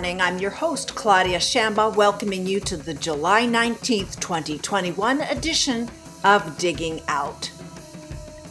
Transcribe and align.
morning. 0.00 0.22
I'm 0.22 0.38
your 0.38 0.50
host, 0.50 0.94
Claudia 0.94 1.36
Shamba, 1.36 1.94
welcoming 1.94 2.46
you 2.46 2.58
to 2.60 2.78
the 2.78 2.94
July 2.94 3.42
19th, 3.42 4.18
2021 4.18 5.20
edition 5.20 5.90
of 6.24 6.56
Digging 6.56 7.02
Out. 7.06 7.50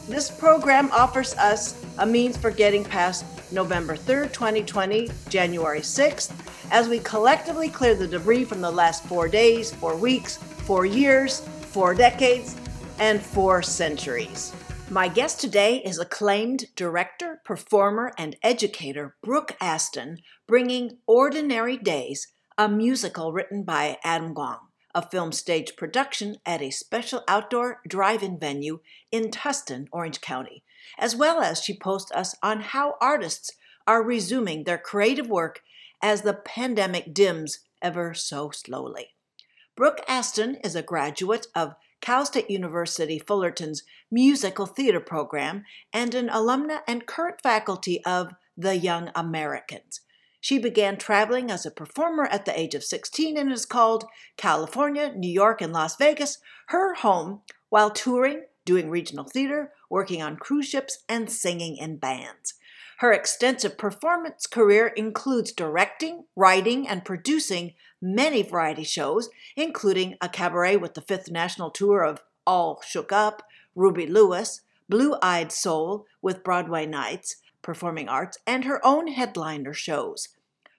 This 0.08 0.30
program 0.30 0.92
offers 0.92 1.34
us 1.38 1.84
a 1.98 2.06
means 2.06 2.38
for 2.38 2.52
getting 2.52 2.84
past 2.84 3.26
November 3.52 3.96
3rd, 3.96 4.32
2020, 4.32 5.10
January 5.30 5.80
6th, 5.80 6.32
as 6.72 6.88
we 6.88 7.00
collectively 7.00 7.68
clear 7.68 7.96
the 7.96 8.06
debris 8.06 8.44
from 8.46 8.62
the 8.62 8.70
last 8.70 9.04
four 9.06 9.28
days, 9.28 9.74
four 9.74 9.96
weeks, 9.96 10.38
four 10.38 10.86
years, 10.86 11.40
four 11.72 11.96
decades, 11.96 12.58
and 13.00 13.20
four 13.20 13.64
centuries. 13.64 14.54
My 14.92 15.08
guest 15.08 15.40
today 15.40 15.84
is 15.86 16.00
acclaimed 16.00 16.66
director, 16.76 17.42
performer, 17.46 18.12
and 18.18 18.36
educator 18.42 19.16
Brooke 19.22 19.56
Aston, 19.62 20.18
bringing 20.48 20.98
Ordinary 21.06 21.78
Days, 21.78 22.30
a 22.58 22.68
musical 22.68 23.32
written 23.32 23.62
by 23.62 24.00
Adam 24.04 24.34
Gwon, 24.34 24.58
a 24.96 25.08
film 25.08 25.32
stage 25.32 25.76
production 25.76 26.38
at 26.44 26.64
a 26.64 26.72
special 26.72 27.24
outdoor 27.28 27.82
drive 27.88 28.24
in 28.24 28.40
venue 28.40 28.80
in 29.12 29.30
Tustin, 29.30 29.86
Orange 29.92 30.22
County, 30.22 30.64
as 30.98 31.16
well 31.16 31.40
as 31.40 31.64
she 31.64 31.78
posts 31.78 32.12
us 32.14 32.36
on 32.42 32.62
how 32.62 32.96
artists 33.00 33.52
are 33.86 34.02
resuming 34.02 34.64
their 34.64 34.80
creative 34.80 35.30
work 35.30 35.62
as 36.02 36.24
the 36.24 36.34
pandemic 36.34 37.14
dims 37.14 37.60
ever 37.80 38.16
so 38.16 38.50
slowly. 38.50 39.10
Brooke 39.76 40.02
Aston 40.08 40.56
is 40.64 40.76
a 40.76 40.82
graduate 40.82 41.46
of 41.54 41.76
Cal 42.02 42.26
State 42.26 42.50
University 42.50 43.20
Fullerton's 43.20 43.84
musical 44.10 44.66
theater 44.66 45.00
program 45.00 45.66
and 45.94 46.16
an 46.16 46.30
alumna 46.30 46.80
and 46.88 47.06
current 47.06 47.42
faculty 47.42 48.04
of 48.06 48.34
The 48.58 48.78
Young 48.78 49.12
Americans. 49.16 50.02
She 50.42 50.58
began 50.58 50.98
traveling 50.98 51.52
as 51.52 51.66
a 51.66 51.72
performer 51.72 52.26
at 52.26 52.46
the 52.46 52.58
age 52.58 52.74
of 52.74 52.84
16 52.84 53.38
and 53.38 53.50
has 53.50 53.66
called 53.66 54.06
California, 54.38 55.12
New 55.14 55.32
York, 55.32 55.62
and 55.62 55.74
Las 55.74 55.98
Vegas 55.98 56.38
her 56.68 56.96
home 56.96 57.42
while 57.70 57.92
touring, 57.92 58.44
doing 58.64 58.90
regional 58.90 59.26
theater, 59.26 59.74
working 59.90 60.22
on 60.22 60.38
cruise 60.38 60.68
ships, 60.68 61.04
and 61.10 61.30
singing 61.30 61.76
in 61.76 61.98
bands. 61.98 62.54
Her 63.00 63.12
extensive 63.12 63.78
performance 63.78 64.46
career 64.46 64.88
includes 64.88 65.52
directing, 65.52 66.26
writing, 66.36 66.88
and 66.88 67.06
producing 67.06 67.74
many 68.02 68.42
variety 68.42 68.84
shows, 68.84 69.30
including 69.56 70.16
a 70.22 70.30
cabaret 70.30 70.78
with 70.78 70.94
the 70.94 71.02
fifth 71.02 71.30
national 71.32 71.70
tour 71.70 72.04
of 72.04 72.22
All 72.46 72.82
Shook 72.86 73.12
Up, 73.12 73.44
Ruby 73.76 74.08
Lewis, 74.08 74.62
Blue 74.88 75.16
Eyed 75.22 75.52
Soul 75.52 76.06
with 76.22 76.44
Broadway 76.44 76.86
Nights, 76.86 77.38
Performing 77.62 78.10
Arts, 78.10 78.38
and 78.48 78.66
her 78.66 78.84
own 78.86 79.10
headliner 79.10 79.74
shows. 79.74 80.30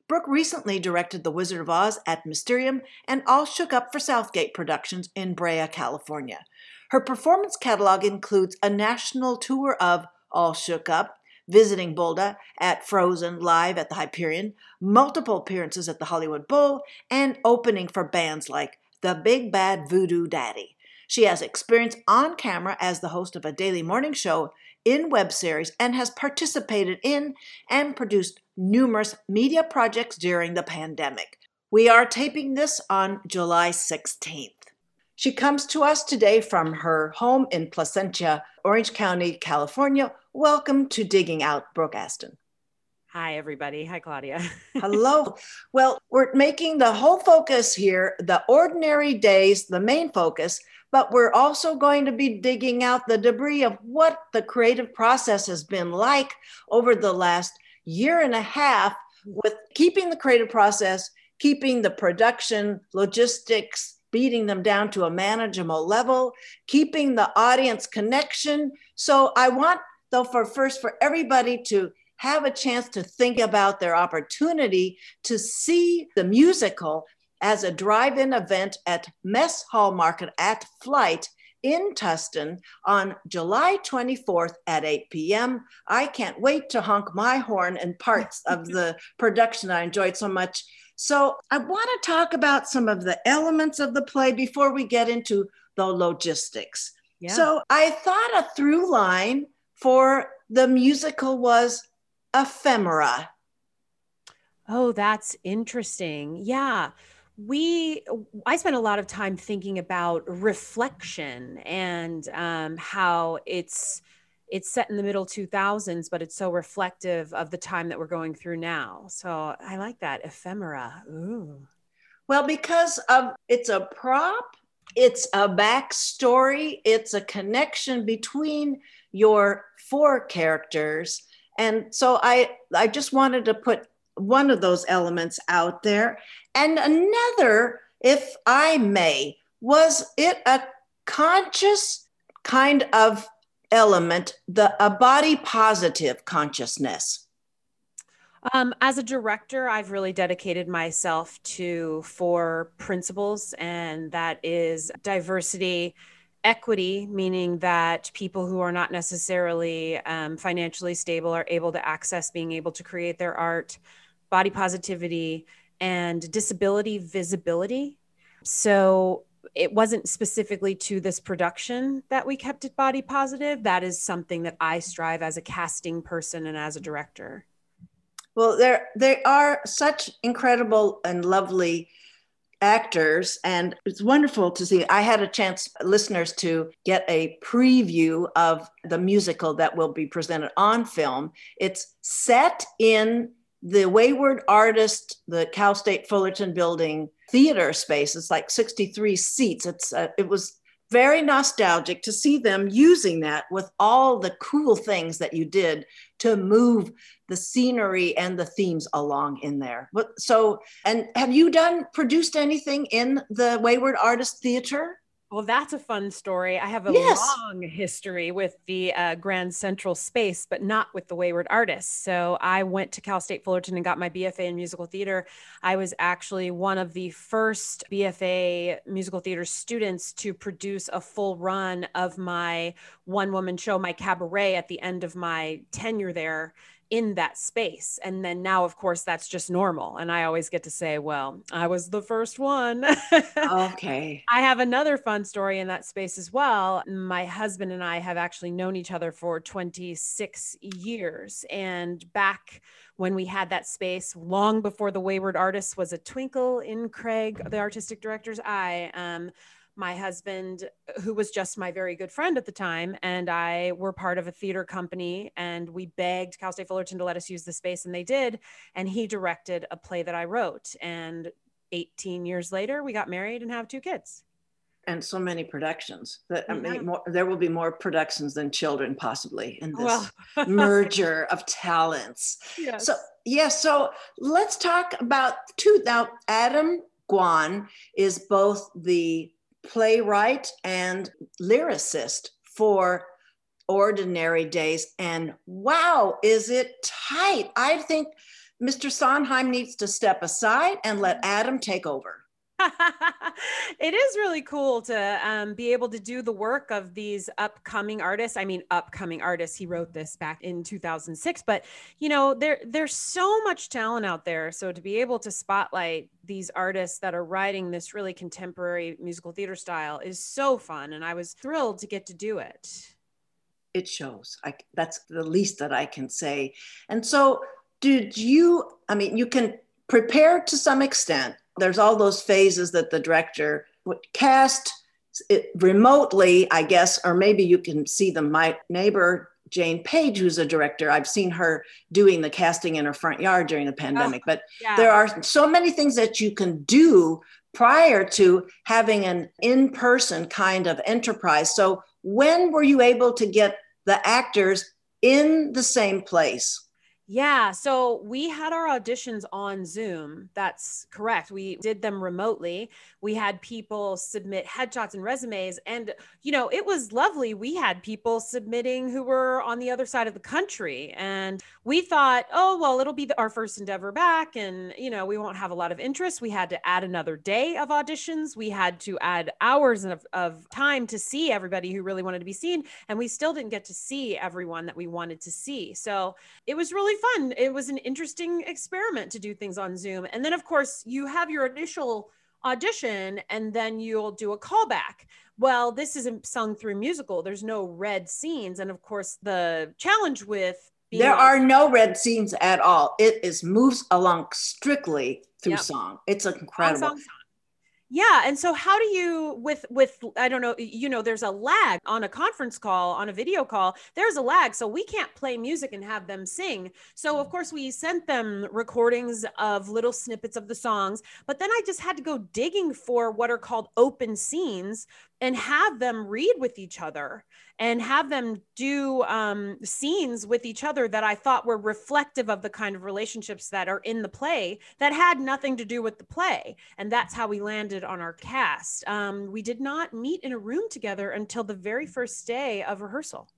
Brooke 0.09 0.27
recently 0.27 0.81
directed 0.81 1.23
The 1.23 1.31
Wizard 1.31 1.61
of 1.61 1.71
Oz 1.71 2.01
at 2.05 2.27
Mysterium 2.27 2.83
and 3.07 3.23
All 3.29 3.45
Shook 3.45 3.73
Up 3.73 3.93
for 3.93 4.01
Southgate 4.01 4.53
Productions 4.53 5.09
in 5.15 5.35
Brea, 5.35 5.69
California. 5.71 6.45
Her 6.91 7.01
performance 7.01 7.57
catalog 7.57 8.05
includes 8.05 8.57
a 8.61 8.69
national 8.69 9.37
tour 9.37 9.77
of 9.81 10.07
All 10.33 10.53
Shook 10.53 10.89
Up, 10.89 11.20
visiting 11.51 11.95
Bolda 11.95 12.37
at 12.59 12.87
Frozen 12.87 13.41
Live 13.41 13.77
at 13.77 13.89
the 13.89 13.97
Hyperion, 13.97 14.55
multiple 14.81 15.37
appearances 15.37 15.89
at 15.89 15.99
the 15.99 16.07
Hollywood 16.07 16.49
Bowl, 16.49 16.83
and 17.11 17.39
opening 17.45 17.89
for 17.89 18.05
bands 18.05 18.49
like 18.49 18.79
The 19.03 19.15
Big 19.15 19.53
Bad 19.53 19.89
Voodoo 19.89 20.27
Daddy. 20.27 20.77
She 21.07 21.25
has 21.25 21.43
experience 21.43 21.97
on 22.07 22.37
camera 22.37 22.77
as 22.81 23.01
the 23.01 23.09
host 23.09 23.35
of 23.35 23.45
a 23.45 23.53
daily 23.53 23.83
morning 23.83 24.13
show 24.13 24.53
in 24.85 25.11
web 25.11 25.33
series 25.33 25.73
and 25.79 25.95
has 25.95 26.11
participated 26.11 26.99
in 27.03 27.35
and 27.69 27.97
produced 27.97 28.41
numerous 28.57 29.17
media 29.29 29.65
projects 29.65 30.17
during 30.17 30.55
the 30.55 30.63
pandemic. 30.63 31.39
We 31.71 31.89
are 31.89 32.07
taping 32.07 32.55
this 32.55 32.81
on 32.89 33.21
July 33.27 33.71
16th. 33.71 34.60
She 35.21 35.33
comes 35.33 35.67
to 35.67 35.83
us 35.83 36.03
today 36.03 36.41
from 36.41 36.73
her 36.73 37.13
home 37.15 37.47
in 37.51 37.69
Placentia, 37.69 38.43
Orange 38.65 38.95
County, 38.95 39.33
California. 39.33 40.15
Welcome 40.33 40.89
to 40.89 41.05
Digging 41.05 41.43
Out, 41.43 41.75
Brooke 41.75 41.95
Aston. 41.95 42.39
Hi, 43.09 43.37
everybody. 43.37 43.85
Hi, 43.85 44.01
Claudia. 44.01 44.41
Hello. 44.77 45.37
Well, 45.75 46.01
we're 46.11 46.33
making 46.33 46.79
the 46.79 46.95
whole 46.95 47.19
focus 47.19 47.75
here 47.75 48.15
the 48.19 48.43
ordinary 48.49 49.13
days, 49.13 49.67
the 49.67 49.79
main 49.79 50.11
focus, 50.11 50.59
but 50.91 51.13
we're 51.13 51.33
also 51.33 51.75
going 51.75 52.07
to 52.07 52.13
be 52.13 52.39
digging 52.39 52.83
out 52.83 53.07
the 53.07 53.19
debris 53.19 53.63
of 53.63 53.77
what 53.83 54.21
the 54.33 54.41
creative 54.41 54.95
process 54.95 55.47
has 55.49 55.63
been 55.63 55.93
like 55.93 56.33
over 56.71 56.95
the 56.95 57.13
last 57.13 57.53
year 57.85 58.23
and 58.23 58.35
a 58.35 58.41
half 58.41 58.97
with 59.27 59.53
keeping 59.75 60.09
the 60.09 60.17
creative 60.17 60.49
process, 60.49 61.11
keeping 61.39 61.83
the 61.83 61.91
production, 61.91 62.81
logistics, 62.95 64.00
beating 64.11 64.47
them 64.47 64.63
down 64.63 64.91
to 64.91 65.05
a 65.05 65.11
manageable 65.11 65.87
level, 65.87 66.33
keeping 66.67 67.15
the 67.15 67.31
audience 67.37 67.87
connection. 67.87 68.73
So 68.95 69.33
I 69.37 69.49
want, 69.49 69.81
though, 70.11 70.25
for 70.25 70.45
first 70.45 70.81
for 70.81 70.95
everybody 71.01 71.63
to 71.69 71.91
have 72.17 72.45
a 72.45 72.51
chance 72.51 72.89
to 72.91 73.03
think 73.03 73.39
about 73.39 73.81
their 73.81 73.97
opportunity 73.97 74.99
to 75.25 75.39
see 75.39 76.09
the 76.17 76.25
musical 76.25 77.07
as 77.41 77.65
a 77.65 77.73
drive-in 77.73 78.35
event 78.35 78.77
at 78.87 79.07
Mess 79.25 79.65
Hall 79.71 79.93
Market 79.93 80.31
at 80.39 80.67
Flight 80.83 81.29
in 81.63 81.95
Tustin 81.95 82.59
on 82.85 83.17
July 83.27 83.79
24th 83.85 84.55
at 84.67 84.85
8 84.85 85.11
p.m. 85.11 85.65
I 85.87 86.07
can't 86.07 86.41
wait 86.41 86.71
to 86.71 86.81
honk 86.81 87.15
my 87.15 87.37
horn 87.37 87.77
and 87.77 87.99
parts 87.99 88.43
of 88.47 88.67
the 88.69 88.97
production 89.19 89.71
I 89.71 89.83
enjoyed 89.83 90.17
so 90.17 90.29
much 90.29 90.65
so 91.03 91.37
I 91.51 91.57
want 91.57 91.89
to 91.95 92.07
talk 92.07 92.35
about 92.35 92.69
some 92.69 92.87
of 92.87 93.05
the 93.05 93.19
elements 93.27 93.81
of 93.81 93.95
the 93.95 94.03
play 94.03 94.33
before 94.33 94.75
we 94.75 94.85
get 94.85 95.09
into 95.09 95.49
the 95.75 95.87
logistics. 95.87 96.93
Yeah. 97.21 97.33
So 97.33 97.63
I 97.71 97.89
thought 97.89 98.31
a 98.35 98.55
through 98.55 98.93
line 98.93 99.47
for 99.77 100.29
the 100.51 100.69
musical 100.69 101.39
was 101.39 101.89
ephemera. 102.35 103.31
Oh, 104.69 104.93
that's 104.93 105.35
interesting. 105.43 106.37
Yeah. 106.37 106.91
We, 107.39 108.03
I 108.45 108.59
spent 108.59 108.77
a 108.77 108.81
lot 108.81 108.99
of 108.99 109.07
time 109.07 109.39
thinking 109.39 109.79
about 109.79 110.25
reflection 110.29 111.61
and 111.65 112.29
um, 112.35 112.77
how 112.77 113.39
it's 113.47 114.03
it's 114.51 114.73
set 114.73 114.91
in 114.91 114.97
the 114.97 115.03
middle 115.03 115.27
2000s 115.27 116.09
but 116.11 116.23
it's 116.23 116.37
so 116.37 116.51
reflective 116.51 117.33
of 117.35 117.51
the 117.51 117.59
time 117.59 117.89
that 117.89 117.99
we're 117.99 118.07
going 118.07 118.35
through 118.35 118.57
now. 118.57 119.05
So 119.09 119.57
i 119.61 119.77
like 119.77 119.99
that 120.01 120.25
ephemera. 120.25 121.03
Ooh. 121.09 121.67
well 122.29 122.47
because 122.47 122.99
of 123.09 123.35
it's 123.49 123.69
a 123.69 123.89
prop 123.95 124.57
it's 124.97 125.27
a 125.35 125.49
backstory 125.49 126.81
it's 126.85 127.15
a 127.15 127.21
connection 127.21 128.05
between 128.05 128.81
your 129.13 129.67
four 129.89 130.21
characters. 130.21 131.23
And 131.59 131.95
so 131.95 132.19
i 132.23 132.51
i 132.75 132.87
just 132.87 133.13
wanted 133.13 133.45
to 133.47 133.55
put 133.55 133.87
one 134.17 134.51
of 134.51 134.61
those 134.61 134.85
elements 134.89 135.39
out 135.49 135.83
there. 135.83 136.19
And 136.55 136.79
another 136.79 137.81
if 138.01 138.35
i 138.47 138.79
may 138.79 139.37
was 139.61 140.07
it 140.17 140.39
a 140.47 140.63
conscious 141.05 142.07
kind 142.43 142.87
of 142.93 143.27
element, 143.71 144.39
the 144.49 144.75
a 144.85 144.91
body 144.91 145.37
positive 145.37 146.25
consciousness? 146.25 147.27
Um, 148.55 148.75
as 148.81 148.97
a 148.97 149.03
director, 149.03 149.69
I've 149.69 149.91
really 149.91 150.13
dedicated 150.13 150.67
myself 150.67 151.43
to 151.43 152.03
four 152.03 152.73
principles, 152.79 153.55
and 153.59 154.11
that 154.13 154.41
is 154.43 154.91
diversity, 155.03 155.95
equity, 156.43 157.07
meaning 157.07 157.59
that 157.59 158.11
people 158.15 158.47
who 158.47 158.61
are 158.61 158.73
not 158.73 158.93
necessarily 158.93 159.99
um, 159.99 160.39
financially 160.39 160.95
stable 160.95 161.33
are 161.33 161.45
able 161.49 161.71
to 161.73 161.87
access 161.87 162.31
being 162.31 162.53
able 162.53 162.73
to 162.73 162.83
create 162.83 163.19
their 163.19 163.35
art, 163.35 163.79
body 164.31 164.49
positivity, 164.49 165.47
and 165.81 166.31
disability 166.31 166.97
visibility. 166.97 167.99
So, 168.43 169.25
it 169.55 169.73
wasn't 169.73 170.09
specifically 170.09 170.75
to 170.75 171.01
this 171.01 171.21
production 171.21 172.03
that 172.09 172.27
we 172.27 172.37
kept 172.37 172.65
it 172.65 172.77
body 172.77 173.03
positive. 173.03 173.63
That 173.63 173.83
is 173.83 174.03
something 174.03 174.43
that 174.45 174.57
I 174.61 174.79
strive 174.79 175.23
as 175.23 175.37
a 175.37 175.43
casting 175.43 176.03
person 176.03 176.47
and 176.47 176.57
as 176.57 176.77
a 176.77 176.81
director. 176.81 177.47
Well, 178.35 178.57
there 178.57 178.89
they 178.97 179.23
are 179.25 179.61
such 179.65 180.11
incredible 180.23 181.01
and 181.05 181.25
lovely 181.25 181.89
actors 182.63 183.39
and 183.43 183.75
it's 183.87 184.03
wonderful 184.03 184.51
to 184.51 184.67
see 184.67 184.85
i 184.91 185.01
had 185.01 185.23
a 185.23 185.27
chance 185.27 185.71
listeners 185.83 186.35
to 186.35 186.71
get 186.85 187.05
a 187.09 187.39
preview 187.43 188.29
of 188.37 188.69
the 188.85 188.99
musical 188.99 189.55
that 189.55 189.75
will 189.75 189.93
be 189.93 190.07
presented 190.07 190.51
on 190.59 190.85
film 190.85 191.33
it's 191.59 191.95
set 192.03 192.67
in 192.79 193.31
the 193.63 193.85
wayward 193.85 194.43
artist 194.49 195.23
the 195.29 195.47
cal 195.53 195.75
state 195.75 196.09
fullerton 196.09 196.55
building 196.55 197.09
theater 197.31 197.73
space. 197.73 198.17
It's 198.17 198.31
like 198.31 198.51
63 198.51 199.17
seats. 199.17 199.67
It's 199.67 199.93
uh, 199.93 200.09
it 200.19 200.29
was 200.29 200.61
very 200.91 201.23
nostalgic 201.23 202.03
to 202.03 202.13
see 202.13 202.39
them 202.39 202.69
using 202.69 203.21
that 203.21 203.45
with 203.51 203.71
all 203.79 204.19
the 204.19 204.35
cool 204.41 204.75
things 204.75 205.19
that 205.19 205.33
you 205.33 205.45
did 205.45 205.87
to 206.19 206.37
move 206.37 206.91
the 207.29 207.37
scenery 207.37 208.17
and 208.17 208.37
the 208.37 208.45
themes 208.45 208.89
along 208.93 209.39
in 209.43 209.61
there. 209.61 209.89
But 209.93 210.19
so, 210.19 210.61
and 210.85 211.07
have 211.15 211.33
you 211.33 211.51
done 211.51 211.87
produced 211.95 212.35
anything 212.35 212.87
in 212.87 213.23
the 213.31 213.61
Wayward 213.63 213.95
Artist 214.03 214.43
Theater? 214.43 215.00
Well, 215.31 215.43
that's 215.43 215.73
a 215.73 215.79
fun 215.79 216.11
story. 216.11 216.59
I 216.59 216.67
have 216.67 216.89
a 216.89 216.93
yes. 216.93 217.37
long 217.39 217.63
history 217.63 218.33
with 218.33 218.57
the 218.67 218.93
uh, 218.93 219.15
Grand 219.15 219.55
Central 219.55 219.95
Space, 219.95 220.45
but 220.45 220.61
not 220.61 220.89
with 220.93 221.07
the 221.07 221.15
Wayward 221.15 221.47
Artists. 221.51 222.03
So 222.03 222.37
I 222.41 222.65
went 222.65 222.91
to 222.93 223.01
Cal 223.01 223.21
State 223.21 223.45
Fullerton 223.45 223.77
and 223.77 223.85
got 223.85 223.97
my 223.97 224.11
BFA 224.11 224.41
in 224.41 224.57
musical 224.57 224.87
theater. 224.87 225.29
I 225.63 225.77
was 225.77 225.95
actually 226.01 226.51
one 226.51 226.79
of 226.79 226.95
the 226.95 227.11
first 227.11 227.85
BFA 227.93 228.79
musical 228.87 229.21
theater 229.21 229.45
students 229.45 230.13
to 230.15 230.35
produce 230.35 230.89
a 230.93 231.01
full 231.01 231.37
run 231.37 231.87
of 231.95 232.19
my 232.19 232.75
one 233.05 233.31
woman 233.31 233.57
show, 233.57 233.79
my 233.79 233.93
cabaret, 233.93 234.57
at 234.57 234.67
the 234.67 234.81
end 234.81 235.05
of 235.05 235.15
my 235.15 235.61
tenure 235.71 236.13
there 236.13 236.55
in 236.91 237.15
that 237.15 237.39
space. 237.39 237.99
And 238.03 238.25
then 238.25 238.43
now, 238.43 238.65
of 238.65 238.77
course, 238.77 239.03
that's 239.03 239.29
just 239.29 239.49
normal. 239.49 239.97
And 239.99 240.11
I 240.11 240.25
always 240.25 240.49
get 240.49 240.65
to 240.65 240.71
say, 240.71 240.99
well, 240.99 241.41
I 241.53 241.69
was 241.69 241.89
the 241.89 242.03
first 242.03 242.41
one. 242.41 242.85
okay. 243.37 244.25
I 244.29 244.41
have 244.41 244.59
another 244.59 244.99
fun 244.99 245.25
story 245.25 245.61
in 245.61 245.69
that 245.69 245.85
space 245.85 246.19
as 246.19 246.33
well. 246.33 246.83
My 246.89 247.25
husband 247.25 247.71
and 247.71 247.83
I 247.83 247.99
have 247.99 248.17
actually 248.17 248.51
known 248.51 248.75
each 248.75 248.91
other 248.91 249.13
for 249.13 249.39
26 249.39 250.57
years. 250.61 251.45
And 251.49 252.13
back 252.13 252.61
when 252.97 253.15
we 253.15 253.25
had 253.25 253.51
that 253.51 253.69
space, 253.69 254.17
long 254.17 254.61
before 254.61 254.91
the 254.91 255.01
Wayward 255.01 255.37
Artist 255.37 255.77
was 255.77 255.93
a 255.93 255.99
twinkle 255.99 256.59
in 256.59 256.89
Craig, 256.89 257.41
the 257.51 257.59
artistic 257.59 258.01
director's 258.01 258.41
eye, 258.45 258.91
um, 258.95 259.31
my 259.77 259.97
husband, 259.97 260.69
who 261.03 261.15
was 261.15 261.31
just 261.31 261.59
my 261.59 261.71
very 261.71 261.97
good 261.97 262.13
friend 262.13 262.37
at 262.37 262.47
the 262.47 262.53
time, 262.53 262.97
and 263.03 263.29
I 263.29 263.73
were 263.73 263.93
part 263.93 264.19
of 264.19 264.27
a 264.27 264.33
theater 264.33 264.65
company, 264.65 265.33
and 265.37 265.69
we 265.69 265.87
begged 265.87 266.39
Cal 266.39 266.53
State 266.53 266.69
Fullerton 266.69 266.99
to 266.99 267.05
let 267.05 267.17
us 267.17 267.31
use 267.31 267.45
the 267.45 267.53
space, 267.53 267.85
and 267.85 267.95
they 267.95 268.05
did. 268.05 268.41
And 268.75 268.89
he 268.89 269.07
directed 269.07 269.67
a 269.71 269.77
play 269.77 270.03
that 270.03 270.15
I 270.15 270.25
wrote. 270.25 270.75
And 270.81 271.31
18 271.73 272.27
years 272.27 272.53
later, 272.53 272.83
we 272.83 272.93
got 272.93 273.09
married 273.09 273.43
and 273.43 273.51
have 273.51 273.69
two 273.69 273.81
kids. 273.81 274.25
And 274.87 275.05
so 275.05 275.19
many 275.19 275.45
productions 275.45 276.21
that 276.31 276.47
I 276.49 276.55
mean, 276.55 276.87
more, 276.87 277.03
there 277.07 277.27
will 277.27 277.37
be 277.37 277.51
more 277.51 277.71
productions 277.71 278.35
than 278.35 278.51
children 278.51 278.95
possibly 278.95 279.59
in 279.61 279.75
this 279.75 280.11
well. 280.37 280.47
merger 280.49 281.27
of 281.31 281.45
talents. 281.47 282.39
Yes. 282.59 282.87
So, 282.87 282.95
yeah, 283.25 283.49
so 283.49 283.91
let's 284.19 284.57
talk 284.57 284.95
about 285.01 285.35
two. 285.57 285.83
Now, 285.85 286.09
Adam 286.29 286.81
Gwon 287.11 287.69
is 287.97 288.21
both 288.31 288.71
the 288.75 289.31
playwright 289.67 290.51
and 290.65 291.11
lyricist 291.41 292.29
for 292.45 293.07
ordinary 293.69 294.45
days. 294.45 294.95
And 294.99 295.35
wow, 295.47 296.19
is 296.23 296.51
it 296.51 296.75
tight? 296.83 297.51
I 297.57 297.79
think 297.79 298.09
Mr. 298.63 298.91
Sondheim 298.91 299.51
needs 299.51 299.77
to 299.77 299.87
step 299.87 300.23
aside 300.23 300.79
and 300.85 301.01
let 301.01 301.21
Adam 301.23 301.59
take 301.59 301.87
over. 301.87 302.20
it 303.79 303.95
is 303.95 304.17
really 304.17 304.43
cool 304.43 304.83
to 304.83 305.21
um, 305.25 305.55
be 305.55 305.73
able 305.73 305.89
to 305.89 305.99
do 305.99 306.23
the 306.23 306.33
work 306.33 306.71
of 306.71 306.95
these 306.95 307.31
upcoming 307.39 308.01
artists. 308.01 308.37
I 308.37 308.45
mean, 308.45 308.63
upcoming 308.71 309.23
artists. 309.23 309.57
He 309.57 309.67
wrote 309.67 309.93
this 309.93 310.17
back 310.17 310.43
in 310.43 310.63
2006, 310.63 311.43
but 311.47 311.65
you 311.99 312.09
know, 312.09 312.35
there 312.35 312.61
there's 312.67 312.95
so 312.95 313.43
much 313.43 313.69
talent 313.69 314.07
out 314.07 314.25
there. 314.25 314.53
So 314.53 314.73
to 314.73 314.81
be 314.81 315.01
able 315.01 315.19
to 315.21 315.31
spotlight 315.31 316.09
these 316.25 316.51
artists 316.51 316.99
that 317.01 317.15
are 317.15 317.25
writing 317.25 317.71
this 317.71 317.95
really 317.95 318.13
contemporary 318.13 318.97
musical 319.01 319.33
theater 319.33 319.57
style 319.57 319.99
is 319.99 320.23
so 320.23 320.59
fun, 320.59 320.93
and 320.93 321.05
I 321.05 321.15
was 321.15 321.33
thrilled 321.33 321.79
to 321.79 321.87
get 321.87 322.07
to 322.07 322.15
do 322.15 322.39
it. 322.39 322.95
It 323.73 323.89
shows. 323.89 324.37
I, 324.45 324.55
that's 324.75 325.01
the 325.09 325.23
least 325.23 325.61
that 325.61 325.73
I 325.73 325.87
can 325.87 326.09
say. 326.09 326.55
And 326.89 327.07
so, 327.07 327.41
did 327.81 328.17
you? 328.17 328.69
I 328.89 328.95
mean, 328.95 329.17
you 329.17 329.27
can 329.27 329.59
prepare 329.89 330.41
to 330.41 330.57
some 330.57 330.83
extent 330.83 331.35
there's 331.59 331.79
all 331.79 331.97
those 331.97 332.23
phases 332.23 332.73
that 332.73 332.91
the 332.91 333.01
director 333.01 333.67
would 333.85 333.99
cast 334.13 334.73
it 335.29 335.51
remotely, 335.57 336.51
I 336.51 336.63
guess, 336.63 336.99
or 337.05 337.15
maybe 337.15 337.45
you 337.45 337.59
can 337.59 337.87
see 337.87 338.11
them. 338.11 338.31
My 338.31 338.57
neighbor, 338.69 339.31
Jane 339.49 339.83
Page, 339.83 340.19
who's 340.19 340.39
a 340.39 340.47
director, 340.47 340.91
I've 340.91 341.09
seen 341.09 341.31
her 341.33 341.65
doing 341.91 342.21
the 342.21 342.31
casting 342.31 342.77
in 342.77 342.85
her 342.85 342.95
front 342.95 343.21
yard 343.21 343.49
during 343.49 343.67
the 343.67 343.73
pandemic. 343.73 344.23
Oh, 344.23 344.27
but 344.27 344.43
yeah. 344.61 344.77
there 344.77 344.93
are 344.93 345.23
so 345.23 345.49
many 345.49 345.73
things 345.73 345.97
that 345.97 346.21
you 346.21 346.33
can 346.33 346.63
do 346.63 347.21
prior 347.53 348.05
to 348.05 348.47
having 348.65 349.05
an 349.05 349.29
in 349.43 349.71
person 349.71 350.27
kind 350.27 350.67
of 350.67 350.81
enterprise. 350.85 351.55
So, 351.55 351.83
when 352.03 352.53
were 352.53 352.63
you 352.63 352.81
able 352.81 353.13
to 353.15 353.27
get 353.27 353.59
the 353.85 354.07
actors 354.07 354.73
in 355.03 355.53
the 355.53 355.63
same 355.63 356.03
place? 356.03 356.67
Yeah. 357.13 357.51
So 357.51 358.03
we 358.05 358.29
had 358.29 358.53
our 358.53 358.69
auditions 358.69 359.25
on 359.33 359.67
Zoom. 359.67 360.29
That's 360.35 360.87
correct. 360.93 361.33
We 361.33 361.57
did 361.57 361.83
them 361.83 362.01
remotely. 362.01 362.71
We 363.01 363.17
had 363.17 363.43
people 363.43 363.97
submit 363.97 364.47
headshots 364.47 364.95
and 364.95 365.03
resumes. 365.03 365.59
And, 365.67 365.93
you 366.23 366.31
know, 366.31 366.49
it 366.53 366.65
was 366.65 366.93
lovely. 366.93 367.35
We 367.35 367.57
had 367.57 367.83
people 367.83 368.21
submitting 368.21 368.89
who 368.91 369.03
were 369.03 369.43
on 369.43 369.59
the 369.59 369.71
other 369.71 369.87
side 369.87 370.07
of 370.07 370.15
the 370.15 370.21
country. 370.21 370.95
And 370.97 371.43
we 371.65 371.81
thought, 371.81 372.27
oh, 372.33 372.57
well, 372.61 372.79
it'll 372.79 372.93
be 372.93 373.11
our 373.19 373.29
first 373.29 373.59
endeavor 373.59 373.91
back. 373.91 374.37
And, 374.37 374.73
you 374.79 374.91
know, 374.91 375.05
we 375.05 375.19
won't 375.19 375.37
have 375.37 375.51
a 375.51 375.55
lot 375.55 375.73
of 375.73 375.81
interest. 375.81 376.21
We 376.21 376.31
had 376.31 376.49
to 376.51 376.65
add 376.65 376.85
another 376.85 377.17
day 377.17 377.57
of 377.57 377.71
auditions. 377.71 378.37
We 378.37 378.51
had 378.51 378.79
to 378.83 378.97
add 379.01 379.33
hours 379.41 379.85
of, 379.85 380.07
of 380.13 380.49
time 380.51 380.87
to 380.87 380.99
see 381.01 381.33
everybody 381.33 381.73
who 381.73 381.83
really 381.83 382.05
wanted 382.05 382.21
to 382.21 382.25
be 382.25 382.33
seen. 382.33 382.63
And 382.89 382.97
we 382.97 383.09
still 383.09 383.33
didn't 383.33 383.51
get 383.51 383.65
to 383.65 383.75
see 383.75 384.17
everyone 384.17 384.67
that 384.67 384.77
we 384.77 384.87
wanted 384.87 385.21
to 385.23 385.33
see. 385.33 385.75
So 385.75 386.15
it 386.47 386.57
was 386.57 386.73
really 386.73 387.00
fun. 387.01 387.35
It 387.37 387.53
was 387.53 387.69
an 387.69 387.79
interesting 387.79 388.43
experiment 388.47 389.13
to 389.13 389.19
do 389.19 389.35
things 389.35 389.59
on 389.59 389.77
Zoom. 389.77 390.07
And 390.13 390.25
then, 390.25 390.33
of 390.33 390.45
course, 390.45 390.83
you 390.87 391.07
have 391.07 391.31
your 391.31 391.47
initial 391.47 392.11
audition 392.45 393.21
and 393.29 393.53
then 393.53 393.81
you'll 393.81 394.13
do 394.13 394.33
a 394.33 394.39
callback. 394.39 395.07
Well, 395.39 395.73
this 395.73 395.97
isn't 395.97 396.27
sung 396.27 396.55
through 396.55 396.77
musical. 396.77 397.23
There's 397.23 397.43
no 397.43 397.65
red 397.65 398.09
scenes. 398.09 398.61
And 398.61 398.71
of 398.71 398.83
course, 398.83 399.19
the 399.23 399.75
challenge 399.79 400.25
with 400.25 400.71
there 400.93 401.15
are 401.15 401.39
no 401.39 401.71
red 401.71 401.97
scenes 401.97 402.35
at 402.41 402.59
all. 402.61 402.97
It 402.99 403.25
is 403.25 403.45
moves 403.45 403.85
along 403.91 404.27
strictly 404.33 405.23
through 405.41 405.53
yep. 405.53 405.61
song. 405.61 405.99
It's 406.07 406.27
incredible. 406.27 406.81
Song, 406.81 406.99
song. 406.99 407.20
Yeah, 407.93 408.23
and 408.25 408.39
so 408.39 408.53
how 408.55 408.79
do 408.79 408.85
you 408.85 409.35
with 409.43 409.67
with 409.69 409.99
I 410.17 410.29
don't 410.29 410.41
know, 410.41 410.55
you 410.59 410.89
know, 410.89 411.03
there's 411.03 411.25
a 411.25 411.31
lag 411.31 411.81
on 411.87 412.05
a 412.05 412.09
conference 412.09 412.57
call, 412.57 412.93
on 412.93 413.09
a 413.09 413.13
video 413.13 413.45
call. 413.45 413.75
There's 413.97 414.15
a 414.15 414.23
lag, 414.23 414.55
so 414.55 414.69
we 414.69 414.85
can't 414.85 415.13
play 415.17 415.37
music 415.37 415.73
and 415.73 415.83
have 415.83 416.07
them 416.07 416.25
sing. 416.25 416.71
So 416.95 417.19
of 417.19 417.27
mm. 417.27 417.31
course 417.31 417.53
we 417.53 417.73
sent 417.73 418.07
them 418.07 418.47
recordings 418.53 419.25
of 419.39 419.69
little 419.69 419.93
snippets 419.93 420.37
of 420.37 420.47
the 420.47 420.55
songs, 420.55 421.03
but 421.27 421.41
then 421.41 421.51
I 421.51 421.63
just 421.67 421.81
had 421.81 421.97
to 421.97 422.03
go 422.03 422.19
digging 422.33 422.75
for 422.75 423.11
what 423.11 423.29
are 423.29 423.39
called 423.39 423.71
open 423.77 424.15
scenes 424.15 424.87
and 425.21 425.37
have 425.37 425.79
them 425.79 426.07
read 426.07 426.35
with 426.39 426.59
each 426.59 426.81
other 426.81 427.25
and 427.59 427.83
have 427.83 428.09
them 428.09 428.41
do 428.57 429.03
um, 429.03 429.59
scenes 429.63 430.27
with 430.27 430.47
each 430.47 430.65
other 430.65 430.89
that 430.89 431.05
I 431.05 431.15
thought 431.15 431.45
were 431.45 431.59
reflective 431.59 432.31
of 432.31 432.41
the 432.41 432.49
kind 432.49 432.75
of 432.75 432.85
relationships 432.85 433.51
that 433.51 433.69
are 433.69 433.81
in 433.81 434.01
the 434.01 434.09
play 434.09 434.59
that 434.79 434.95
had 434.95 435.21
nothing 435.21 435.59
to 435.59 435.65
do 435.67 435.83
with 435.83 435.99
the 435.99 436.05
play. 436.05 436.57
And 436.79 436.91
that's 436.91 437.15
how 437.15 437.29
we 437.29 437.41
landed 437.41 437.85
on 437.85 438.01
our 438.01 438.15
cast. 438.15 438.89
Um, 438.89 439.31
we 439.31 439.43
did 439.43 439.61
not 439.61 439.93
meet 439.93 440.21
in 440.23 440.33
a 440.33 440.39
room 440.39 440.69
together 440.71 441.11
until 441.11 441.45
the 441.45 441.55
very 441.55 441.87
first 441.87 442.27
day 442.27 442.63
of 442.63 442.81
rehearsal. 442.81 443.29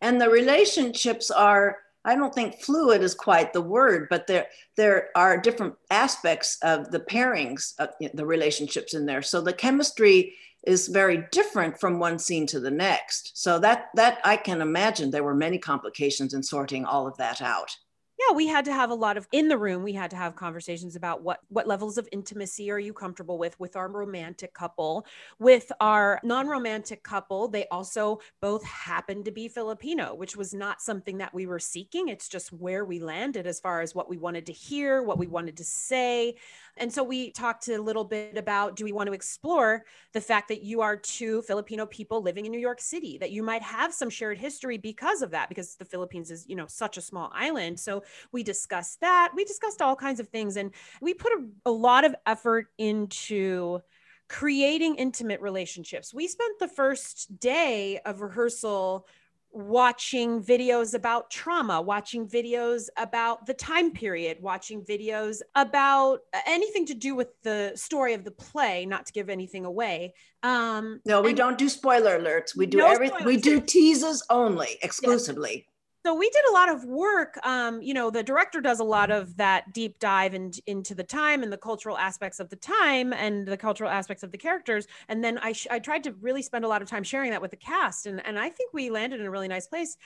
And 0.00 0.20
the 0.20 0.30
relationships 0.30 1.30
are 1.30 1.78
I 2.06 2.14
don't 2.14 2.32
think 2.32 2.62
fluid 2.62 3.02
is 3.02 3.14
quite 3.14 3.52
the 3.52 3.60
word, 3.60 4.06
but 4.08 4.28
there 4.28 4.46
there 4.76 5.08
are 5.16 5.36
different 5.36 5.74
aspects 5.90 6.56
of 6.62 6.92
the 6.92 7.00
pairings, 7.00 7.74
of 7.80 7.90
the 8.14 8.24
relationships 8.24 8.94
in 8.94 9.06
there. 9.06 9.22
So 9.22 9.40
the 9.40 9.52
chemistry 9.52 10.34
is 10.66 10.88
very 10.88 11.24
different 11.30 11.78
from 11.78 11.98
one 11.98 12.18
scene 12.18 12.46
to 12.48 12.60
the 12.60 12.70
next. 12.70 13.32
So 13.34 13.58
that 13.60 13.88
that 13.94 14.18
I 14.24 14.36
can 14.36 14.60
imagine 14.60 15.10
there 15.10 15.24
were 15.24 15.34
many 15.34 15.58
complications 15.58 16.34
in 16.34 16.42
sorting 16.42 16.84
all 16.84 17.06
of 17.06 17.16
that 17.18 17.40
out. 17.40 17.76
Yeah 18.18 18.34
we 18.34 18.46
had 18.46 18.64
to 18.64 18.72
have 18.72 18.90
a 18.90 18.94
lot 18.94 19.16
of 19.16 19.28
in 19.30 19.48
the 19.48 19.58
room 19.58 19.82
we 19.82 19.92
had 19.92 20.10
to 20.10 20.16
have 20.16 20.36
conversations 20.36 20.96
about 20.96 21.22
what 21.22 21.40
what 21.48 21.66
levels 21.66 21.98
of 21.98 22.08
intimacy 22.12 22.70
are 22.70 22.78
you 22.78 22.92
comfortable 22.92 23.38
with 23.38 23.58
with 23.60 23.76
our 23.76 23.88
romantic 23.88 24.54
couple. 24.54 25.06
With 25.38 25.70
our 25.80 26.18
non-romantic 26.24 27.02
couple 27.02 27.48
they 27.48 27.66
also 27.68 28.20
both 28.40 28.64
happened 28.64 29.26
to 29.26 29.30
be 29.30 29.48
filipino 29.48 30.14
which 30.14 30.36
was 30.36 30.54
not 30.54 30.80
something 30.80 31.18
that 31.18 31.34
we 31.34 31.46
were 31.46 31.58
seeking. 31.58 32.08
It's 32.08 32.28
just 32.28 32.52
where 32.52 32.84
we 32.84 33.00
landed 33.00 33.46
as 33.46 33.60
far 33.60 33.82
as 33.82 33.94
what 33.94 34.08
we 34.08 34.16
wanted 34.16 34.46
to 34.46 34.52
hear 34.52 35.02
what 35.02 35.18
we 35.18 35.26
wanted 35.26 35.58
to 35.58 35.64
say 35.64 36.36
and 36.76 36.92
so 36.92 37.02
we 37.02 37.30
talked 37.30 37.68
a 37.68 37.80
little 37.80 38.04
bit 38.04 38.36
about 38.36 38.76
do 38.76 38.84
we 38.84 38.92
want 38.92 39.06
to 39.06 39.12
explore 39.12 39.84
the 40.12 40.20
fact 40.20 40.48
that 40.48 40.62
you 40.62 40.80
are 40.80 40.96
two 40.96 41.42
Filipino 41.42 41.86
people 41.86 42.22
living 42.22 42.46
in 42.46 42.52
New 42.52 42.58
York 42.58 42.80
City, 42.80 43.18
that 43.18 43.30
you 43.30 43.42
might 43.42 43.62
have 43.62 43.94
some 43.94 44.10
shared 44.10 44.38
history 44.38 44.76
because 44.78 45.22
of 45.22 45.30
that, 45.30 45.48
because 45.48 45.76
the 45.76 45.84
Philippines 45.84 46.30
is, 46.30 46.46
you 46.48 46.56
know, 46.56 46.66
such 46.66 46.96
a 46.96 47.02
small 47.02 47.30
island. 47.34 47.80
So 47.80 48.02
we 48.32 48.42
discussed 48.42 49.00
that. 49.00 49.32
We 49.34 49.44
discussed 49.44 49.80
all 49.80 49.96
kinds 49.96 50.20
of 50.20 50.28
things. 50.28 50.56
And 50.56 50.72
we 51.00 51.14
put 51.14 51.32
a, 51.32 51.70
a 51.70 51.70
lot 51.70 52.04
of 52.04 52.14
effort 52.26 52.66
into 52.78 53.80
creating 54.28 54.96
intimate 54.96 55.40
relationships. 55.40 56.12
We 56.12 56.26
spent 56.26 56.58
the 56.58 56.68
first 56.68 57.38
day 57.38 58.00
of 58.04 58.20
rehearsal 58.20 59.06
watching 59.56 60.42
videos 60.42 60.92
about 60.92 61.30
trauma, 61.30 61.80
watching 61.80 62.28
videos 62.28 62.88
about 62.98 63.46
the 63.46 63.54
time 63.54 63.90
period, 63.90 64.36
watching 64.42 64.82
videos 64.82 65.40
about 65.54 66.20
anything 66.46 66.84
to 66.84 66.92
do 66.94 67.14
with 67.14 67.28
the 67.42 67.72
story 67.74 68.12
of 68.12 68.22
the 68.22 68.30
play, 68.30 68.84
not 68.84 69.06
to 69.06 69.12
give 69.14 69.30
anything 69.30 69.64
away. 69.64 70.12
Um, 70.42 71.00
no, 71.06 71.22
we 71.22 71.32
don't 71.32 71.56
do 71.56 71.70
spoiler 71.70 72.20
alerts. 72.20 72.54
We 72.54 72.66
do 72.66 72.78
no 72.78 72.86
everything. 72.86 73.24
We 73.24 73.38
do 73.38 73.60
teases 73.60 74.22
only, 74.28 74.76
exclusively. 74.82 75.66
So 76.06 76.14
we 76.14 76.30
did 76.30 76.44
a 76.50 76.52
lot 76.52 76.68
of 76.68 76.84
work 76.84 77.36
um, 77.44 77.82
you 77.82 77.92
know 77.92 78.10
the 78.10 78.22
director 78.22 78.60
does 78.60 78.78
a 78.78 78.84
lot 78.84 79.10
of 79.10 79.36
that 79.38 79.72
deep 79.72 79.98
dive 79.98 80.34
in, 80.34 80.52
into 80.68 80.94
the 80.94 81.02
time 81.02 81.42
and 81.42 81.52
the 81.52 81.56
cultural 81.56 81.98
aspects 81.98 82.38
of 82.38 82.48
the 82.48 82.54
time 82.54 83.12
and 83.12 83.44
the 83.44 83.56
cultural 83.56 83.90
aspects 83.90 84.22
of 84.22 84.30
the 84.30 84.38
characters. 84.38 84.86
And 85.08 85.24
then 85.24 85.36
i, 85.38 85.50
sh- 85.50 85.66
I 85.68 85.80
tried 85.80 86.04
to 86.04 86.12
really 86.20 86.42
spend 86.42 86.64
a 86.64 86.68
lot 86.68 86.80
of 86.80 86.86
time 86.86 87.02
sharing 87.02 87.32
that 87.32 87.42
with 87.42 87.50
the 87.50 87.56
cast. 87.56 88.06
And, 88.06 88.24
and 88.24 88.38
i 88.38 88.48
think 88.48 88.72
we 88.72 88.88
landed 88.88 89.18
in 89.18 89.26
a 89.26 89.30
really 89.32 89.48
nice 89.48 89.66
place 89.66 89.96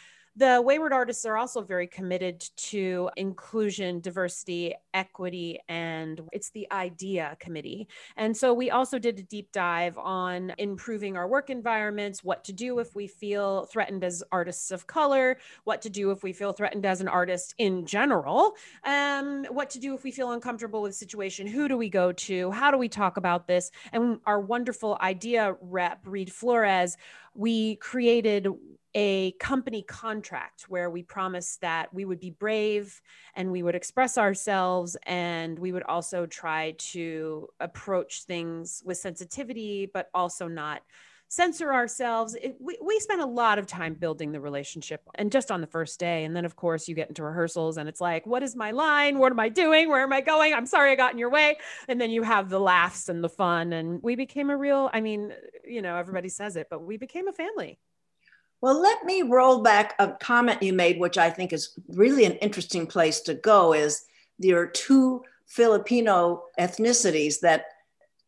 the 0.40 0.62
Wayward 0.64 0.94
artists 0.94 1.26
are 1.26 1.37
also 1.37 1.61
very 1.61 1.87
committed 1.87 2.40
to 2.56 3.11
inclusion, 3.18 4.00
diversity, 4.00 4.75
equity, 4.94 5.59
and 5.68 6.23
it's 6.32 6.49
the 6.52 6.66
IDEA 6.73 7.37
committee. 7.38 7.87
And 8.16 8.35
so 8.35 8.54
we 8.54 8.70
also 8.70 8.99
did 8.99 9.18
a 9.18 9.23
deep 9.23 9.52
dive 9.52 9.99
on 9.99 10.54
improving 10.56 11.18
our 11.18 11.28
work 11.28 11.50
environments, 11.50 12.25
what 12.25 12.42
to 12.44 12.54
do 12.54 12.78
if 12.78 12.94
we 12.94 13.06
feel 13.06 13.66
threatened 13.66 14.02
as 14.02 14.23
artists 14.32 14.70
of 14.70 14.87
color, 14.87 15.37
what 15.64 15.82
to 15.82 15.90
do 15.90 16.11
if 16.11 16.23
we 16.23 16.32
feel 16.32 16.54
threatened 16.54 16.87
as 16.87 17.02
an 17.02 17.09
artist 17.09 17.54
in 17.59 17.85
general, 17.85 18.54
um, 18.85 19.44
what 19.50 19.68
to 19.68 19.78
do 19.78 19.92
if 19.94 20.04
we 20.04 20.11
feel 20.11 20.32
uncomfortable 20.32 20.80
with 20.80 20.94
situation, 20.94 21.47
who 21.47 21.68
do 21.68 21.76
we 21.76 21.90
go 21.90 22.12
to, 22.12 22.50
how 22.50 22.70
do 22.70 22.78
we 22.78 22.88
talk 22.88 23.18
about 23.18 23.47
this? 23.47 23.70
And 23.92 24.20
our 24.25 24.40
wonderful 24.40 24.97
IDEA 25.02 25.56
rep, 25.61 26.00
Reed 26.06 26.32
Flores, 26.32 26.97
we 27.35 27.76
created 27.76 28.49
a 28.94 29.32
company 29.32 29.82
contract 29.82 30.64
where 30.68 30.90
we 30.90 31.02
promised 31.02 31.61
that 31.61 31.92
we 31.94 32.04
would 32.04 32.20
be 32.20 32.30
brave 32.30 33.00
and 33.35 33.52
we 33.52 33.62
would 33.62 33.75
express 33.75 34.18
ourselves 34.18 34.97
and 35.04 35.59
we 35.59 35.73
would 35.73 35.85
also 35.85 36.26
try 36.26 36.75
to 36.78 37.49
approach 37.61 38.25
things 38.25 38.82
with 38.85 38.99
sensitivity 38.99 39.88
but 39.92 40.11
also 40.14 40.49
not 40.49 40.82
censor 41.28 41.73
ourselves. 41.73 42.35
It, 42.35 42.56
we, 42.59 42.76
we 42.82 42.99
spent 42.99 43.20
a 43.20 43.26
lot 43.26 43.61
of 43.61 43.68
time 43.68 43.94
building 43.94 44.32
the 44.32 44.40
relationship 44.40 45.09
and 45.14 45.30
just 45.30 45.52
on 45.52 45.61
the 45.61 45.66
first 45.68 46.00
day. 46.00 46.25
And 46.25 46.35
then 46.35 46.44
of 46.44 46.56
course 46.56 46.88
you 46.88 46.97
get 46.97 47.09
into 47.09 47.23
rehearsals 47.23 47.76
and 47.76 47.88
it's 47.88 48.00
like 48.00 48.26
what 48.26 48.42
is 48.42 48.56
my 48.56 48.73
line? 48.73 49.18
What 49.18 49.30
am 49.30 49.38
i 49.38 49.49
doing? 49.49 49.88
Where 49.88 50.02
am 50.02 50.12
i 50.12 50.20
going? 50.20 50.52
I'm 50.52 50.66
sorry 50.66 50.90
i 50.90 50.97
got 50.97 51.12
in 51.12 51.18
your 51.18 51.30
way. 51.30 51.56
And 51.87 52.00
then 52.00 52.11
you 52.11 52.25
have 52.25 52.50
the 52.50 52.59
laughs 52.59 53.09
and 53.09 53.23
the 53.23 53.28
fun 53.28 53.73
and 53.73 54.02
we 54.02 54.16
became 54.16 54.50
a 54.50 54.56
real 54.56 54.90
i 54.92 55.00
mean 55.00 55.32
you 55.64 55.82
know 55.82 55.97
everybody 55.97 56.28
says 56.28 56.56
it 56.56 56.66
but 56.68 56.82
we 56.82 56.97
became 56.97 57.28
a 57.28 57.32
family 57.32 57.78
well, 58.61 58.81
let 58.81 59.05
me 59.05 59.23
roll 59.23 59.62
back 59.62 59.95
a 59.99 60.09
comment 60.09 60.62
you 60.62 60.73
made, 60.73 60.99
which 60.99 61.17
I 61.19 61.31
think 61.31 61.52
is 61.52 61.79
really 61.88 62.25
an 62.25 62.35
interesting 62.35 62.87
place 62.87 63.21
to 63.21 63.35
go. 63.35 63.73
Is 63.73 64.05
there 64.38 64.59
are 64.59 64.67
two 64.67 65.23
Filipino 65.47 66.45
ethnicities 66.59 67.40
that 67.40 67.64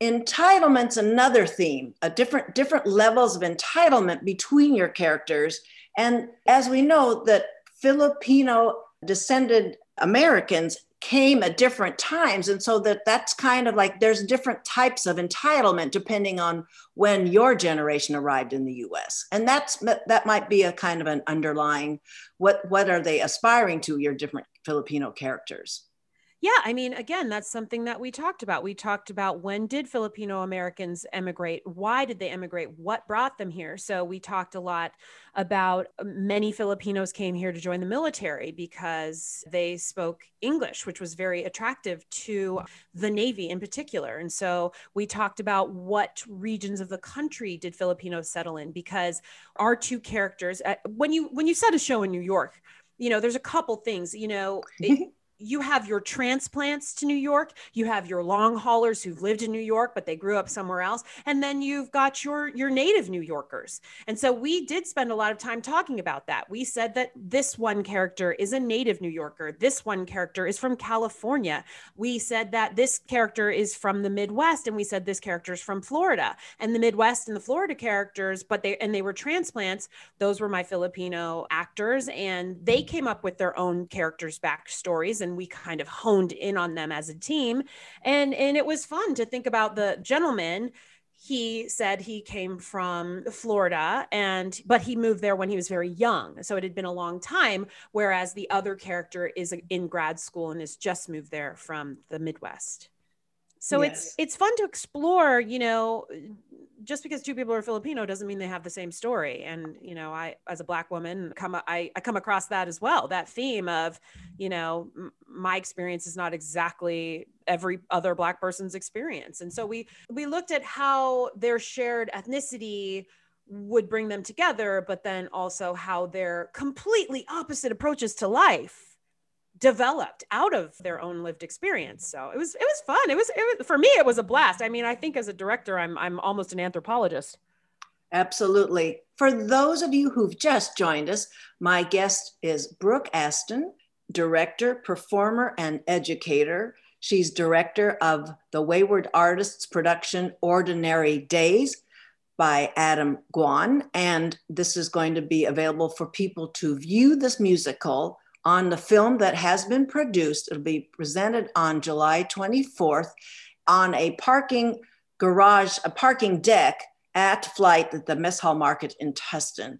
entitlement's 0.03 0.97
another 0.97 1.47
theme, 1.47 1.95
a 2.03 2.11
different 2.11 2.55
different 2.55 2.87
levels 2.87 3.37
of 3.37 3.43
entitlement 3.43 4.25
between 4.25 4.75
your 4.75 4.89
characters. 4.89 5.61
And 5.97 6.29
as 6.47 6.69
we 6.69 6.83
know, 6.83 7.23
that 7.25 7.45
Filipino 7.81 8.83
descended 9.05 9.77
Americans 9.99 10.79
came 11.03 11.43
at 11.43 11.57
different 11.57 11.99
times. 11.99 12.49
And 12.49 12.63
so 12.63 12.79
that 12.81 13.05
that's 13.05 13.35
kind 13.35 13.67
of 13.67 13.75
like 13.75 13.99
there's 13.99 14.23
different 14.23 14.65
types 14.65 15.05
of 15.05 15.17
entitlement 15.17 15.91
depending 15.91 16.39
on 16.39 16.65
when 16.95 17.27
your 17.27 17.55
generation 17.57 18.15
arrived 18.15 18.53
in 18.53 18.65
the 18.65 18.87
US 18.87 19.27
and 19.33 19.47
that's 19.47 19.77
that 20.07 20.27
might 20.27 20.49
be 20.49 20.63
a 20.63 20.73
kind 20.73 21.01
of 21.01 21.09
an 21.09 21.23
underlying 21.27 21.99
what 22.39 22.63
what 22.71 22.89
are 22.89 23.03
they 23.03 23.21
aspiring 23.21 23.81
to? 23.83 23.99
Your 23.99 24.15
different 24.15 24.47
Filipino 24.65 25.11
characters 25.11 25.85
yeah, 26.43 26.51
I 26.65 26.73
mean, 26.73 26.93
again, 26.95 27.29
that's 27.29 27.49
something 27.49 27.85
that 27.85 28.01
we 28.01 28.11
talked 28.11 28.43
about. 28.43 28.65
We 28.65 28.75
talked 28.75 29.11
about 29.11 29.43
when 29.43 29.69
did 29.69 29.89
Filipino 29.89 30.43
Americans 30.43 31.07
emigrate? 31.13 31.63
Why 31.65 32.05
did 32.05 32.19
they 32.19 32.31
emigrate? 32.31 32.77
What 32.77 33.07
brought 33.07 33.39
them 33.39 33.49
here? 33.49 33.77
So 33.77 34.03
we 34.03 34.19
talked 34.19 34.57
a 34.57 34.61
lot 34.61 34.91
about 35.37 35.87
uh, 36.01 36.05
many 36.05 36.51
Filipinos 36.51 37.13
came 37.13 37.37
here 37.37 37.53
to 37.53 37.61
join 37.61 37.79
the 37.79 37.87
military 37.87 38.51
because 38.51 39.45
they 39.53 39.77
spoke 39.77 40.25
English, 40.41 40.85
which 40.85 41.01
was 41.01 41.15
very 41.15 41.45
attractive 41.45 42.05
to 42.11 42.63
the 42.93 43.09
Navy 43.09 43.49
in 43.49 43.61
particular. 43.61 44.19
And 44.19 44.31
so 44.31 44.73
we 44.95 45.07
talked 45.07 45.39
about 45.39 45.71
what 45.71 46.25
regions 46.29 46.81
of 46.81 46.89
the 46.89 46.99
country 46.99 47.57
did 47.57 47.77
Filipinos 47.77 48.29
settle 48.29 48.57
in 48.57 48.73
because 48.73 49.23
our 49.57 49.77
two 49.77 50.01
characters, 50.01 50.61
uh, 50.65 50.75
when 50.89 51.13
you 51.13 51.29
when 51.29 51.47
you 51.47 51.55
set 51.55 51.73
a 51.73 51.79
show 51.79 52.03
in 52.03 52.11
New 52.11 52.21
York, 52.21 52.61
you 52.99 53.11
know, 53.11 53.21
there's 53.21 53.37
a 53.37 53.41
couple 53.41 53.77
things, 53.77 54.13
you 54.13 54.27
know. 54.27 54.65
It, 54.81 55.11
you 55.39 55.61
have 55.61 55.87
your 55.89 56.01
transplants 56.01 56.95
to 56.95 57.07
New 57.07 57.17
York, 57.17 57.53
you 57.73 57.87
have 57.87 58.09
your 58.09 58.23
long 58.23 58.57
haulers 58.57 59.03
who've 59.03 59.23
lived 59.23 59.43
in 59.43 59.53
New 59.53 59.59
York 59.59 59.93
but 59.95 60.07
they 60.07 60.17
grew 60.17 60.37
up 60.37 60.49
somewhere 60.49 60.81
else, 60.81 61.03
and 61.27 61.43
then 61.43 61.63
you've 61.63 61.91
got 61.91 62.25
your 62.25 62.49
your 62.49 62.71
native 62.71 63.11
New 63.11 63.21
Yorkers. 63.21 63.81
And 64.07 64.19
so 64.19 64.33
we 64.33 64.67
did 64.67 64.87
spend 64.87 65.11
a 65.11 65.15
lot 65.15 65.33
of 65.33 65.39
time 65.39 65.63
talking 65.63 66.01
about 66.01 66.27
that. 66.27 66.49
We 66.51 66.65
said 66.65 66.95
that 66.95 67.13
this 67.17 67.59
one 67.59 67.83
character 67.83 68.33
is 68.33 68.53
a 68.53 68.61
native 68.61 69.01
New 69.01 69.09
Yorker, 69.09 69.53
this 69.53 69.85
one 69.85 70.07
character 70.07 70.47
is 70.47 70.59
from 70.59 70.77
California. 70.77 71.65
We 71.97 72.19
said 72.19 72.53
that 72.53 72.77
this 72.77 72.99
character 72.99 73.51
is 73.51 73.75
from 73.75 74.03
the 74.03 74.11
Midwest 74.11 74.67
and 74.67 74.77
we 74.77 74.85
said 74.85 75.05
this 75.05 75.21
character 75.21 75.53
is 75.53 75.63
from 75.63 75.83
Florida. 75.83 76.37
And 76.59 76.75
the 76.75 76.79
Midwest 76.79 77.29
and 77.29 77.37
the 77.37 77.41
Florida 77.41 77.75
characters, 77.75 78.43
but 78.43 78.63
they 78.63 78.77
and 78.79 78.95
they 78.95 79.03
were 79.03 79.13
transplants, 79.13 79.89
those 80.19 80.41
were 80.41 80.49
my 80.49 80.63
Filipino 80.63 81.47
actors 81.51 82.09
and 82.09 82.57
they 82.63 82.83
came 82.83 83.07
up 83.07 83.25
with 83.25 83.39
their 83.39 83.57
own 83.59 83.87
characters 83.87 84.39
backstories 84.39 85.21
and 85.21 85.32
and 85.33 85.39
we 85.39 85.47
kind 85.47 85.81
of 85.81 85.89
honed 85.89 86.33
in 86.33 86.59
on 86.59 86.75
them 86.75 86.93
as 86.93 87.09
a 87.09 87.15
team. 87.15 87.63
And 88.05 88.35
and 88.35 88.57
it 88.57 88.67
was 88.67 88.85
fun 88.85 89.15
to 89.15 89.25
think 89.25 89.47
about 89.47 89.75
the 89.77 89.99
gentleman. 90.03 90.73
He 91.13 91.69
said 91.69 92.01
he 92.01 92.21
came 92.21 92.59
from 92.59 93.25
Florida 93.31 94.07
and 94.13 94.61
but 94.67 94.83
he 94.83 94.97
moved 94.97 95.23
there 95.23 95.37
when 95.37 95.49
he 95.49 95.57
was 95.57 95.69
very 95.69 95.89
young. 95.89 96.43
So 96.43 96.57
it 96.57 96.65
had 96.65 96.75
been 96.75 96.85
a 96.85 96.93
long 96.93 97.19
time 97.21 97.67
whereas 97.93 98.35
the 98.35 98.51
other 98.51 98.77
character 98.77 99.27
is 99.27 99.55
in 99.71 99.89
grad 99.89 100.21
school 100.21 100.51
and 100.51 100.61
has 100.61 100.77
just 100.77 101.09
moved 101.09 101.31
there 101.31 101.57
from 101.57 101.99
the 102.11 102.19
Midwest 102.19 102.89
so 103.63 103.81
yes. 103.81 103.93
it's 103.93 104.15
it's 104.19 104.37
fun 104.37 104.55
to 104.57 104.65
explore 104.65 105.41
you 105.41 105.59
know 105.59 106.05
just 106.83 107.05
because 107.05 107.23
two 107.23 107.35
people 107.35 107.55
are 107.55 107.63
filipino 107.63 108.05
doesn't 108.05 108.27
mean 108.27 108.39
they 108.39 108.49
have 108.49 108.65
the 108.65 108.71
same 108.71 108.91
story 108.91 109.45
and 109.45 109.77
you 109.81 109.95
know 109.95 110.13
i 110.13 110.35
as 110.49 110.59
a 110.59 110.65
black 110.65 110.91
woman 110.91 111.33
come 111.37 111.55
i, 111.55 111.91
I 111.95 112.01
come 112.01 112.17
across 112.17 112.49
that 112.49 112.67
as 112.67 112.81
well 112.81 113.07
that 113.09 113.29
theme 113.29 113.69
of 113.69 114.01
you 114.37 114.49
know 114.49 114.91
m- 114.97 115.13
my 115.29 115.57
experience 115.57 116.09
is 116.09 116.17
not 116.17 116.35
exactly 116.35 117.29
every 117.47 117.79
other 117.89 118.17
black 118.17 118.41
person's 118.41 118.75
experience 118.75 119.41
and 119.41 119.53
so 119.53 119.65
we 119.65 119.87
we 120.11 120.27
looked 120.27 120.51
at 120.51 120.65
how 120.65 121.31
their 121.37 121.61
shared 121.61 122.11
ethnicity 122.15 123.07
would 123.47 123.89
bring 123.89 124.09
them 124.09 124.25
together 124.25 124.85
but 124.89 125.05
then 125.05 125.29
also 125.33 125.73
how 125.73 126.07
their 126.07 126.51
completely 126.53 127.25
opposite 127.31 127.71
approaches 127.71 128.15
to 128.17 128.27
life 128.27 128.92
developed 129.63 130.25
out 130.33 130.55
of 130.55 130.77
their 130.79 131.01
own 131.01 131.23
lived 131.23 131.45
experience. 131.45 132.07
So 132.07 132.31
it 132.35 132.37
was 132.37 132.57
it 132.57 132.61
was 132.61 132.83
fun. 132.85 133.09
It 133.09 133.17
was 133.17 133.31
it 133.31 133.59
was 133.59 133.67
for 133.67 133.79
me 133.79 133.89
it 133.97 134.05
was 134.05 134.19
a 134.19 134.23
blast. 134.23 134.61
I 134.61 134.69
mean, 134.69 134.85
I 134.85 134.97
think 134.97 135.17
as 135.17 135.29
a 135.29 135.33
director 135.33 135.79
I'm 135.79 135.97
I'm 135.97 136.19
almost 136.21 136.53
an 136.53 136.61
anthropologist. 136.61 137.39
Absolutely. 138.11 138.99
For 139.17 139.33
those 139.33 139.81
of 139.81 139.95
you 139.95 140.11
who've 140.11 140.37
just 140.37 140.77
joined 140.77 141.09
us, 141.09 141.29
my 141.61 141.85
guest 141.85 142.35
is 142.43 142.67
Brooke 142.67 143.09
Aston, 143.15 143.73
director, 144.11 144.75
performer 144.75 145.55
and 145.57 145.81
educator. 145.87 146.75
She's 146.99 147.31
director 147.31 147.93
of 148.03 148.35
the 148.51 148.61
Wayward 148.61 149.09
Artists 149.15 149.65
production 149.65 150.35
Ordinary 150.41 151.19
Days 151.19 151.83
by 152.37 152.73
Adam 152.77 153.19
Gwon 153.33 153.85
and 153.95 154.37
this 154.49 154.77
is 154.77 154.89
going 154.89 155.15
to 155.15 155.23
be 155.23 155.45
available 155.45 155.91
for 155.91 156.07
people 156.07 156.49
to 156.49 156.79
view 156.79 157.15
this 157.15 157.39
musical 157.39 158.19
on 158.45 158.71
the 158.71 158.77
film 158.77 159.19
that 159.19 159.35
has 159.35 159.65
been 159.65 159.87
produced. 159.87 160.49
It'll 160.51 160.63
be 160.63 160.91
presented 160.93 161.51
on 161.55 161.81
July 161.81 162.25
24th 162.25 163.11
on 163.67 163.95
a 163.95 164.13
parking 164.13 164.81
garage, 165.19 165.79
a 165.85 165.91
parking 165.91 166.41
deck 166.41 166.83
at 167.15 167.45
Flight 167.45 167.95
at 167.95 168.07
the 168.07 168.17
Mess 168.17 168.41
Hall 168.41 168.55
Market 168.55 168.95
in 168.99 169.13
Tustin 169.13 169.79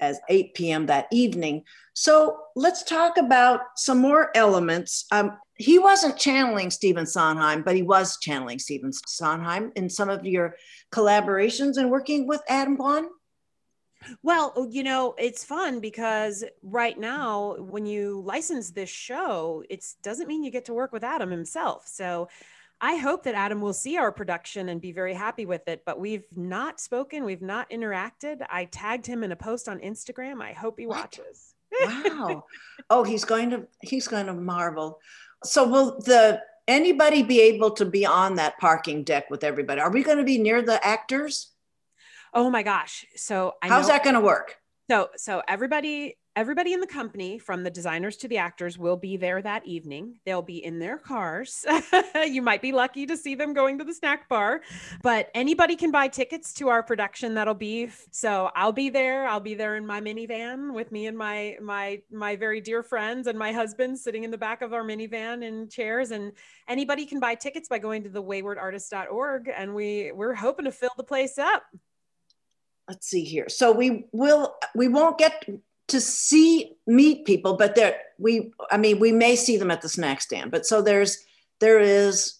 at 0.00 0.16
8 0.28 0.54
p.m. 0.54 0.86
that 0.86 1.06
evening. 1.10 1.64
So 1.94 2.38
let's 2.54 2.82
talk 2.82 3.16
about 3.16 3.60
some 3.76 3.98
more 3.98 4.30
elements. 4.36 5.06
Um, 5.10 5.38
he 5.56 5.78
wasn't 5.78 6.18
channeling 6.18 6.70
Stephen 6.70 7.06
Sondheim, 7.06 7.62
but 7.62 7.74
he 7.74 7.82
was 7.82 8.18
channeling 8.18 8.58
Stephen 8.58 8.92
Sondheim 8.92 9.72
in 9.74 9.88
some 9.88 10.10
of 10.10 10.26
your 10.26 10.56
collaborations 10.92 11.78
and 11.78 11.90
working 11.90 12.26
with 12.26 12.42
Adam 12.48 12.76
Gwon. 12.76 13.06
Well, 14.22 14.52
oh, 14.56 14.68
you 14.68 14.82
know, 14.82 15.14
it's 15.18 15.44
fun 15.44 15.80
because 15.80 16.44
right 16.62 16.98
now, 16.98 17.56
when 17.58 17.86
you 17.86 18.22
license 18.24 18.70
this 18.70 18.90
show, 18.90 19.64
it 19.68 19.84
doesn't 20.02 20.28
mean 20.28 20.44
you 20.44 20.50
get 20.50 20.66
to 20.66 20.74
work 20.74 20.92
with 20.92 21.04
Adam 21.04 21.30
himself. 21.30 21.86
So 21.86 22.28
I 22.80 22.96
hope 22.96 23.22
that 23.24 23.34
Adam 23.34 23.60
will 23.60 23.72
see 23.72 23.96
our 23.96 24.12
production 24.12 24.68
and 24.68 24.80
be 24.80 24.92
very 24.92 25.14
happy 25.14 25.46
with 25.46 25.66
it, 25.66 25.82
but 25.86 25.98
we've 25.98 26.26
not 26.36 26.78
spoken, 26.78 27.24
we've 27.24 27.42
not 27.42 27.70
interacted. 27.70 28.44
I 28.50 28.66
tagged 28.66 29.06
him 29.06 29.24
in 29.24 29.32
a 29.32 29.36
post 29.36 29.68
on 29.68 29.80
Instagram. 29.80 30.42
I 30.42 30.52
hope 30.52 30.78
he 30.78 30.86
watches. 30.86 31.54
wow. 31.80 32.44
Oh, 32.90 33.02
he's 33.02 33.24
going 33.24 33.50
to 33.50 33.66
he's 33.82 34.06
going 34.06 34.26
to 34.26 34.34
marvel. 34.34 35.00
So 35.42 35.66
will 35.66 35.98
the 36.00 36.40
anybody 36.68 37.22
be 37.22 37.40
able 37.40 37.72
to 37.72 37.84
be 37.84 38.06
on 38.06 38.36
that 38.36 38.58
parking 38.58 39.02
deck 39.02 39.30
with 39.30 39.42
everybody? 39.42 39.80
Are 39.80 39.90
we 39.90 40.02
going 40.04 40.18
to 40.18 40.24
be 40.24 40.38
near 40.38 40.62
the 40.62 40.84
actors? 40.86 41.52
Oh 42.36 42.50
my 42.50 42.62
gosh. 42.62 43.06
So 43.16 43.54
I 43.62 43.68
How's 43.68 43.86
know, 43.88 43.94
that 43.94 44.04
going 44.04 44.14
to 44.14 44.20
work? 44.20 44.58
So 44.90 45.08
so 45.16 45.42
everybody 45.48 46.18
everybody 46.36 46.74
in 46.74 46.80
the 46.80 46.86
company 46.86 47.38
from 47.38 47.64
the 47.64 47.70
designers 47.70 48.14
to 48.18 48.28
the 48.28 48.36
actors 48.36 48.76
will 48.76 48.96
be 48.96 49.16
there 49.16 49.40
that 49.40 49.66
evening 49.66 50.18
they'll 50.26 50.42
be 50.42 50.62
in 50.62 50.78
their 50.78 50.98
cars 50.98 51.64
you 52.26 52.42
might 52.42 52.60
be 52.60 52.72
lucky 52.72 53.06
to 53.06 53.16
see 53.16 53.34
them 53.34 53.54
going 53.54 53.78
to 53.78 53.84
the 53.84 53.94
snack 53.94 54.28
bar 54.28 54.60
but 55.02 55.30
anybody 55.34 55.74
can 55.74 55.90
buy 55.90 56.06
tickets 56.06 56.52
to 56.52 56.68
our 56.68 56.82
production 56.82 57.32
that'll 57.32 57.54
be 57.54 57.88
so 58.10 58.50
i'll 58.54 58.70
be 58.70 58.90
there 58.90 59.26
i'll 59.26 59.40
be 59.40 59.54
there 59.54 59.76
in 59.76 59.86
my 59.86 59.98
minivan 59.98 60.74
with 60.74 60.92
me 60.92 61.06
and 61.06 61.16
my 61.16 61.56
my 61.62 61.98
my 62.12 62.36
very 62.36 62.60
dear 62.60 62.82
friends 62.82 63.26
and 63.26 63.38
my 63.38 63.50
husband 63.50 63.98
sitting 63.98 64.22
in 64.22 64.30
the 64.30 64.38
back 64.38 64.60
of 64.60 64.74
our 64.74 64.84
minivan 64.84 65.42
in 65.42 65.66
chairs 65.70 66.10
and 66.10 66.32
anybody 66.68 67.06
can 67.06 67.18
buy 67.18 67.34
tickets 67.34 67.66
by 67.66 67.78
going 67.78 68.02
to 68.02 68.10
the 68.10 68.22
waywardartist.org 68.22 69.50
and 69.56 69.74
we 69.74 70.12
we're 70.12 70.34
hoping 70.34 70.66
to 70.66 70.72
fill 70.72 70.90
the 70.98 71.02
place 71.02 71.38
up 71.38 71.62
let's 72.88 73.08
see 73.08 73.24
here. 73.24 73.48
So 73.48 73.72
we 73.72 74.06
will 74.12 74.54
we 74.74 74.88
won't 74.88 75.18
get 75.18 75.44
to 75.88 76.00
see 76.00 76.72
meet 76.86 77.24
people 77.24 77.56
but 77.56 77.74
there 77.74 77.96
we 78.18 78.50
i 78.70 78.76
mean 78.76 78.98
we 78.98 79.12
may 79.12 79.36
see 79.36 79.56
them 79.56 79.70
at 79.70 79.82
the 79.82 79.88
snack 79.88 80.20
stand 80.20 80.50
but 80.50 80.66
so 80.66 80.82
there's 80.82 81.24
there 81.60 81.78
is 81.78 82.38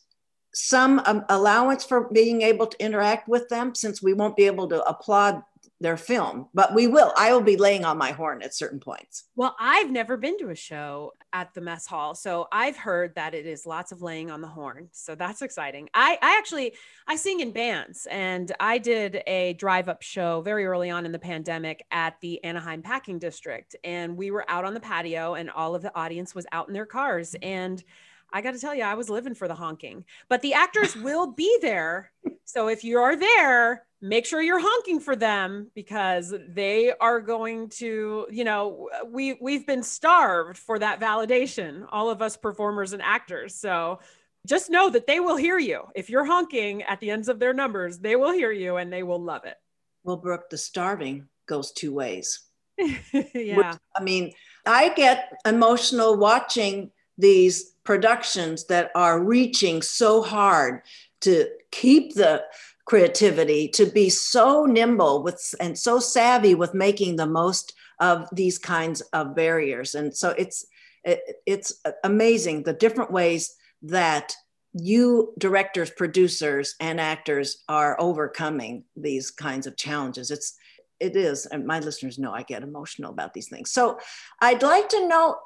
some 0.52 1.00
um, 1.04 1.24
allowance 1.28 1.84
for 1.84 2.08
being 2.12 2.42
able 2.42 2.66
to 2.66 2.82
interact 2.84 3.28
with 3.28 3.48
them 3.48 3.74
since 3.74 4.02
we 4.02 4.14
won't 4.14 4.36
be 4.36 4.46
able 4.46 4.68
to 4.68 4.82
applaud 4.84 5.42
their 5.80 5.96
film, 5.96 6.48
but 6.54 6.74
we 6.74 6.86
will. 6.86 7.12
I 7.16 7.32
will 7.32 7.42
be 7.42 7.56
laying 7.56 7.84
on 7.84 7.98
my 7.98 8.12
horn 8.12 8.40
at 8.42 8.54
certain 8.54 8.80
points. 8.80 9.24
Well, 9.34 9.54
I've 9.60 9.90
never 9.90 10.16
been 10.16 10.38
to 10.38 10.48
a 10.48 10.54
show 10.54 11.12
at 11.32 11.52
the 11.52 11.60
mess 11.60 11.86
hall, 11.86 12.14
so 12.14 12.48
I've 12.50 12.76
heard 12.76 13.14
that 13.16 13.34
it 13.34 13.44
is 13.44 13.66
lots 13.66 13.92
of 13.92 14.00
laying 14.00 14.30
on 14.30 14.40
the 14.40 14.48
horn. 14.48 14.88
So 14.92 15.14
that's 15.14 15.42
exciting. 15.42 15.90
I, 15.92 16.18
I 16.22 16.38
actually 16.38 16.72
I 17.06 17.16
sing 17.16 17.40
in 17.40 17.52
bands, 17.52 18.06
and 18.10 18.50
I 18.58 18.78
did 18.78 19.22
a 19.26 19.52
drive 19.54 19.88
up 19.88 20.02
show 20.02 20.40
very 20.40 20.64
early 20.64 20.88
on 20.88 21.04
in 21.04 21.12
the 21.12 21.18
pandemic 21.18 21.84
at 21.90 22.14
the 22.22 22.42
Anaheim 22.42 22.80
Packing 22.80 23.18
District, 23.18 23.76
and 23.84 24.16
we 24.16 24.30
were 24.30 24.50
out 24.50 24.64
on 24.64 24.72
the 24.72 24.80
patio, 24.80 25.34
and 25.34 25.50
all 25.50 25.74
of 25.74 25.82
the 25.82 25.94
audience 25.94 26.34
was 26.34 26.46
out 26.52 26.68
in 26.68 26.74
their 26.74 26.86
cars, 26.86 27.36
and 27.42 27.84
I 28.32 28.40
got 28.40 28.54
to 28.54 28.58
tell 28.58 28.74
you, 28.74 28.82
I 28.82 28.94
was 28.94 29.08
living 29.08 29.34
for 29.34 29.46
the 29.46 29.54
honking, 29.54 30.04
but 30.28 30.42
the 30.42 30.54
actors 30.54 30.96
will 30.96 31.32
be 31.32 31.58
there. 31.62 32.10
So 32.44 32.68
if 32.68 32.82
you 32.82 32.98
are 32.98 33.14
there, 33.14 33.85
make 34.00 34.26
sure 34.26 34.42
you're 34.42 34.60
honking 34.60 35.00
for 35.00 35.16
them 35.16 35.70
because 35.74 36.34
they 36.48 36.92
are 37.00 37.20
going 37.20 37.68
to, 37.70 38.26
you 38.30 38.44
know, 38.44 38.88
we 39.06 39.38
we've 39.40 39.66
been 39.66 39.82
starved 39.82 40.58
for 40.58 40.78
that 40.78 41.00
validation, 41.00 41.86
all 41.90 42.10
of 42.10 42.20
us 42.20 42.36
performers 42.36 42.92
and 42.92 43.02
actors. 43.02 43.54
So 43.54 44.00
just 44.46 44.70
know 44.70 44.90
that 44.90 45.06
they 45.06 45.20
will 45.20 45.36
hear 45.36 45.58
you. 45.58 45.82
If 45.94 46.08
you're 46.08 46.24
honking 46.24 46.82
at 46.82 47.00
the 47.00 47.10
ends 47.10 47.28
of 47.28 47.38
their 47.38 47.52
numbers, 47.52 47.98
they 47.98 48.16
will 48.16 48.32
hear 48.32 48.52
you 48.52 48.76
and 48.76 48.92
they 48.92 49.02
will 49.02 49.20
love 49.20 49.44
it. 49.44 49.56
Well, 50.04 50.16
Brooke, 50.16 50.50
the 50.50 50.58
starving 50.58 51.28
goes 51.46 51.72
two 51.72 51.92
ways. 51.92 52.40
yeah. 52.78 53.56
Which, 53.56 53.76
I 53.96 54.02
mean, 54.02 54.32
I 54.64 54.90
get 54.90 55.32
emotional 55.44 56.16
watching 56.16 56.90
these 57.18 57.72
productions 57.82 58.66
that 58.66 58.90
are 58.94 59.22
reaching 59.22 59.82
so 59.82 60.22
hard 60.22 60.82
to 61.22 61.48
keep 61.70 62.14
the 62.14 62.44
creativity 62.86 63.68
to 63.68 63.84
be 63.84 64.08
so 64.08 64.64
nimble 64.64 65.22
with 65.22 65.54
and 65.60 65.78
so 65.78 65.98
savvy 65.98 66.54
with 66.54 66.72
making 66.72 67.16
the 67.16 67.26
most 67.26 67.74
of 68.00 68.28
these 68.32 68.58
kinds 68.58 69.00
of 69.12 69.34
barriers. 69.34 69.94
And 69.94 70.16
so 70.16 70.30
it's 70.30 70.64
it, 71.04 71.20
it's 71.44 71.80
amazing 72.04 72.62
the 72.62 72.72
different 72.72 73.12
ways 73.12 73.54
that 73.82 74.34
you 74.72 75.32
directors 75.38 75.90
producers 75.90 76.74
and 76.80 77.00
actors 77.00 77.62
are 77.68 78.00
overcoming 78.00 78.84
these 78.96 79.30
kinds 79.30 79.66
of 79.66 79.76
challenges. 79.76 80.30
It's 80.30 80.56
it 80.98 81.14
is 81.14 81.44
and 81.46 81.66
my 81.66 81.78
listeners 81.78 82.18
know 82.18 82.32
i 82.32 82.42
get 82.42 82.62
emotional 82.62 83.10
about 83.10 83.34
these 83.34 83.48
things. 83.48 83.70
So 83.70 83.98
i'd 84.40 84.62
like 84.62 84.88
to 84.90 85.06
know 85.08 85.36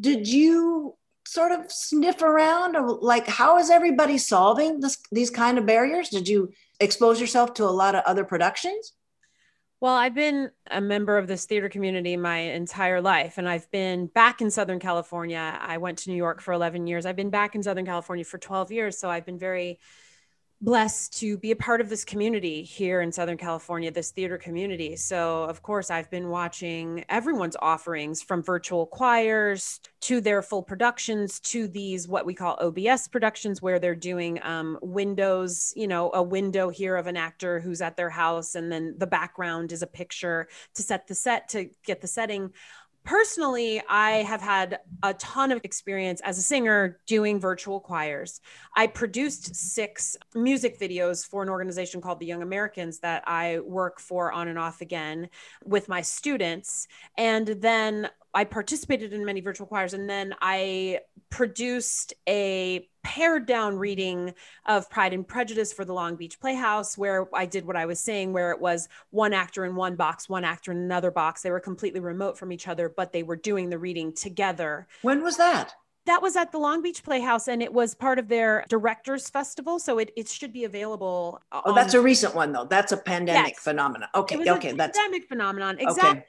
did 0.00 0.28
you 0.28 0.94
sort 1.28 1.52
of 1.52 1.70
sniff 1.70 2.22
around 2.22 2.74
like 3.02 3.26
how 3.26 3.58
is 3.58 3.68
everybody 3.68 4.16
solving 4.16 4.80
this, 4.80 4.96
these 5.12 5.28
kind 5.28 5.58
of 5.58 5.66
barriers? 5.66 6.08
Did 6.08 6.26
you 6.26 6.50
expose 6.80 7.20
yourself 7.20 7.54
to 7.54 7.64
a 7.64 7.70
lot 7.70 7.94
of 7.94 8.02
other 8.04 8.24
productions? 8.24 8.92
Well 9.80 9.94
i've 9.94 10.14
been 10.14 10.50
a 10.70 10.80
member 10.80 11.18
of 11.18 11.28
this 11.28 11.44
theater 11.44 11.68
community 11.68 12.16
my 12.16 12.38
entire 12.38 13.00
life 13.00 13.38
and 13.38 13.48
i've 13.48 13.70
been 13.70 14.06
back 14.06 14.40
in 14.40 14.50
southern 14.50 14.80
california. 14.80 15.56
I 15.60 15.78
went 15.78 15.98
to 15.98 16.10
new 16.10 16.16
york 16.16 16.40
for 16.40 16.52
11 16.52 16.86
years. 16.86 17.06
I've 17.06 17.16
been 17.16 17.30
back 17.30 17.54
in 17.54 17.62
southern 17.62 17.86
california 17.86 18.24
for 18.24 18.38
12 18.38 18.72
years 18.72 18.98
so 18.98 19.08
i've 19.08 19.24
been 19.24 19.38
very 19.38 19.78
blessed 20.60 21.16
to 21.20 21.38
be 21.38 21.52
a 21.52 21.56
part 21.56 21.80
of 21.80 21.88
this 21.88 22.04
community 22.04 22.62
here 22.62 23.00
in 23.00 23.12
Southern 23.12 23.36
California, 23.36 23.90
this 23.90 24.10
theater 24.10 24.36
community. 24.36 24.96
So, 24.96 25.44
of 25.44 25.62
course, 25.62 25.90
I've 25.90 26.10
been 26.10 26.30
watching 26.30 27.04
everyone's 27.08 27.56
offerings 27.62 28.22
from 28.22 28.42
virtual 28.42 28.86
choirs 28.86 29.80
to 30.00 30.20
their 30.20 30.42
full 30.42 30.62
productions 30.62 31.38
to 31.40 31.68
these 31.68 32.08
what 32.08 32.26
we 32.26 32.34
call 32.34 32.58
OBS 32.60 33.06
productions, 33.06 33.62
where 33.62 33.78
they're 33.78 33.94
doing 33.94 34.40
um, 34.42 34.78
windows, 34.82 35.72
you 35.76 35.86
know, 35.86 36.10
a 36.14 36.22
window 36.22 36.70
here 36.70 36.96
of 36.96 37.06
an 37.06 37.16
actor 37.16 37.60
who's 37.60 37.80
at 37.80 37.96
their 37.96 38.10
house, 38.10 38.56
and 38.56 38.70
then 38.70 38.96
the 38.98 39.06
background 39.06 39.70
is 39.70 39.82
a 39.82 39.86
picture 39.86 40.48
to 40.74 40.82
set 40.82 41.06
the 41.06 41.14
set 41.14 41.48
to 41.50 41.70
get 41.84 42.00
the 42.00 42.08
setting 42.08 42.50
personally, 43.08 43.80
I 43.88 44.22
have 44.24 44.42
had 44.42 44.80
a 45.02 45.14
ton 45.14 45.50
of 45.50 45.62
experience 45.64 46.20
as 46.20 46.36
a 46.36 46.42
singer 46.42 47.00
doing 47.06 47.40
virtual 47.40 47.80
choirs. 47.80 48.42
I 48.76 48.86
produced 48.86 49.56
six 49.56 50.14
music 50.34 50.78
videos 50.78 51.26
for 51.26 51.42
an 51.42 51.48
organization 51.48 52.02
called 52.02 52.20
the 52.20 52.26
Young 52.26 52.42
Americans 52.42 52.98
that 52.98 53.22
I 53.26 53.60
work 53.60 53.98
for 53.98 54.30
on 54.30 54.48
and 54.48 54.58
off 54.58 54.82
again 54.82 55.30
with 55.64 55.88
my 55.88 56.02
students. 56.02 56.86
And 57.16 57.46
then 57.46 58.10
I 58.38 58.44
participated 58.44 59.12
in 59.12 59.24
many 59.24 59.40
virtual 59.40 59.66
choirs 59.66 59.94
and 59.94 60.08
then 60.08 60.32
I 60.40 61.00
produced 61.28 62.14
a 62.28 62.88
pared 63.02 63.46
down 63.46 63.76
reading 63.76 64.32
of 64.64 64.88
Pride 64.88 65.12
and 65.12 65.26
Prejudice 65.26 65.72
for 65.72 65.84
the 65.84 65.92
Long 65.92 66.14
Beach 66.14 66.38
Playhouse, 66.38 66.96
where 66.96 67.26
I 67.34 67.46
did 67.46 67.66
what 67.66 67.74
I 67.74 67.86
was 67.86 67.98
saying, 67.98 68.32
where 68.32 68.52
it 68.52 68.60
was 68.60 68.88
one 69.10 69.32
actor 69.32 69.64
in 69.64 69.74
one 69.74 69.96
box, 69.96 70.28
one 70.28 70.44
actor 70.44 70.70
in 70.70 70.78
another 70.78 71.10
box. 71.10 71.42
They 71.42 71.50
were 71.50 71.58
completely 71.58 71.98
remote 71.98 72.38
from 72.38 72.52
each 72.52 72.68
other, 72.68 72.88
but 72.88 73.12
they 73.12 73.24
were 73.24 73.34
doing 73.34 73.70
the 73.70 73.78
reading 73.78 74.12
together. 74.12 74.86
When 75.02 75.24
was 75.24 75.36
that? 75.38 75.74
That 76.06 76.22
was 76.22 76.36
at 76.36 76.52
the 76.52 76.58
Long 76.58 76.80
Beach 76.80 77.02
Playhouse 77.02 77.48
and 77.48 77.60
it 77.60 77.72
was 77.72 77.96
part 77.96 78.20
of 78.20 78.28
their 78.28 78.64
directors 78.68 79.28
festival. 79.28 79.80
So 79.80 79.98
it, 79.98 80.12
it 80.16 80.28
should 80.28 80.52
be 80.52 80.62
available. 80.62 81.42
Oh, 81.50 81.74
that's 81.74 81.94
a 81.94 82.00
recent 82.00 82.36
one 82.36 82.52
though. 82.52 82.66
That's 82.66 82.92
a 82.92 82.98
pandemic 82.98 83.54
yes. 83.54 83.58
phenomenon. 83.58 84.08
Okay. 84.14 84.48
Okay. 84.48 84.72
that's 84.74 84.96
pandemic 84.96 85.28
phenomenon. 85.28 85.76
Exactly. 85.80 86.10
Okay. 86.10 86.24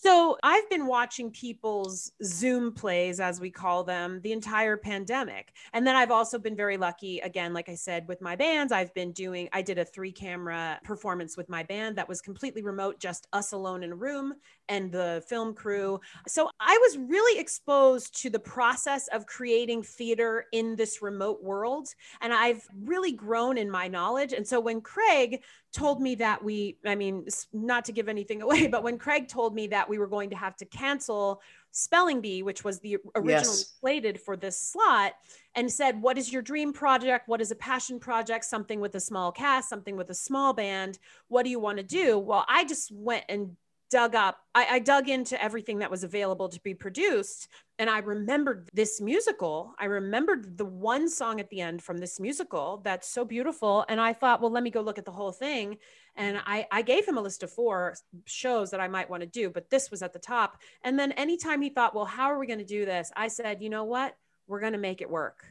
So 0.00 0.38
I've 0.44 0.70
been 0.70 0.86
watching 0.86 1.32
people's 1.32 2.12
Zoom 2.22 2.72
plays, 2.72 3.18
as 3.18 3.40
we 3.40 3.50
call 3.50 3.82
them, 3.82 4.20
the 4.22 4.30
entire 4.30 4.76
pandemic. 4.76 5.52
And 5.72 5.84
then 5.84 5.96
I've 5.96 6.12
also 6.12 6.38
been 6.38 6.54
very 6.54 6.76
lucky, 6.76 7.18
again, 7.18 7.52
like 7.52 7.68
I 7.68 7.74
said, 7.74 8.06
with 8.06 8.20
my 8.20 8.36
bands. 8.36 8.72
I've 8.72 8.94
been 8.94 9.10
doing, 9.10 9.48
I 9.52 9.60
did 9.60 9.76
a 9.76 9.84
three 9.84 10.12
camera 10.12 10.78
performance 10.84 11.36
with 11.36 11.48
my 11.48 11.64
band 11.64 11.96
that 11.96 12.08
was 12.08 12.20
completely 12.20 12.62
remote, 12.62 13.00
just 13.00 13.26
us 13.32 13.50
alone 13.50 13.82
in 13.82 13.90
a 13.90 13.96
room 13.96 14.34
and 14.68 14.92
the 14.92 15.22
film 15.26 15.54
crew. 15.54 16.00
So 16.26 16.50
I 16.60 16.78
was 16.82 16.98
really 16.98 17.40
exposed 17.40 18.20
to 18.22 18.30
the 18.30 18.38
process 18.38 19.08
of 19.08 19.26
creating 19.26 19.82
theater 19.82 20.46
in 20.52 20.76
this 20.76 21.02
remote 21.02 21.42
world. 21.42 21.88
And 22.20 22.32
I've 22.32 22.66
really 22.84 23.12
grown 23.12 23.58
in 23.58 23.70
my 23.70 23.88
knowledge. 23.88 24.32
And 24.32 24.46
so 24.46 24.60
when 24.60 24.80
Craig 24.80 25.42
told 25.72 26.00
me 26.00 26.14
that 26.16 26.42
we, 26.42 26.78
I 26.86 26.94
mean, 26.94 27.26
not 27.52 27.84
to 27.86 27.92
give 27.92 28.08
anything 28.08 28.42
away, 28.48 28.66
but 28.66 28.82
when 28.82 28.98
Craig 28.98 29.28
told 29.28 29.54
me 29.54 29.68
that 29.68 29.88
we 29.88 29.98
were 29.98 30.06
going 30.06 30.30
to 30.30 30.36
have 30.36 30.56
to 30.56 30.64
cancel 30.64 31.40
Spelling 31.70 32.20
Bee, 32.20 32.42
which 32.42 32.64
was 32.64 32.80
the 32.80 32.96
original 33.14 33.54
yes. 33.54 33.74
slated 33.78 34.20
for 34.20 34.36
this 34.36 34.58
slot, 34.58 35.12
and 35.54 35.70
said, 35.70 36.00
What 36.00 36.16
is 36.16 36.32
your 36.32 36.42
dream 36.42 36.72
project? 36.72 37.28
What 37.28 37.40
is 37.40 37.50
a 37.50 37.56
passion 37.56 38.00
project? 38.00 38.44
Something 38.44 38.80
with 38.80 38.94
a 38.94 39.00
small 39.00 39.32
cast, 39.32 39.68
something 39.68 39.96
with 39.96 40.08
a 40.10 40.14
small 40.14 40.52
band. 40.52 40.98
What 41.28 41.44
do 41.44 41.50
you 41.50 41.60
want 41.60 41.78
to 41.78 41.84
do? 41.84 42.18
Well, 42.18 42.44
I 42.48 42.64
just 42.64 42.90
went 42.90 43.24
and 43.28 43.56
dug 43.90 44.14
up 44.14 44.38
I, 44.54 44.66
I, 44.72 44.78
dug 44.80 45.08
into 45.08 45.42
everything 45.42 45.78
that 45.78 45.90
was 45.90 46.04
available 46.04 46.48
to 46.48 46.60
be 46.60 46.74
produced. 46.74 47.48
And 47.78 47.88
i 47.88 47.98
remembered 47.98 48.68
this 48.72 49.00
musical. 49.00 49.74
I 49.78 49.86
remembered 49.86 50.58
the 50.58 50.64
one 50.64 51.08
song 51.08 51.40
at 51.40 51.48
the 51.50 51.60
end 51.60 51.82
from 51.82 51.98
this 51.98 52.18
musical 52.18 52.80
that's 52.84 53.08
so 53.08 53.24
beautiful. 53.24 53.84
And 53.88 54.00
i 54.00 54.12
thought 54.12 54.40
well 54.40 54.50
let 54.50 54.62
me 54.62 54.70
go 54.70 54.80
look 54.80 54.98
at 54.98 55.04
the 55.04 55.12
whole 55.12 55.32
thing. 55.32 55.78
And 56.16 56.38
i 56.46 56.66
i 56.70 56.82
gave 56.82 57.06
him 57.06 57.18
a 57.18 57.22
list 57.22 57.42
of 57.42 57.50
four 57.50 57.94
shows 58.24 58.70
that 58.70 58.80
i 58.80 58.88
might 58.88 59.10
want 59.10 59.22
to 59.22 59.28
do 59.28 59.50
but 59.50 59.70
this 59.70 59.90
was 59.90 60.02
at 60.02 60.12
the 60.12 60.18
top. 60.18 60.58
And 60.82 60.98
then 60.98 61.12
anytime 61.12 61.62
he 61.62 61.70
thought 61.70 61.94
well 61.94 62.04
how 62.04 62.26
are 62.26 62.38
we 62.38 62.46
going 62.46 62.58
to 62.58 62.64
do 62.64 62.84
this? 62.84 63.10
I 63.16 63.28
said 63.28 63.62
you 63.62 63.70
know 63.70 63.84
what? 63.84 64.16
We're 64.46 64.60
going 64.60 64.72
to 64.72 64.78
make 64.78 65.00
it 65.00 65.10
work. 65.10 65.44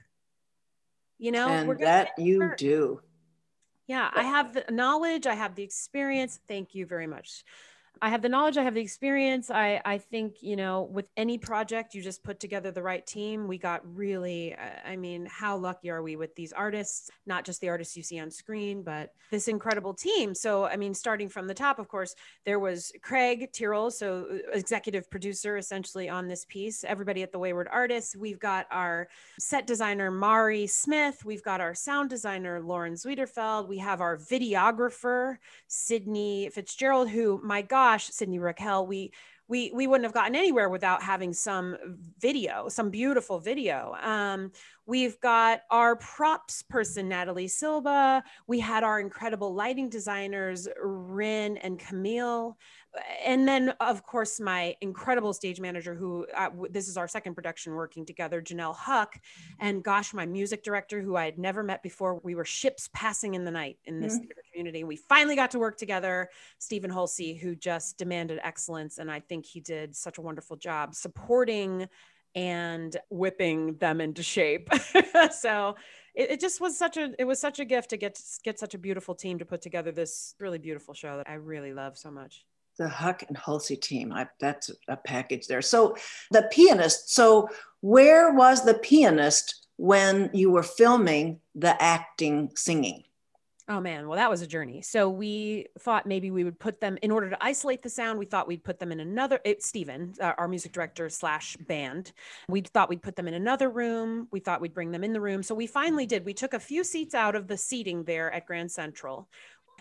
You 1.19 1.32
know, 1.32 1.47
and 1.47 1.80
that 1.80 2.10
you 2.19 2.52
do. 2.58 3.02
Yeah, 3.88 4.12
I 4.13 4.23
have 4.23 4.54
the 4.54 4.65
knowledge, 4.69 5.26
I 5.28 5.34
have 5.34 5.56
the 5.56 5.63
experience. 5.63 6.39
Thank 6.47 6.76
you 6.76 6.86
very 6.86 7.08
much. 7.08 7.43
I 8.01 8.10
have 8.10 8.21
the 8.21 8.29
knowledge, 8.29 8.57
I 8.57 8.63
have 8.63 8.73
the 8.73 8.81
experience. 8.81 9.49
I, 9.49 9.81
I 9.86 9.97
think, 9.97 10.41
you 10.41 10.55
know, 10.55 10.83
with 10.91 11.07
any 11.15 11.38
project, 11.38 11.93
you 11.93 12.01
just 12.01 12.23
put 12.23 12.39
together 12.39 12.71
the 12.71 12.83
right 12.83 13.05
team. 13.05 13.47
We 13.47 13.57
got 13.57 13.81
really, 13.95 14.55
I 14.86 14.95
mean, 14.95 15.25
how 15.25 15.57
lucky 15.57 15.89
are 15.89 16.01
we 16.01 16.15
with 16.15 16.36
these 16.36 16.53
artists? 16.53 17.10
Not 17.25 17.45
just 17.45 17.62
the 17.62 17.69
artists 17.69 17.95
you 17.95 18.03
see 18.03 18.19
on 18.19 18.29
screen, 18.29 18.83
but 18.83 19.13
this 19.31 19.47
incredible 19.47 19.93
team. 19.93 20.36
So, 20.36 20.65
I 20.65 20.75
mean, 20.75 20.93
starting 20.93 21.29
from 21.29 21.47
the 21.47 21.53
top, 21.53 21.79
of 21.79 21.88
course, 21.88 22.13
there 22.45 22.60
was 22.60 22.91
Craig 23.01 23.49
Tyrrell, 23.53 23.89
so 23.91 24.27
uh, 24.31 24.57
executive 24.57 25.10
producer 25.10 25.57
essentially 25.57 26.10
on 26.10 26.27
this 26.27 26.45
piece, 26.45 26.83
everybody 26.83 27.23
at 27.23 27.31
the 27.31 27.39
Wayward 27.39 27.67
Artists. 27.71 28.15
We've 28.15 28.39
got 28.39 28.67
our 28.71 29.07
set 29.39 29.65
designer, 29.65 30.12
Mari 30.12 30.67
Smith. 30.67 31.23
We've 31.25 31.43
got 31.43 31.62
our 31.62 31.73
sound 31.73 32.10
designer, 32.10 32.62
Lauren 32.62 32.93
Zwiederfeld. 32.93 33.67
We 33.67 33.77
have 33.79 34.01
our 34.01 34.17
videographer, 34.17 35.38
Sydney 35.67 36.49
Fitzgerald, 36.51 37.10
who, 37.10 37.41
my 37.43 37.62
God, 37.62 37.87
gosh, 37.88 38.10
Sydney 38.10 38.39
Raquel, 38.39 38.86
we 38.86 39.12
we 39.47 39.71
we 39.73 39.88
wouldn't 39.88 40.04
have 40.04 40.13
gotten 40.13 40.36
anywhere 40.36 40.67
without 40.67 41.02
having 41.02 41.32
some 41.32 41.78
video, 42.19 42.67
some 42.67 42.89
beautiful 42.89 43.39
video. 43.39 43.95
Um, 44.02 44.52
we've 44.86 45.17
got 45.21 45.62
our 45.71 45.95
props 45.95 46.63
person, 46.63 47.08
Natalie 47.08 47.47
Silva. 47.47 48.26
We 48.45 48.60
had 48.60 48.84
our 48.84 49.00
incredible 49.00 49.54
lighting 49.54 49.88
designers, 49.89 50.67
Rin 50.84 51.56
and 51.58 51.80
Camille 51.80 52.58
and 53.25 53.47
then 53.47 53.73
of 53.79 54.03
course 54.03 54.39
my 54.39 54.75
incredible 54.81 55.33
stage 55.33 55.60
manager 55.60 55.93
who 55.95 56.25
uh, 56.36 56.49
this 56.69 56.88
is 56.88 56.97
our 56.97 57.07
second 57.07 57.36
production 57.36 57.73
working 57.73 58.05
together 58.05 58.41
janelle 58.41 58.75
huck. 58.75 59.19
And 59.60 59.83
gosh 59.83 60.13
my 60.13 60.25
music 60.25 60.63
director 60.63 61.01
who 61.01 61.15
i 61.15 61.25
had 61.25 61.38
never 61.38 61.63
met 61.63 61.83
before. 61.83 62.19
We 62.23 62.36
were 62.36 62.45
ships 62.45 62.89
passing 62.93 63.33
in 63.33 63.45
the 63.45 63.51
night 63.51 63.77
in 63.86 63.99
this 63.99 64.17
mm-hmm. 64.17 64.27
community. 64.51 64.83
We 64.83 64.95
finally 64.95 65.36
got 65.36 65.51
to 65.51 65.60
work 65.60 65.77
together. 65.77 66.29
Stephen 66.60 66.91
holsey 66.91 67.39
who 67.39 67.55
just 67.55 67.97
demanded 67.97 68.39
excellence 68.43 68.97
and 68.97 69.12
i 69.12 69.19
think 69.19 69.45
he 69.45 69.60
did 69.60 69.95
such 69.95 70.17
a 70.17 70.21
wonderful 70.21 70.55
job 70.55 70.95
supporting 70.95 71.88
and 72.36 72.95
whipping 73.10 73.75
them 73.77 73.99
into 74.01 74.21
shape. 74.23 74.69
So 75.31 75.75
it, 76.17 76.31
it, 76.31 76.39
just 76.39 76.60
was 76.60 76.77
such 76.77 76.97
a 76.97 77.13
it 77.17 77.25
was 77.25 77.39
such 77.39 77.60
a 77.60 77.65
gift 77.65 77.91
to 77.91 77.97
get 77.97 78.15
to 78.15 78.21
get 78.43 78.60
such 78.60 78.73
a 78.73 78.77
beautiful 78.77 79.15
team 79.15 79.39
to 79.39 79.45
put 79.45 79.62
together 79.62 79.91
this 79.91 80.36
really 80.39 80.57
beautiful 80.57 80.93
show 80.93 81.17
that 81.17 81.29
i 81.29 81.36
really 81.36 81.73
love 81.73 81.97
so 81.97 82.12
much 82.12 82.45
the 82.78 82.88
Huck 82.90 83.24
and 83.28 83.38
Halsey 83.38 83.76
team. 83.76 84.13
I, 84.13 84.28
that's 84.40 84.72
a 84.88 84.98
package 84.98 85.48
there. 85.48 85.62
So 85.62 85.96
the 86.32 86.48
pianist. 86.52 87.13
So 87.13 87.50
where 87.82 88.34
was 88.34 88.63
the 88.63 88.76
pianist 88.76 89.68
when 89.78 90.30
you 90.34 90.52
were 90.52 90.63
filming 90.63 91.40
the 91.56 91.82
acting 91.82 92.52
singing? 92.56 93.04
Oh 93.70 93.82
man, 93.82 94.08
well 94.08 94.16
that 94.18 94.30
was 94.30 94.42
a 94.42 94.48
journey. 94.48 94.82
So 94.82 95.10
we 95.10 95.66
thought 95.80 96.06
maybe 96.06 96.32
we 96.32 96.46
would 96.46 96.58
put 96.58 96.80
them 96.80 96.98
in 97.02 97.12
order 97.12 97.30
to 97.30 97.44
isolate 97.44 97.82
the 97.82 97.90
sound. 97.90 98.18
We 98.18 98.26
thought 98.26 98.48
we'd 98.48 98.63
put 98.63 98.80
them 98.80 98.94
in 98.94 99.02
another. 99.02 99.42
It, 99.44 99.62
Stephen, 99.62 100.13
uh, 100.22 100.32
our 100.38 100.48
music 100.48 100.72
director 100.72 101.10
slash 101.10 101.58
band, 101.58 102.13
we 102.48 102.62
thought 102.62 102.88
we'd 102.88 103.02
put 103.02 103.18
them 103.18 103.28
in 103.28 103.34
another 103.34 103.70
room. 103.70 104.30
We 104.32 104.40
thought 104.40 104.62
we'd 104.62 104.74
bring 104.74 104.92
them 104.92 105.04
in 105.04 105.12
the 105.12 105.20
room. 105.20 105.44
So 105.44 105.54
we 105.54 105.68
finally 105.68 106.06
did. 106.06 106.24
We 106.24 106.34
took 106.34 106.54
a 106.54 106.62
few 106.62 106.86
seats 106.86 107.13
out 107.13 107.36
of 107.36 107.48
the 107.48 107.58
seating 107.58 108.06
there 108.06 108.32
at 108.32 108.46
Grand 108.46 108.72
Central 108.72 109.28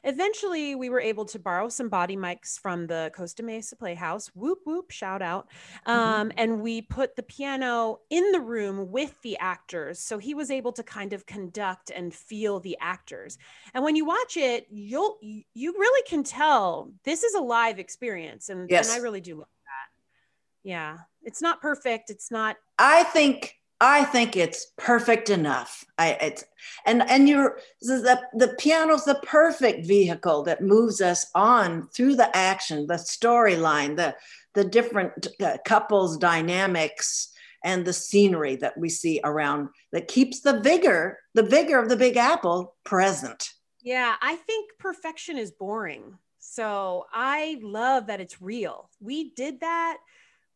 eventually 0.07 0.75
we 0.75 0.89
were 0.89 1.01
able 1.01 1.25
to 1.27 1.39
borrow 1.39 1.69
some 1.69 1.89
body 1.89 2.17
mics 2.17 2.59
from 2.59 2.87
the 2.87 3.11
Costa 3.15 3.43
Mesa 3.43 3.77
Playhouse. 3.77 4.29
Whoop 4.29 4.61
whoop, 4.65 4.91
shout 4.91 5.21
out. 5.21 5.49
Mm-hmm. 5.87 5.91
Um, 5.91 6.29
mm-hmm. 6.29 6.39
And 6.39 6.61
we 6.63 6.81
put 6.81 7.17
the 7.17 7.23
piano 7.23 8.01
in 8.09 8.33
the 8.33 8.41
room 8.41 8.91
with 8.91 9.21
the 9.23 9.37
actors, 9.39 9.99
so 9.99 10.17
he 10.19 10.33
was 10.35 10.51
able 10.51 10.73
to 10.73 10.83
kind 10.83 11.13
of 11.13 11.27
conduct 11.27 11.91
and 11.91 12.15
feel 12.15 12.61
the 12.61 12.79
actors. 12.81 13.37
And 13.75 13.85
when 13.85 13.97
you 13.97 14.07
watch 14.07 14.37
it, 14.37 14.67
you'll 14.71 15.19
you 15.21 15.73
really 15.73 16.09
can 16.09 16.23
tell 16.23 16.93
this 17.05 17.23
is 17.23 17.35
a 17.35 17.41
live 17.41 17.79
experience, 17.79 18.49
and, 18.49 18.71
yes. 18.71 18.89
and 18.89 18.99
I 18.99 19.03
really 19.03 19.21
do 19.21 19.35
love 19.35 19.49
that. 19.65 20.69
Yeah, 20.69 20.99
it's 21.23 21.43
not 21.43 21.61
perfect. 21.61 22.11
It's 22.11 22.31
not. 22.31 22.57
I 22.79 23.03
think 23.05 23.57
I 23.81 24.05
think 24.05 24.37
it's 24.37 24.73
perfect 24.79 25.29
enough. 25.29 25.85
I 25.99 26.13
it's 26.13 26.45
and 26.87 27.03
and 27.09 27.29
you're 27.29 27.59
the 27.83 28.21
the 28.33 28.55
piano's 28.59 29.05
the 29.05 29.21
perfect 29.23 29.87
vehicle 29.87 30.45
that 30.45 30.63
moves 30.63 31.01
us 31.01 31.27
on 31.35 31.89
through 31.89 32.17
the 32.17 32.35
action, 32.35 32.87
the 32.87 32.95
storyline, 32.95 33.97
the 33.97 34.17
the 34.55 34.65
different 34.65 35.27
uh, 35.43 35.59
couples 35.67 36.17
dynamics 36.17 37.33
and 37.63 37.85
the 37.85 37.93
scenery 37.93 38.57
that 38.57 38.79
we 38.79 38.89
see 38.89 39.21
around 39.25 39.69
that 39.93 40.09
keeps 40.09 40.41
the 40.41 40.61
vigor, 40.61 41.19
the 41.35 41.43
vigor 41.43 41.79
of 41.79 41.89
the 41.89 41.97
Big 41.97 42.17
Apple 42.17 42.75
present. 42.85 43.51
Yeah, 43.83 44.15
I 44.23 44.37
think 44.37 44.71
perfection 44.79 45.37
is 45.37 45.51
boring. 45.51 46.17
So 46.39 47.05
I 47.13 47.59
love 47.63 48.07
that 48.07 48.21
it's 48.21 48.41
real. 48.41 48.89
We 49.01 49.35
did 49.35 49.61
that 49.61 49.99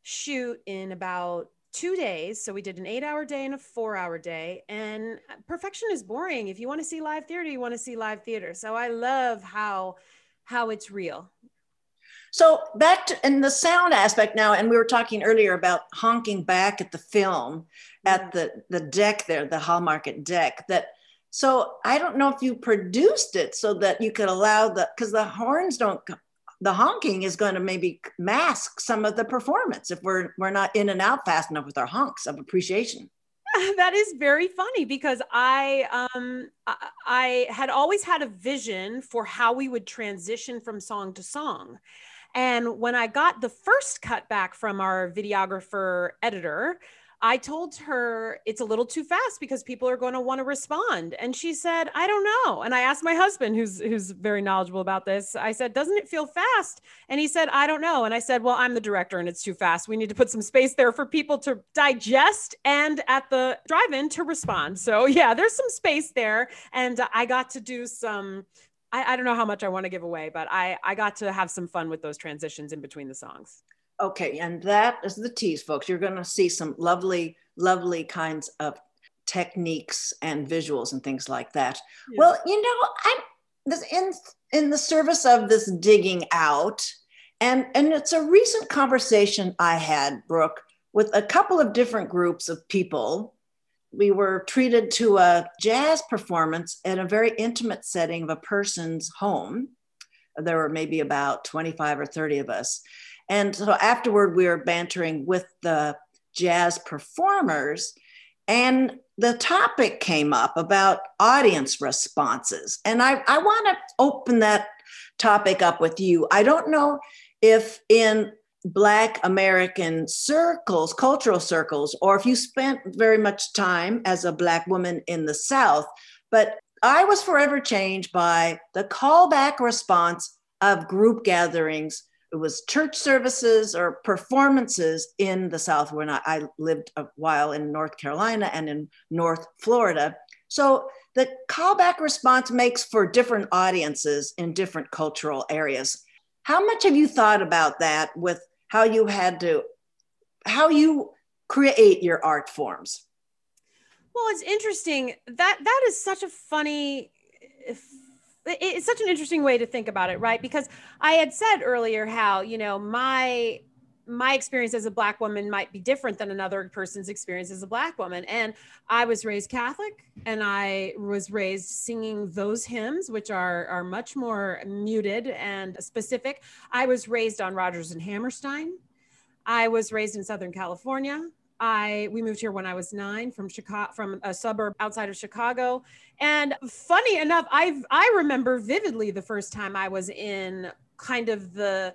shoot 0.02 0.58
in 0.64 0.92
about 0.92 1.48
two 1.72 1.96
days. 1.96 2.42
So 2.44 2.52
we 2.52 2.62
did 2.62 2.78
an 2.78 2.86
eight 2.86 3.02
hour 3.02 3.24
day 3.24 3.44
and 3.44 3.54
a 3.54 3.58
four 3.58 3.96
hour 3.96 4.18
day. 4.18 4.64
And 4.68 5.18
uh, 5.30 5.34
perfection 5.46 5.88
is 5.92 6.02
boring. 6.02 6.48
If 6.48 6.58
you 6.58 6.68
want 6.68 6.80
to 6.80 6.84
see 6.84 7.00
live 7.00 7.26
theater, 7.26 7.44
you 7.44 7.60
want 7.60 7.74
to 7.74 7.78
see 7.78 7.96
live 7.96 8.22
theater. 8.22 8.54
So 8.54 8.74
I 8.74 8.88
love 8.88 9.42
how 9.42 9.96
how 10.44 10.70
it's 10.70 10.90
real. 10.90 11.30
So 12.32 12.60
back 12.76 13.06
to 13.06 13.26
in 13.26 13.40
the 13.40 13.50
sound 13.50 13.92
aspect 13.92 14.36
now, 14.36 14.52
and 14.52 14.70
we 14.70 14.76
were 14.76 14.84
talking 14.84 15.22
earlier 15.22 15.54
about 15.54 15.82
honking 15.92 16.44
back 16.44 16.80
at 16.80 16.92
the 16.92 16.98
film 16.98 17.66
at 18.04 18.32
the 18.32 18.62
the 18.70 18.80
deck 18.80 19.26
there, 19.26 19.46
the 19.46 19.58
Hallmarket 19.58 20.24
deck. 20.24 20.66
That 20.68 20.86
so 21.30 21.74
I 21.84 21.98
don't 21.98 22.16
know 22.16 22.28
if 22.28 22.42
you 22.42 22.54
produced 22.54 23.36
it 23.36 23.54
so 23.54 23.74
that 23.74 24.00
you 24.00 24.12
could 24.12 24.28
allow 24.28 24.68
the 24.68 24.88
because 24.94 25.12
the 25.12 25.24
horns 25.24 25.76
don't 25.76 26.00
the 26.60 26.72
honking 26.72 27.22
is 27.22 27.36
going 27.36 27.54
to 27.54 27.60
maybe 27.60 28.00
mask 28.18 28.80
some 28.80 29.04
of 29.04 29.16
the 29.16 29.24
performance 29.24 29.90
if 29.90 30.02
we're 30.02 30.34
we're 30.38 30.50
not 30.50 30.74
in 30.76 30.88
and 30.88 31.00
out 31.00 31.24
fast 31.24 31.50
enough 31.50 31.66
with 31.66 31.78
our 31.78 31.86
honks 31.86 32.26
of 32.26 32.38
appreciation. 32.38 33.10
That 33.76 33.94
is 33.94 34.14
very 34.16 34.46
funny 34.46 34.84
because 34.84 35.20
i 35.32 36.08
um 36.14 36.50
i 37.04 37.46
had 37.50 37.68
always 37.68 38.04
had 38.04 38.22
a 38.22 38.26
vision 38.26 39.02
for 39.02 39.24
how 39.24 39.52
we 39.52 39.68
would 39.68 39.86
transition 39.86 40.60
from 40.60 40.80
song 40.80 41.14
to 41.14 41.22
song. 41.22 41.78
And 42.34 42.78
when 42.78 42.94
i 42.94 43.06
got 43.06 43.40
the 43.40 43.48
first 43.48 44.02
cut 44.02 44.28
back 44.28 44.54
from 44.54 44.80
our 44.80 45.10
videographer 45.10 46.10
editor 46.22 46.78
I 47.22 47.36
told 47.36 47.76
her 47.76 48.40
it's 48.46 48.62
a 48.62 48.64
little 48.64 48.86
too 48.86 49.04
fast 49.04 49.40
because 49.40 49.62
people 49.62 49.88
are 49.88 49.96
going 49.96 50.14
to 50.14 50.20
want 50.20 50.38
to 50.38 50.44
respond. 50.44 51.14
And 51.14 51.36
she 51.36 51.52
said, 51.52 51.90
I 51.94 52.06
don't 52.06 52.24
know. 52.24 52.62
And 52.62 52.74
I 52.74 52.80
asked 52.80 53.04
my 53.04 53.14
husband, 53.14 53.56
who's 53.56 53.78
who's 53.78 54.10
very 54.10 54.40
knowledgeable 54.40 54.80
about 54.80 55.04
this, 55.04 55.36
I 55.36 55.52
said, 55.52 55.74
Doesn't 55.74 55.96
it 55.96 56.08
feel 56.08 56.26
fast? 56.26 56.80
And 57.10 57.20
he 57.20 57.28
said, 57.28 57.48
I 57.50 57.66
don't 57.66 57.82
know. 57.82 58.04
And 58.04 58.14
I 58.14 58.20
said, 58.20 58.42
Well, 58.42 58.56
I'm 58.56 58.72
the 58.72 58.80
director 58.80 59.18
and 59.18 59.28
it's 59.28 59.42
too 59.42 59.54
fast. 59.54 59.86
We 59.86 59.96
need 59.96 60.08
to 60.08 60.14
put 60.14 60.30
some 60.30 60.42
space 60.42 60.74
there 60.74 60.92
for 60.92 61.04
people 61.04 61.38
to 61.40 61.60
digest 61.74 62.54
and 62.64 63.02
at 63.06 63.28
the 63.28 63.58
drive-in 63.68 64.08
to 64.10 64.24
respond. 64.24 64.78
So 64.78 65.06
yeah, 65.06 65.34
there's 65.34 65.54
some 65.54 65.68
space 65.68 66.12
there. 66.12 66.48
And 66.72 66.98
I 67.12 67.26
got 67.26 67.50
to 67.50 67.60
do 67.60 67.86
some 67.86 68.46
I, 68.92 69.12
I 69.12 69.16
don't 69.16 69.24
know 69.24 69.34
how 69.34 69.44
much 69.44 69.62
I 69.62 69.68
want 69.68 69.84
to 69.84 69.90
give 69.90 70.02
away, 70.02 70.30
but 70.32 70.48
I, 70.50 70.76
I 70.82 70.94
got 70.94 71.16
to 71.16 71.32
have 71.32 71.50
some 71.50 71.68
fun 71.68 71.88
with 71.88 72.02
those 72.02 72.16
transitions 72.16 72.72
in 72.72 72.80
between 72.80 73.08
the 73.08 73.14
songs. 73.14 73.62
Okay, 74.00 74.38
and 74.38 74.62
that 74.62 74.96
is 75.04 75.14
the 75.14 75.28
tease, 75.28 75.62
folks. 75.62 75.88
You're 75.88 75.98
going 75.98 76.16
to 76.16 76.24
see 76.24 76.48
some 76.48 76.74
lovely, 76.78 77.36
lovely 77.56 78.04
kinds 78.04 78.50
of 78.58 78.78
techniques 79.26 80.12
and 80.22 80.48
visuals 80.48 80.92
and 80.92 81.02
things 81.02 81.28
like 81.28 81.52
that. 81.52 81.78
Yeah. 82.10 82.18
Well, 82.18 82.38
you 82.46 82.60
know, 82.60 82.88
I'm 83.04 83.22
this 83.66 83.84
in 83.92 84.12
in 84.52 84.70
the 84.70 84.78
service 84.78 85.24
of 85.24 85.48
this 85.48 85.70
digging 85.80 86.24
out, 86.32 86.86
and 87.40 87.66
and 87.74 87.92
it's 87.92 88.12
a 88.12 88.22
recent 88.24 88.68
conversation 88.68 89.54
I 89.58 89.76
had, 89.76 90.22
Brooke, 90.26 90.60
with 90.92 91.14
a 91.14 91.22
couple 91.22 91.60
of 91.60 91.72
different 91.72 92.08
groups 92.08 92.48
of 92.48 92.66
people. 92.68 93.34
We 93.92 94.12
were 94.12 94.44
treated 94.48 94.92
to 94.92 95.18
a 95.18 95.50
jazz 95.60 96.02
performance 96.08 96.80
in 96.84 97.00
a 97.00 97.08
very 97.08 97.32
intimate 97.36 97.84
setting 97.84 98.22
of 98.22 98.30
a 98.30 98.36
person's 98.36 99.10
home. 99.18 99.70
There 100.36 100.58
were 100.58 100.68
maybe 100.68 101.00
about 101.00 101.44
25 101.44 102.00
or 102.00 102.06
30 102.06 102.38
of 102.38 102.50
us 102.50 102.82
and 103.30 103.54
so 103.54 103.72
afterward, 103.72 104.36
we 104.36 104.46
were 104.46 104.58
bantering 104.58 105.24
with 105.24 105.46
the 105.62 105.96
jazz 106.34 106.78
performers, 106.80 107.94
and 108.48 108.98
the 109.16 109.34
topic 109.34 110.00
came 110.00 110.32
up 110.32 110.56
about 110.56 111.00
audience 111.20 111.80
responses. 111.80 112.80
And 112.84 113.02
I, 113.02 113.22
I 113.28 113.38
want 113.38 113.68
to 113.68 113.76
open 114.00 114.40
that 114.40 114.66
topic 115.18 115.62
up 115.62 115.80
with 115.80 116.00
you. 116.00 116.26
I 116.32 116.42
don't 116.42 116.70
know 116.70 116.98
if 117.40 117.80
in 117.88 118.32
Black 118.64 119.20
American 119.24 120.08
circles, 120.08 120.92
cultural 120.92 121.40
circles, 121.40 121.96
or 122.02 122.16
if 122.16 122.26
you 122.26 122.34
spent 122.34 122.80
very 122.86 123.18
much 123.18 123.52
time 123.52 124.02
as 124.04 124.24
a 124.24 124.32
Black 124.32 124.66
woman 124.66 125.02
in 125.06 125.24
the 125.24 125.34
South, 125.34 125.86
but 126.30 126.58
I 126.82 127.04
was 127.04 127.22
forever 127.22 127.60
changed 127.60 128.10
by 128.10 128.58
the 128.74 128.84
callback 128.84 129.60
response 129.60 130.36
of 130.60 130.88
group 130.88 131.24
gatherings 131.24 132.02
it 132.32 132.36
was 132.36 132.64
church 132.68 132.96
services 132.96 133.74
or 133.74 134.00
performances 134.04 135.14
in 135.18 135.48
the 135.48 135.58
South 135.58 135.92
when 135.92 136.08
I, 136.08 136.20
I, 136.24 136.42
lived 136.58 136.92
a 136.96 137.06
while 137.16 137.52
in 137.52 137.72
North 137.72 137.96
Carolina 137.96 138.50
and 138.52 138.68
in 138.68 138.88
North 139.10 139.46
Florida. 139.58 140.16
So 140.48 140.88
the 141.14 141.28
callback 141.48 141.98
response 141.98 142.50
makes 142.50 142.84
for 142.84 143.06
different 143.06 143.48
audiences 143.52 144.32
in 144.38 144.54
different 144.54 144.90
cultural 144.90 145.44
areas. 145.50 146.04
How 146.44 146.64
much 146.64 146.84
have 146.84 146.96
you 146.96 147.08
thought 147.08 147.42
about 147.42 147.80
that 147.80 148.16
with 148.16 148.40
how 148.68 148.84
you 148.84 149.06
had 149.06 149.40
to, 149.40 149.64
how 150.46 150.68
you 150.68 151.10
create 151.48 152.02
your 152.02 152.24
art 152.24 152.48
forms? 152.48 153.06
Well, 154.14 154.24
it's 154.28 154.42
interesting. 154.42 155.14
That 155.26 155.58
that 155.62 155.84
is 155.88 156.02
such 156.02 156.22
a 156.22 156.28
funny 156.28 157.12
it's 158.60 158.86
such 158.86 159.00
an 159.00 159.08
interesting 159.08 159.42
way 159.42 159.58
to 159.58 159.66
think 159.66 159.88
about 159.88 160.10
it, 160.10 160.18
right? 160.20 160.40
Because 160.40 160.68
I 161.00 161.12
had 161.12 161.32
said 161.32 161.58
earlier 161.62 162.06
how, 162.06 162.40
you 162.40 162.58
know, 162.58 162.78
my 162.78 163.60
my 164.06 164.34
experience 164.34 164.74
as 164.74 164.86
a 164.86 164.90
black 164.90 165.20
woman 165.20 165.48
might 165.48 165.72
be 165.72 165.78
different 165.78 166.18
than 166.18 166.32
another 166.32 166.68
person's 166.72 167.08
experience 167.08 167.50
as 167.50 167.62
a 167.62 167.66
black 167.66 167.96
woman. 167.98 168.24
And 168.24 168.54
i 168.88 169.04
was 169.04 169.24
raised 169.24 169.50
catholic 169.50 170.04
and 170.26 170.42
i 170.42 170.92
was 170.98 171.30
raised 171.30 171.68
singing 171.68 172.28
those 172.30 172.64
hymns 172.64 173.08
which 173.08 173.30
are 173.30 173.66
are 173.66 173.84
much 173.84 174.16
more 174.16 174.60
muted 174.66 175.28
and 175.28 175.76
specific. 175.82 176.42
I 176.72 176.86
was 176.86 177.08
raised 177.08 177.40
on 177.40 177.54
rodgers 177.54 177.92
and 177.92 178.02
hammerstein. 178.02 178.72
I 179.46 179.68
was 179.68 179.92
raised 179.92 180.16
in 180.16 180.24
southern 180.24 180.52
california 180.52 181.28
I 181.60 182.08
we 182.10 182.22
moved 182.22 182.40
here 182.40 182.52
when 182.52 182.66
I 182.66 182.74
was 182.74 182.92
nine 182.92 183.30
from 183.30 183.48
Chicago, 183.48 183.92
from 183.92 184.20
a 184.22 184.32
suburb 184.32 184.74
outside 184.80 185.08
of 185.08 185.16
Chicago. 185.16 185.84
And 186.18 186.54
funny 186.66 187.18
enough, 187.18 187.46
I 187.50 187.82
I 187.90 188.12
remember 188.16 188.58
vividly 188.58 189.10
the 189.10 189.22
first 189.22 189.52
time 189.52 189.76
I 189.76 189.88
was 189.88 190.08
in 190.08 190.72
kind 190.96 191.28
of 191.28 191.52
the 191.52 191.94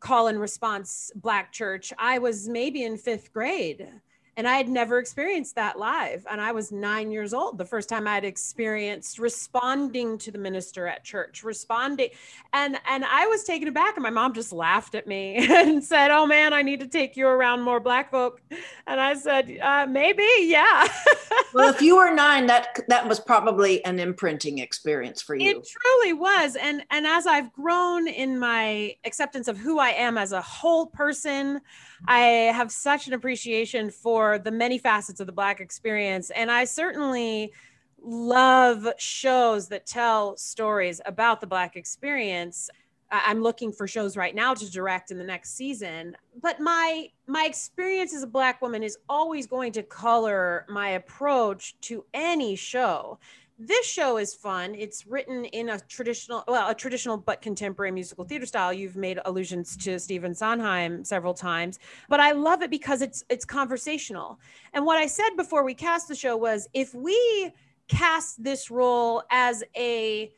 call 0.00 0.28
and 0.28 0.40
response 0.40 1.10
black 1.16 1.52
church. 1.52 1.92
I 1.98 2.18
was 2.18 2.48
maybe 2.48 2.84
in 2.84 2.96
fifth 2.96 3.32
grade 3.32 3.88
and 4.36 4.48
I 4.48 4.56
had 4.56 4.68
never 4.68 4.98
experienced 4.98 5.54
that 5.54 5.78
live. 5.78 6.26
And 6.30 6.40
I 6.40 6.52
was 6.52 6.72
nine 6.72 7.10
years 7.10 7.32
old 7.32 7.58
the 7.58 7.64
first 7.64 7.88
time 7.88 8.06
I'd 8.06 8.24
experienced 8.24 9.18
responding 9.18 10.18
to 10.18 10.30
the 10.30 10.38
minister 10.38 10.86
at 10.86 11.04
church, 11.04 11.44
responding. 11.44 12.10
And 12.52 12.76
and 12.88 13.04
I 13.04 13.26
was 13.26 13.44
taken 13.44 13.68
aback, 13.68 13.96
and 13.96 14.02
my 14.02 14.10
mom 14.10 14.32
just 14.32 14.52
laughed 14.52 14.94
at 14.94 15.06
me 15.06 15.36
and 15.50 15.82
said, 15.82 16.10
"Oh 16.10 16.26
man, 16.26 16.52
I 16.52 16.62
need 16.62 16.80
to 16.80 16.88
take 16.88 17.16
you 17.16 17.26
around 17.26 17.62
more 17.62 17.80
black 17.80 18.10
folk." 18.10 18.40
And 18.86 19.00
I 19.00 19.14
said, 19.14 19.56
uh, 19.62 19.86
"Maybe, 19.88 20.26
yeah." 20.40 20.88
well, 21.54 21.72
if 21.72 21.80
you 21.80 21.96
were 21.96 22.14
nine, 22.14 22.46
that 22.46 22.80
that 22.88 23.08
was 23.08 23.20
probably 23.20 23.84
an 23.84 23.98
imprinting 23.98 24.58
experience 24.58 25.22
for 25.22 25.36
you. 25.36 25.50
It 25.50 25.68
truly 25.68 26.12
was, 26.12 26.56
and 26.56 26.82
and 26.90 27.06
as 27.06 27.26
I've 27.26 27.52
grown 27.52 28.08
in 28.08 28.38
my 28.38 28.96
acceptance 29.04 29.48
of 29.48 29.58
who 29.58 29.78
I 29.78 29.90
am 29.90 30.18
as 30.18 30.32
a 30.32 30.42
whole 30.42 30.86
person. 30.86 31.60
I 32.06 32.20
have 32.52 32.70
such 32.70 33.06
an 33.06 33.14
appreciation 33.14 33.90
for 33.90 34.38
the 34.38 34.50
many 34.50 34.78
facets 34.78 35.20
of 35.20 35.26
the 35.26 35.32
Black 35.32 35.60
experience. 35.60 36.30
And 36.30 36.50
I 36.50 36.64
certainly 36.64 37.52
love 38.02 38.86
shows 38.98 39.68
that 39.68 39.86
tell 39.86 40.36
stories 40.36 41.00
about 41.06 41.40
the 41.40 41.46
Black 41.46 41.76
experience. 41.76 42.68
I'm 43.10 43.42
looking 43.42 43.70
for 43.70 43.86
shows 43.86 44.16
right 44.16 44.34
now 44.34 44.54
to 44.54 44.70
direct 44.70 45.10
in 45.10 45.18
the 45.18 45.24
next 45.24 45.56
season. 45.56 46.16
But 46.42 46.58
my 46.58 47.08
my 47.26 47.44
experience 47.44 48.12
as 48.12 48.22
a 48.22 48.26
black 48.26 48.60
woman 48.60 48.82
is 48.82 48.98
always 49.08 49.46
going 49.46 49.72
to 49.72 49.82
color 49.82 50.66
my 50.68 50.90
approach 50.90 51.76
to 51.82 52.04
any 52.12 52.56
show 52.56 53.18
this 53.58 53.86
show 53.86 54.16
is 54.16 54.34
fun. 54.34 54.74
It's 54.74 55.06
written 55.06 55.44
in 55.46 55.68
a 55.68 55.78
traditional, 55.80 56.42
well, 56.48 56.68
a 56.68 56.74
traditional 56.74 57.16
but 57.16 57.40
contemporary 57.40 57.92
musical 57.92 58.24
theater 58.24 58.46
style. 58.46 58.72
You've 58.72 58.96
made 58.96 59.20
allusions 59.24 59.76
to 59.78 59.98
Stephen 60.00 60.34
Sondheim 60.34 61.04
several 61.04 61.34
times, 61.34 61.78
but 62.08 62.18
I 62.18 62.32
love 62.32 62.62
it 62.62 62.70
because 62.70 63.00
it's 63.00 63.24
it's 63.28 63.44
conversational. 63.44 64.40
And 64.72 64.84
what 64.84 64.98
I 64.98 65.06
said 65.06 65.30
before 65.36 65.62
we 65.62 65.74
cast 65.74 66.08
the 66.08 66.16
show 66.16 66.36
was 66.36 66.68
if 66.74 66.94
we 66.94 67.52
cast 67.86 68.42
this 68.42 68.70
role 68.70 69.22
as 69.30 69.62
a 69.76 70.32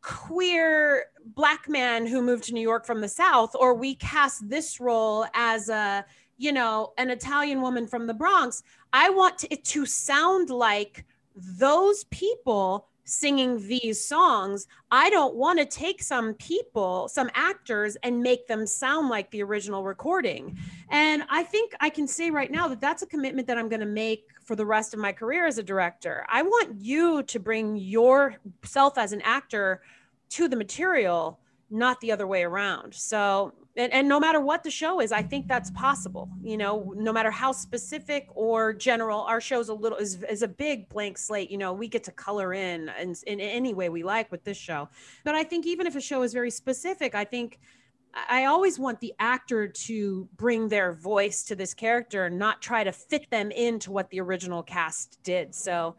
queer 0.00 1.06
black 1.24 1.68
man 1.68 2.06
who 2.06 2.22
moved 2.22 2.44
to 2.44 2.54
New 2.54 2.60
York 2.60 2.84
from 2.86 3.00
the 3.00 3.08
South, 3.08 3.54
or 3.56 3.74
we 3.74 3.96
cast 3.96 4.48
this 4.48 4.78
role 4.80 5.26
as 5.34 5.68
a 5.68 6.04
you 6.36 6.52
know 6.52 6.92
an 6.98 7.10
Italian 7.10 7.60
woman 7.60 7.88
from 7.88 8.06
the 8.06 8.14
Bronx, 8.14 8.62
I 8.92 9.10
want 9.10 9.44
it 9.50 9.64
to 9.64 9.86
sound 9.86 10.50
like 10.50 11.04
those 11.34 12.04
people 12.04 12.88
singing 13.04 13.66
these 13.66 14.02
songs, 14.02 14.66
I 14.90 15.10
don't 15.10 15.34
want 15.34 15.58
to 15.58 15.64
take 15.64 16.02
some 16.02 16.34
people, 16.34 17.08
some 17.08 17.30
actors, 17.34 17.96
and 18.02 18.22
make 18.22 18.46
them 18.46 18.66
sound 18.66 19.08
like 19.08 19.30
the 19.30 19.42
original 19.42 19.82
recording. 19.84 20.56
And 20.88 21.24
I 21.28 21.42
think 21.42 21.74
I 21.80 21.90
can 21.90 22.06
say 22.06 22.30
right 22.30 22.50
now 22.50 22.68
that 22.68 22.80
that's 22.80 23.02
a 23.02 23.06
commitment 23.06 23.48
that 23.48 23.58
I'm 23.58 23.68
going 23.68 23.80
to 23.80 23.86
make 23.86 24.26
for 24.44 24.56
the 24.56 24.66
rest 24.66 24.94
of 24.94 25.00
my 25.00 25.12
career 25.12 25.46
as 25.46 25.58
a 25.58 25.62
director. 25.62 26.24
I 26.28 26.42
want 26.42 26.80
you 26.80 27.22
to 27.24 27.40
bring 27.40 27.76
yourself 27.76 28.98
as 28.98 29.12
an 29.12 29.22
actor 29.22 29.82
to 30.30 30.48
the 30.48 30.56
material, 30.56 31.38
not 31.70 32.00
the 32.00 32.12
other 32.12 32.26
way 32.26 32.44
around. 32.44 32.94
So 32.94 33.52
and, 33.76 33.92
and 33.92 34.08
no 34.08 34.20
matter 34.20 34.40
what 34.40 34.62
the 34.62 34.70
show 34.70 35.00
is 35.00 35.12
i 35.12 35.22
think 35.22 35.48
that's 35.48 35.70
possible 35.70 36.28
you 36.42 36.56
know 36.56 36.92
no 36.96 37.12
matter 37.12 37.30
how 37.30 37.52
specific 37.52 38.28
or 38.34 38.72
general 38.72 39.22
our 39.22 39.40
show's 39.40 39.68
a 39.68 39.74
little 39.74 39.98
is, 39.98 40.22
is 40.24 40.42
a 40.42 40.48
big 40.48 40.88
blank 40.88 41.16
slate 41.18 41.50
you 41.50 41.58
know 41.58 41.72
we 41.72 41.88
get 41.88 42.04
to 42.04 42.12
color 42.12 42.52
in 42.52 42.88
and 42.90 43.16
in 43.26 43.40
any 43.40 43.74
way 43.74 43.88
we 43.88 44.02
like 44.02 44.30
with 44.30 44.44
this 44.44 44.56
show 44.56 44.88
but 45.24 45.34
i 45.34 45.42
think 45.42 45.66
even 45.66 45.86
if 45.86 45.96
a 45.96 46.00
show 46.00 46.22
is 46.22 46.32
very 46.32 46.50
specific 46.50 47.14
i 47.14 47.24
think 47.24 47.58
I 48.28 48.44
always 48.44 48.78
want 48.78 49.00
the 49.00 49.14
actor 49.18 49.66
to 49.68 50.28
bring 50.36 50.68
their 50.68 50.92
voice 50.92 51.44
to 51.44 51.56
this 51.56 51.72
character 51.72 52.26
and 52.26 52.38
not 52.38 52.60
try 52.60 52.84
to 52.84 52.92
fit 52.92 53.30
them 53.30 53.50
into 53.50 53.90
what 53.90 54.10
the 54.10 54.20
original 54.20 54.62
cast 54.62 55.18
did. 55.22 55.54
So 55.54 55.96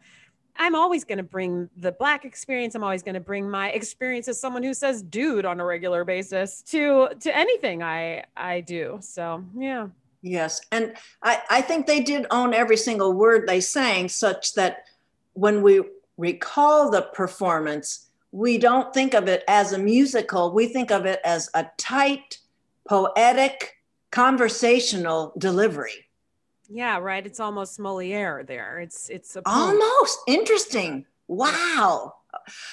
I'm 0.56 0.74
always 0.74 1.04
going 1.04 1.18
to 1.18 1.24
bring 1.24 1.68
the 1.76 1.92
black 1.92 2.24
experience. 2.24 2.74
I'm 2.74 2.84
always 2.84 3.02
going 3.02 3.14
to 3.14 3.20
bring 3.20 3.50
my 3.50 3.70
experience 3.70 4.28
as 4.28 4.40
someone 4.40 4.62
who 4.62 4.74
says 4.74 5.02
dude 5.02 5.44
on 5.44 5.60
a 5.60 5.64
regular 5.64 6.04
basis 6.04 6.62
to 6.68 7.08
to 7.20 7.36
anything 7.36 7.82
I 7.82 8.24
I 8.36 8.60
do. 8.60 8.98
So, 9.00 9.44
yeah. 9.56 9.88
Yes. 10.22 10.60
And 10.70 10.94
I 11.22 11.42
I 11.50 11.60
think 11.60 11.86
they 11.86 12.00
did 12.00 12.26
own 12.30 12.54
every 12.54 12.76
single 12.76 13.12
word 13.12 13.46
they 13.46 13.60
sang 13.60 14.08
such 14.08 14.54
that 14.54 14.84
when 15.34 15.62
we 15.62 15.82
recall 16.16 16.90
the 16.90 17.02
performance, 17.02 18.10
we 18.30 18.58
don't 18.58 18.94
think 18.94 19.14
of 19.14 19.28
it 19.28 19.44
as 19.48 19.72
a 19.72 19.78
musical. 19.78 20.52
We 20.52 20.66
think 20.66 20.90
of 20.90 21.06
it 21.06 21.20
as 21.24 21.50
a 21.54 21.66
tight, 21.76 22.38
poetic, 22.88 23.76
conversational 24.10 25.32
delivery. 25.38 26.06
Yeah, 26.68 26.98
right. 26.98 27.26
It's 27.26 27.40
almost 27.40 27.78
Moliere 27.78 28.44
there. 28.44 28.80
It's 28.80 29.08
it's 29.08 29.36
a 29.36 29.42
almost 29.46 30.18
interesting. 30.26 31.04
Wow. 31.28 32.14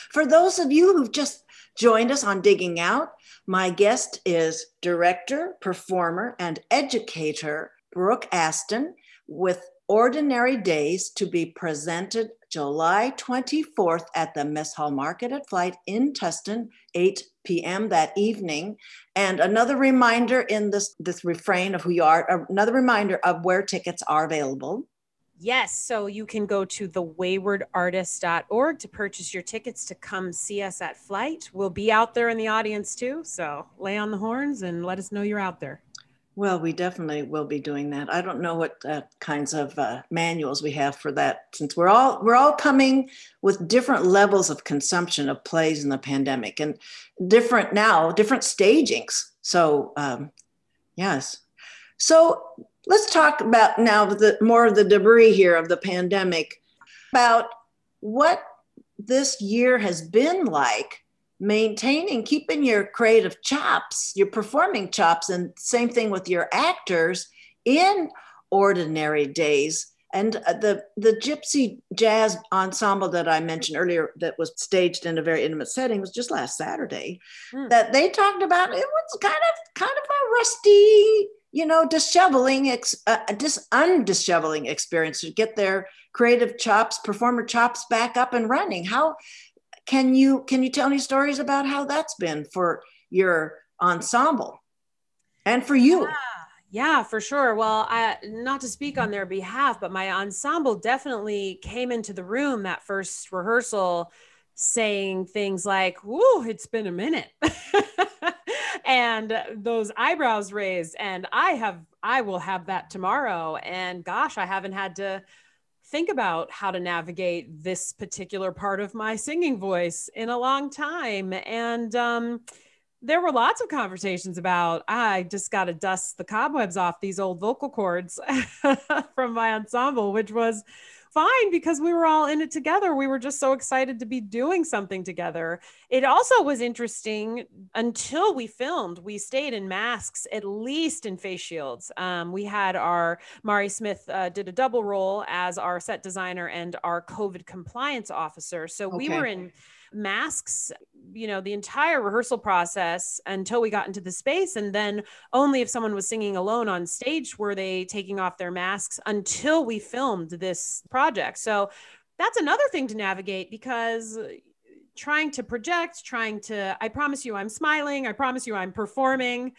For 0.09 0.25
those 0.25 0.59
of 0.59 0.71
you 0.71 0.95
who've 0.95 1.11
just 1.11 1.43
joined 1.77 2.11
us 2.11 2.23
on 2.23 2.41
Digging 2.41 2.79
Out, 2.79 3.09
my 3.47 3.69
guest 3.69 4.19
is 4.25 4.65
director, 4.81 5.55
performer, 5.61 6.35
and 6.39 6.59
educator 6.69 7.71
Brooke 7.93 8.27
Aston 8.31 8.95
with 9.27 9.63
Ordinary 9.87 10.57
Days 10.57 11.09
to 11.11 11.25
be 11.25 11.45
presented 11.45 12.29
July 12.49 13.13
24th 13.17 14.05
at 14.15 14.33
the 14.33 14.45
Mess 14.45 14.73
Hall 14.73 14.91
Market 14.91 15.31
at 15.31 15.49
Flight 15.49 15.75
in 15.87 16.13
Tustin, 16.13 16.69
8 16.95 17.23
p.m. 17.43 17.89
that 17.89 18.11
evening. 18.17 18.77
And 19.15 19.39
another 19.39 19.75
reminder 19.75 20.41
in 20.41 20.71
this, 20.71 20.95
this 20.99 21.23
refrain 21.23 21.75
of 21.75 21.81
who 21.81 21.91
you 21.91 22.03
are, 22.03 22.29
uh, 22.29 22.45
another 22.49 22.73
reminder 22.73 23.17
of 23.23 23.43
where 23.43 23.61
tickets 23.61 24.03
are 24.07 24.25
available. 24.25 24.87
Yes, 25.43 25.79
so 25.79 26.05
you 26.05 26.27
can 26.27 26.45
go 26.45 26.65
to 26.65 26.87
thewaywardartist.org 26.87 28.77
to 28.77 28.87
purchase 28.87 29.33
your 29.33 29.41
tickets 29.41 29.85
to 29.85 29.95
come 29.95 30.31
see 30.31 30.61
us 30.61 30.81
at 30.81 30.97
Flight. 30.97 31.49
We'll 31.51 31.71
be 31.71 31.91
out 31.91 32.13
there 32.13 32.29
in 32.29 32.37
the 32.37 32.49
audience 32.49 32.93
too, 32.93 33.21
so 33.23 33.65
lay 33.79 33.97
on 33.97 34.11
the 34.11 34.17
horns 34.17 34.61
and 34.61 34.85
let 34.85 34.99
us 34.99 35.11
know 35.11 35.23
you're 35.23 35.39
out 35.39 35.59
there. 35.59 35.81
Well, 36.35 36.61
we 36.61 36.71
definitely 36.71 37.23
will 37.23 37.45
be 37.45 37.59
doing 37.59 37.89
that. 37.89 38.13
I 38.13 38.21
don't 38.21 38.39
know 38.39 38.55
what 38.55 38.77
uh, 38.85 39.01
kinds 39.19 39.53
of 39.53 39.77
uh, 39.77 40.01
manuals 40.09 40.63
we 40.63 40.71
have 40.71 40.95
for 40.95 41.11
that, 41.11 41.47
since 41.53 41.75
we're 41.75 41.89
all 41.89 42.23
we're 42.23 42.35
all 42.35 42.53
coming 42.53 43.09
with 43.41 43.67
different 43.67 44.05
levels 44.05 44.49
of 44.49 44.63
consumption 44.63 45.27
of 45.27 45.43
plays 45.43 45.83
in 45.83 45.89
the 45.89 45.97
pandemic 45.97 46.61
and 46.61 46.77
different 47.27 47.73
now, 47.73 48.11
different 48.11 48.45
stagings. 48.45 49.31
So, 49.41 49.91
um, 49.97 50.31
yes. 50.95 51.37
So 51.97 52.41
let's 52.87 53.11
talk 53.11 53.41
about 53.41 53.77
now 53.77 54.05
the 54.05 54.37
more 54.39 54.65
of 54.65 54.75
the 54.75 54.85
debris 54.85 55.33
here 55.33 55.55
of 55.55 55.67
the 55.67 55.77
pandemic, 55.77 56.61
about 57.11 57.49
what 57.99 58.41
this 58.97 59.41
year 59.41 59.77
has 59.77 60.01
been 60.01 60.45
like 60.45 61.00
maintaining 61.41 62.23
keeping 62.23 62.63
your 62.63 62.85
creative 62.85 63.41
chops 63.41 64.13
your 64.15 64.27
performing 64.27 64.91
chops 64.91 65.27
and 65.27 65.51
same 65.57 65.89
thing 65.89 66.11
with 66.11 66.29
your 66.29 66.47
actors 66.53 67.27
in 67.65 68.09
ordinary 68.51 69.25
days 69.25 69.87
and 70.13 70.35
uh, 70.45 70.53
the 70.53 70.83
the 70.97 71.13
gypsy 71.13 71.79
jazz 71.95 72.37
ensemble 72.53 73.09
that 73.09 73.27
i 73.27 73.39
mentioned 73.39 73.75
earlier 73.75 74.11
that 74.17 74.37
was 74.37 74.53
staged 74.55 75.07
in 75.07 75.17
a 75.17 75.23
very 75.23 75.43
intimate 75.43 75.67
setting 75.67 75.99
was 75.99 76.11
just 76.11 76.29
last 76.29 76.57
saturday 76.57 77.19
mm. 77.51 77.67
that 77.69 77.91
they 77.91 78.07
talked 78.09 78.43
about 78.43 78.69
it 78.69 78.75
was 78.75 79.19
kind 79.19 79.33
of 79.33 79.73
kind 79.73 79.91
of 79.91 80.03
a 80.03 80.31
rusty 80.35 81.27
you 81.51 81.65
know, 81.65 81.85
disheveling, 81.85 82.69
ex, 82.69 82.95
uh, 83.07 83.17
dis 83.37 83.67
undisheveling 83.71 84.69
experience 84.69 85.21
to 85.21 85.31
get 85.31 85.55
their 85.55 85.87
creative 86.13 86.57
chops, 86.57 86.99
performer 86.99 87.43
chops 87.43 87.85
back 87.89 88.17
up 88.17 88.33
and 88.33 88.49
running. 88.49 88.85
How 88.85 89.15
can 89.91 90.15
you 90.15 90.43
can 90.47 90.63
you 90.63 90.69
tell 90.69 90.87
me 90.87 90.97
stories 90.97 91.39
about 91.39 91.67
how 91.67 91.83
that's 91.83 92.15
been 92.15 92.45
for 92.45 92.81
your 93.09 93.55
ensemble 93.81 94.57
and 95.45 95.65
for 95.65 95.75
you? 95.75 96.03
Yeah. 96.03 96.15
Yeah, 96.73 97.03
for 97.03 97.19
sure. 97.19 97.53
Well, 97.53 97.85
I, 97.89 98.15
not 98.23 98.61
to 98.61 98.69
speak 98.69 98.97
on 98.97 99.11
their 99.11 99.25
behalf, 99.25 99.81
but 99.81 99.91
my 99.91 100.09
ensemble 100.09 100.75
definitely 100.75 101.59
came 101.61 101.91
into 101.91 102.13
the 102.13 102.23
room 102.23 102.63
that 102.63 102.85
first 102.85 103.29
rehearsal 103.33 104.13
saying 104.55 105.25
things 105.25 105.65
like, 105.65 105.97
Whoa, 105.97 106.43
it's 106.43 106.67
been 106.67 106.87
a 106.87 106.91
minute. 106.93 107.27
and 108.85 109.33
those 109.57 109.91
eyebrows 109.97 110.53
raised. 110.53 110.95
And 110.97 111.27
I 111.33 111.51
have, 111.55 111.81
I 112.01 112.21
will 112.21 112.39
have 112.39 112.67
that 112.67 112.89
tomorrow. 112.89 113.57
And 113.57 114.01
gosh, 114.01 114.37
I 114.37 114.45
haven't 114.45 114.71
had 114.71 114.95
to 114.95 115.23
think 115.91 116.09
about 116.09 116.49
how 116.49 116.71
to 116.71 116.79
navigate 116.79 117.63
this 117.63 117.93
particular 117.93 118.51
part 118.51 118.79
of 118.79 118.93
my 118.93 119.15
singing 119.15 119.59
voice 119.59 120.09
in 120.15 120.29
a 120.29 120.37
long 120.37 120.69
time. 120.69 121.33
And, 121.33 121.93
um, 121.95 122.41
there 123.03 123.21
were 123.21 123.31
lots 123.31 123.61
of 123.61 123.67
conversations 123.67 124.37
about 124.37 124.83
I 124.87 125.23
just 125.23 125.49
got 125.49 125.65
to 125.65 125.73
dust 125.73 126.17
the 126.17 126.23
cobwebs 126.23 126.77
off 126.77 127.01
these 127.01 127.19
old 127.19 127.39
vocal 127.39 127.69
cords 127.69 128.19
from 129.15 129.33
my 129.33 129.53
ensemble, 129.53 130.13
which 130.13 130.31
was 130.31 130.63
fine 131.13 131.51
because 131.51 131.79
we 131.79 131.93
were 131.93 132.05
all 132.05 132.27
in 132.27 132.41
it 132.41 132.51
together. 132.51 132.95
We 132.95 133.07
were 133.07 133.19
just 133.19 133.39
so 133.39 133.53
excited 133.53 133.99
to 133.99 134.05
be 134.05 134.21
doing 134.21 134.63
something 134.63 135.03
together. 135.03 135.59
It 135.89 136.03
also 136.03 136.41
was 136.43 136.61
interesting 136.61 137.45
until 137.75 138.33
we 138.33 138.47
filmed, 138.47 138.99
we 138.99 139.17
stayed 139.17 139.53
in 139.53 139.67
masks, 139.67 140.25
at 140.31 140.45
least 140.45 141.05
in 141.05 141.17
face 141.17 141.41
shields. 141.41 141.91
Um, 141.97 142.31
we 142.31 142.45
had 142.45 142.75
our 142.75 143.19
Mari 143.43 143.69
Smith 143.69 144.03
uh, 144.09 144.29
did 144.29 144.47
a 144.47 144.51
double 144.51 144.83
role 144.83 145.25
as 145.27 145.57
our 145.57 145.79
set 145.79 146.03
designer 146.03 146.47
and 146.47 146.75
our 146.83 147.01
COVID 147.01 147.45
compliance 147.45 148.09
officer. 148.09 148.67
So 148.67 148.87
okay. 148.87 148.97
we 148.97 149.09
were 149.09 149.25
in 149.25 149.51
masks, 149.93 150.71
you 151.13 151.27
know, 151.27 151.41
the 151.41 151.53
entire 151.53 152.01
rehearsal 152.01 152.37
process 152.37 153.19
until 153.25 153.61
we 153.61 153.69
got 153.69 153.87
into 153.87 154.01
the 154.01 154.11
space. 154.11 154.55
And 154.55 154.73
then 154.73 155.03
only 155.33 155.61
if 155.61 155.69
someone 155.69 155.93
was 155.93 156.07
singing 156.07 156.37
alone 156.37 156.69
on 156.69 156.85
stage 156.85 157.37
were 157.37 157.55
they 157.55 157.85
taking 157.85 158.19
off 158.19 158.37
their 158.37 158.51
masks 158.51 158.99
until 159.05 159.65
we 159.65 159.79
filmed 159.79 160.29
this 160.29 160.83
project. 160.89 161.37
So 161.37 161.69
that's 162.17 162.37
another 162.37 162.63
thing 162.71 162.87
to 162.87 162.95
navigate 162.95 163.51
because 163.51 164.17
trying 164.95 165.31
to 165.31 165.43
project, 165.43 166.05
trying 166.05 166.39
to, 166.41 166.77
I 166.79 166.89
promise 166.89 167.25
you, 167.25 167.35
I'm 167.35 167.49
smiling. 167.49 168.07
I 168.07 168.11
promise 168.11 168.45
you, 168.45 168.55
I'm 168.55 168.71
performing. 168.71 169.53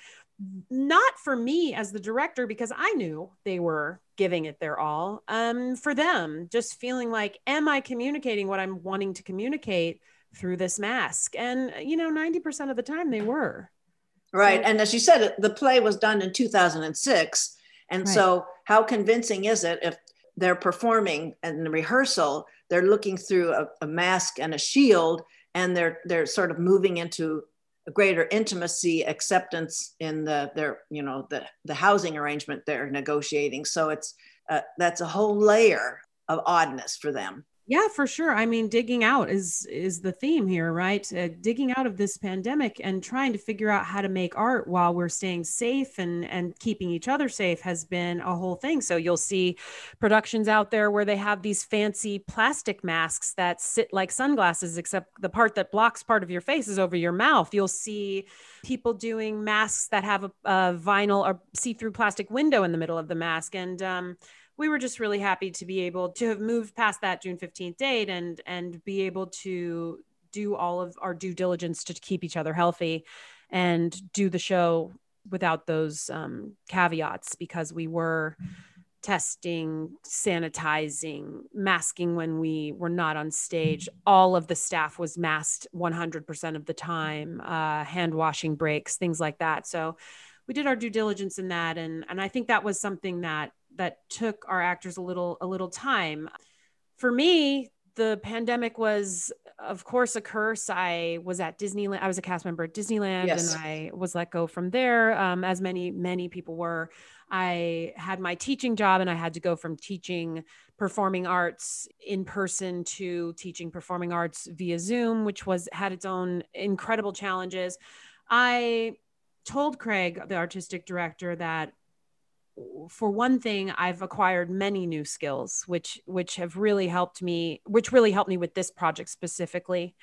Not 0.71 1.19
for 1.23 1.37
me 1.37 1.75
as 1.75 1.93
the 1.93 2.01
director, 2.01 2.47
because 2.47 2.73
I 2.77 2.95
knew 2.95 3.31
they 3.45 3.61
were 3.61 4.01
giving 4.17 4.47
it 4.47 4.59
their 4.59 4.79
all. 4.79 5.23
Um, 5.29 5.77
for 5.77 5.95
them, 5.95 6.49
just 6.51 6.81
feeling 6.81 7.11
like, 7.11 7.39
am 7.47 7.69
I 7.69 7.81
communicating 7.81 8.49
what 8.49 8.59
I'm 8.59 8.83
wanting 8.83 9.15
to 9.15 9.23
communicate? 9.23 10.01
Through 10.35 10.57
this 10.57 10.79
mask. 10.79 11.35
And, 11.37 11.73
you 11.81 11.97
know, 11.97 12.11
90% 12.11 12.71
of 12.71 12.77
the 12.77 12.83
time 12.83 13.11
they 13.11 13.23
were. 13.23 13.71
Right. 14.33 14.61
So, 14.63 14.71
and 14.71 14.81
as 14.81 14.95
you 14.95 15.01
said, 15.01 15.35
the 15.39 15.51
play 15.51 15.81
was 15.81 15.97
done 15.97 16.23
in 16.23 16.33
2006. 16.33 17.57
And 17.91 18.07
right. 18.07 18.15
so, 18.15 18.47
how 18.65 18.83
convincing 18.83 19.45
is 19.45 19.65
it 19.65 19.81
if 19.83 19.97
they're 20.37 20.55
performing 20.55 21.35
in 21.43 21.65
the 21.65 21.71
rehearsal, 21.71 22.47
they're 22.71 22.83
looking 22.83 23.17
through 23.17 23.53
a, 23.53 23.67
a 23.83 23.87
mask 23.87 24.39
and 24.39 24.55
a 24.55 24.59
shield, 24.59 25.23
and 25.55 25.77
they're 25.77 25.99
they're 26.05 26.25
sort 26.25 26.51
of 26.51 26.59
moving 26.59 26.97
into 26.97 27.43
a 27.87 27.91
greater 27.91 28.29
intimacy, 28.31 29.03
acceptance 29.03 29.95
in 30.01 30.25
the 30.25 30.51
their 30.55 30.79
you 30.91 31.03
know 31.03 31.27
the 31.29 31.45
the 31.65 31.75
housing 31.75 32.17
arrangement 32.17 32.63
they're 32.65 32.91
negotiating. 32.91 33.67
So 33.67 33.91
it's 33.91 34.15
uh, 34.49 34.61
that's 34.79 35.03
a 35.03 35.07
whole 35.07 35.37
layer 35.37 36.01
of 36.29 36.41
oddness 36.47 36.97
for 36.97 37.13
them. 37.13 37.45
Yeah, 37.73 37.89
for 37.89 38.07
sure. 38.07 38.35
I 38.35 38.45
mean, 38.45 38.69
digging 38.69 39.03
out 39.03 39.31
is 39.31 39.65
is 39.65 40.03
the 40.03 40.13
theme 40.13 40.47
here, 40.47 40.75
right? 40.75 41.11
Uh, 41.11 41.29
digging 41.41 41.73
out 41.73 41.87
of 41.87 41.97
this 41.97 42.19
pandemic 42.19 42.79
and 42.85 43.03
trying 43.03 43.33
to 43.33 43.39
figure 43.39 43.71
out 43.71 43.87
how 43.87 44.03
to 44.03 44.11
make 44.11 44.37
art 44.37 44.69
while 44.69 44.93
we're 44.93 45.09
staying 45.09 45.45
safe 45.45 45.99
and 45.99 46.27
and 46.27 46.55
keeping 46.59 46.91
each 46.91 47.09
other 47.09 47.31
safe 47.31 47.63
has 47.63 47.87
been 47.87 48.21
a 48.21 48.37
whole 48.37 48.57
thing. 48.57 48.83
So 48.83 48.97
you'll 48.97 49.17
see 49.17 49.57
productions 50.01 50.49
out 50.49 50.71
there 50.71 50.91
where 50.91 51.07
they 51.07 51.17
have 51.17 51.41
these 51.41 51.65
fancy 51.65 52.19
plastic 52.19 52.85
masks 52.85 53.33
that 53.39 53.59
sit 53.63 53.91
like 53.91 54.11
sunglasses, 54.13 54.77
except 54.77 55.23
the 55.23 55.31
part 55.31 55.55
that 55.55 55.73
blocks 55.73 56.03
part 56.03 56.23
of 56.23 56.31
your 56.31 56.43
face 56.43 56.69
is 56.69 56.79
over 56.79 56.95
your 56.95 57.13
mouth. 57.13 57.55
You'll 57.55 57.69
see 57.69 58.27
people 58.63 58.93
doing 58.93 59.45
masks 59.45 59.89
that 59.89 60.05
have 60.05 60.25
a, 60.25 60.33
a 60.45 60.75
vinyl 60.75 61.25
or 61.25 61.41
see-through 61.55 61.93
plastic 61.93 62.31
window 62.31 62.65
in 62.65 62.73
the 62.73 62.79
middle 62.79 62.99
of 62.99 63.09
the 63.09 63.15
mask, 63.15 63.55
and 63.55 63.81
um, 63.83 64.19
we 64.57 64.69
were 64.69 64.79
just 64.79 65.01
really 65.01 65.19
happy 65.19 65.51
to 65.51 65.67
be 65.67 65.81
able 65.81 66.11
to 66.11 66.29
have 66.29 66.41
moved 66.41 66.75
past 66.75 67.01
that 67.01 67.23
June 67.23 67.37
15th 67.37 67.77
date 67.77 68.09
and 68.09 68.41
and 68.47 68.85
be 68.85 69.03
able 69.03 69.27
to 69.27 69.99
do 70.33 70.55
all 70.55 70.81
of 70.81 70.97
our 71.01 71.15
due 71.15 71.35
diligence 71.35 71.85
to 71.85 71.95
keep 71.95 72.25
each 72.25 72.37
other 72.37 72.55
healthy 72.55 73.05
and 73.51 74.13
do 74.13 74.31
the 74.31 74.39
show 74.39 74.93
without 75.31 75.67
those 75.67 76.11
um, 76.11 76.55
caveats 76.69 77.35
because 77.37 77.73
we 77.73 77.87
were 77.87 78.37
testing, 79.03 79.91
sanitizing, 80.07 81.41
masking 81.53 82.15
when 82.15 82.39
we 82.39 82.73
were 82.73 82.89
not 82.89 83.17
on 83.17 83.31
stage. 83.31 83.89
All 84.07 84.37
of 84.37 84.47
the 84.47 84.55
staff 84.55 84.99
was 84.99 85.19
masked 85.19 85.67
100% 85.75 86.57
of 86.57 86.65
the 86.67 86.75
time, 86.75 87.41
uh, 87.41 87.85
hand 87.85 88.15
washing 88.15 88.55
breaks, 88.55 88.97
things 88.97 89.21
like 89.21 89.39
that. 89.39 89.67
So 89.67 89.97
we 90.47 90.55
did 90.55 90.67
our 90.67 90.77
due 90.77 90.91
diligence 90.91 91.39
in 91.39 91.49
that. 91.49 91.79
And, 91.79 92.05
and 92.09 92.21
I 92.21 92.29
think 92.29 92.49
that 92.49 92.65
was 92.65 92.81
something 92.81 93.23
that 93.23 93.53
that 93.77 93.99
took 94.09 94.45
our 94.49 94.61
actors 94.61 94.97
a 94.97 95.03
little 95.03 95.39
a 95.41 95.47
little 95.47 95.69
time. 95.69 96.29
For 96.97 97.11
me, 97.11 97.71
the 97.95 98.21
pandemic 98.23 98.79
was 98.79 99.33
of 99.59 99.85
course 99.85 100.17
a 100.17 100.21
curse 100.21 100.71
i 100.71 101.19
was 101.23 101.41
at 101.41 101.59
disneyland 101.59 102.01
i 102.01 102.07
was 102.07 102.19
a 102.19 102.23
cast 102.23 102.45
member 102.45 102.65
at 102.65 102.75
disneyland 102.75 103.27
yes. 103.27 103.55
and 103.55 103.63
i 103.63 103.91
was 103.93 104.15
let 104.15 104.31
go 104.31 104.47
from 104.47 104.71
there 104.71 105.17
um, 105.19 105.45
as 105.45 105.61
many 105.61 105.91
many 105.91 106.29
people 106.29 106.57
were 106.57 106.91
i 107.31 107.93
had 107.97 108.19
my 108.19 108.35
teaching 108.35 108.77
job 108.77 109.01
and 109.01 109.11
i 109.11 109.15
had 109.15 109.35
to 109.35 109.41
go 109.41 109.55
from 109.55 109.77
teaching 109.77 110.43
performing 110.79 111.27
arts 111.27 111.87
in 112.05 112.25
person 112.25 112.83
to 112.85 113.33
teaching 113.35 113.71
performing 113.71 114.13
arts 114.13 114.49
via 114.51 114.79
zoom 114.79 115.25
which 115.25 115.47
was 115.47 115.69
had 115.73 115.93
its 115.93 116.05
own 116.05 116.43
incredible 116.55 117.13
challenges 117.13 117.79
i 118.31 118.93
told 119.45 119.79
craig 119.79 120.21
the 120.29 120.37
artistic 120.37 120.87
director 120.87 121.37
that 121.37 121.73
for 122.91 123.11
one 123.11 123.41
thing 123.41 123.71
i've 123.79 124.03
acquired 124.03 124.51
many 124.51 124.87
new 124.87 125.05
skills 125.05 125.65
which 125.67 126.01
which 126.07 126.37
have 126.37 126.57
really 126.57 126.87
helped 126.87 127.23
me 127.23 127.61
which 127.65 127.93
really 127.93 128.13
helped 128.13 128.29
me 128.29 128.37
with 128.37 128.55
this 128.55 128.71
project 128.71 129.09
specifically. 129.09 129.95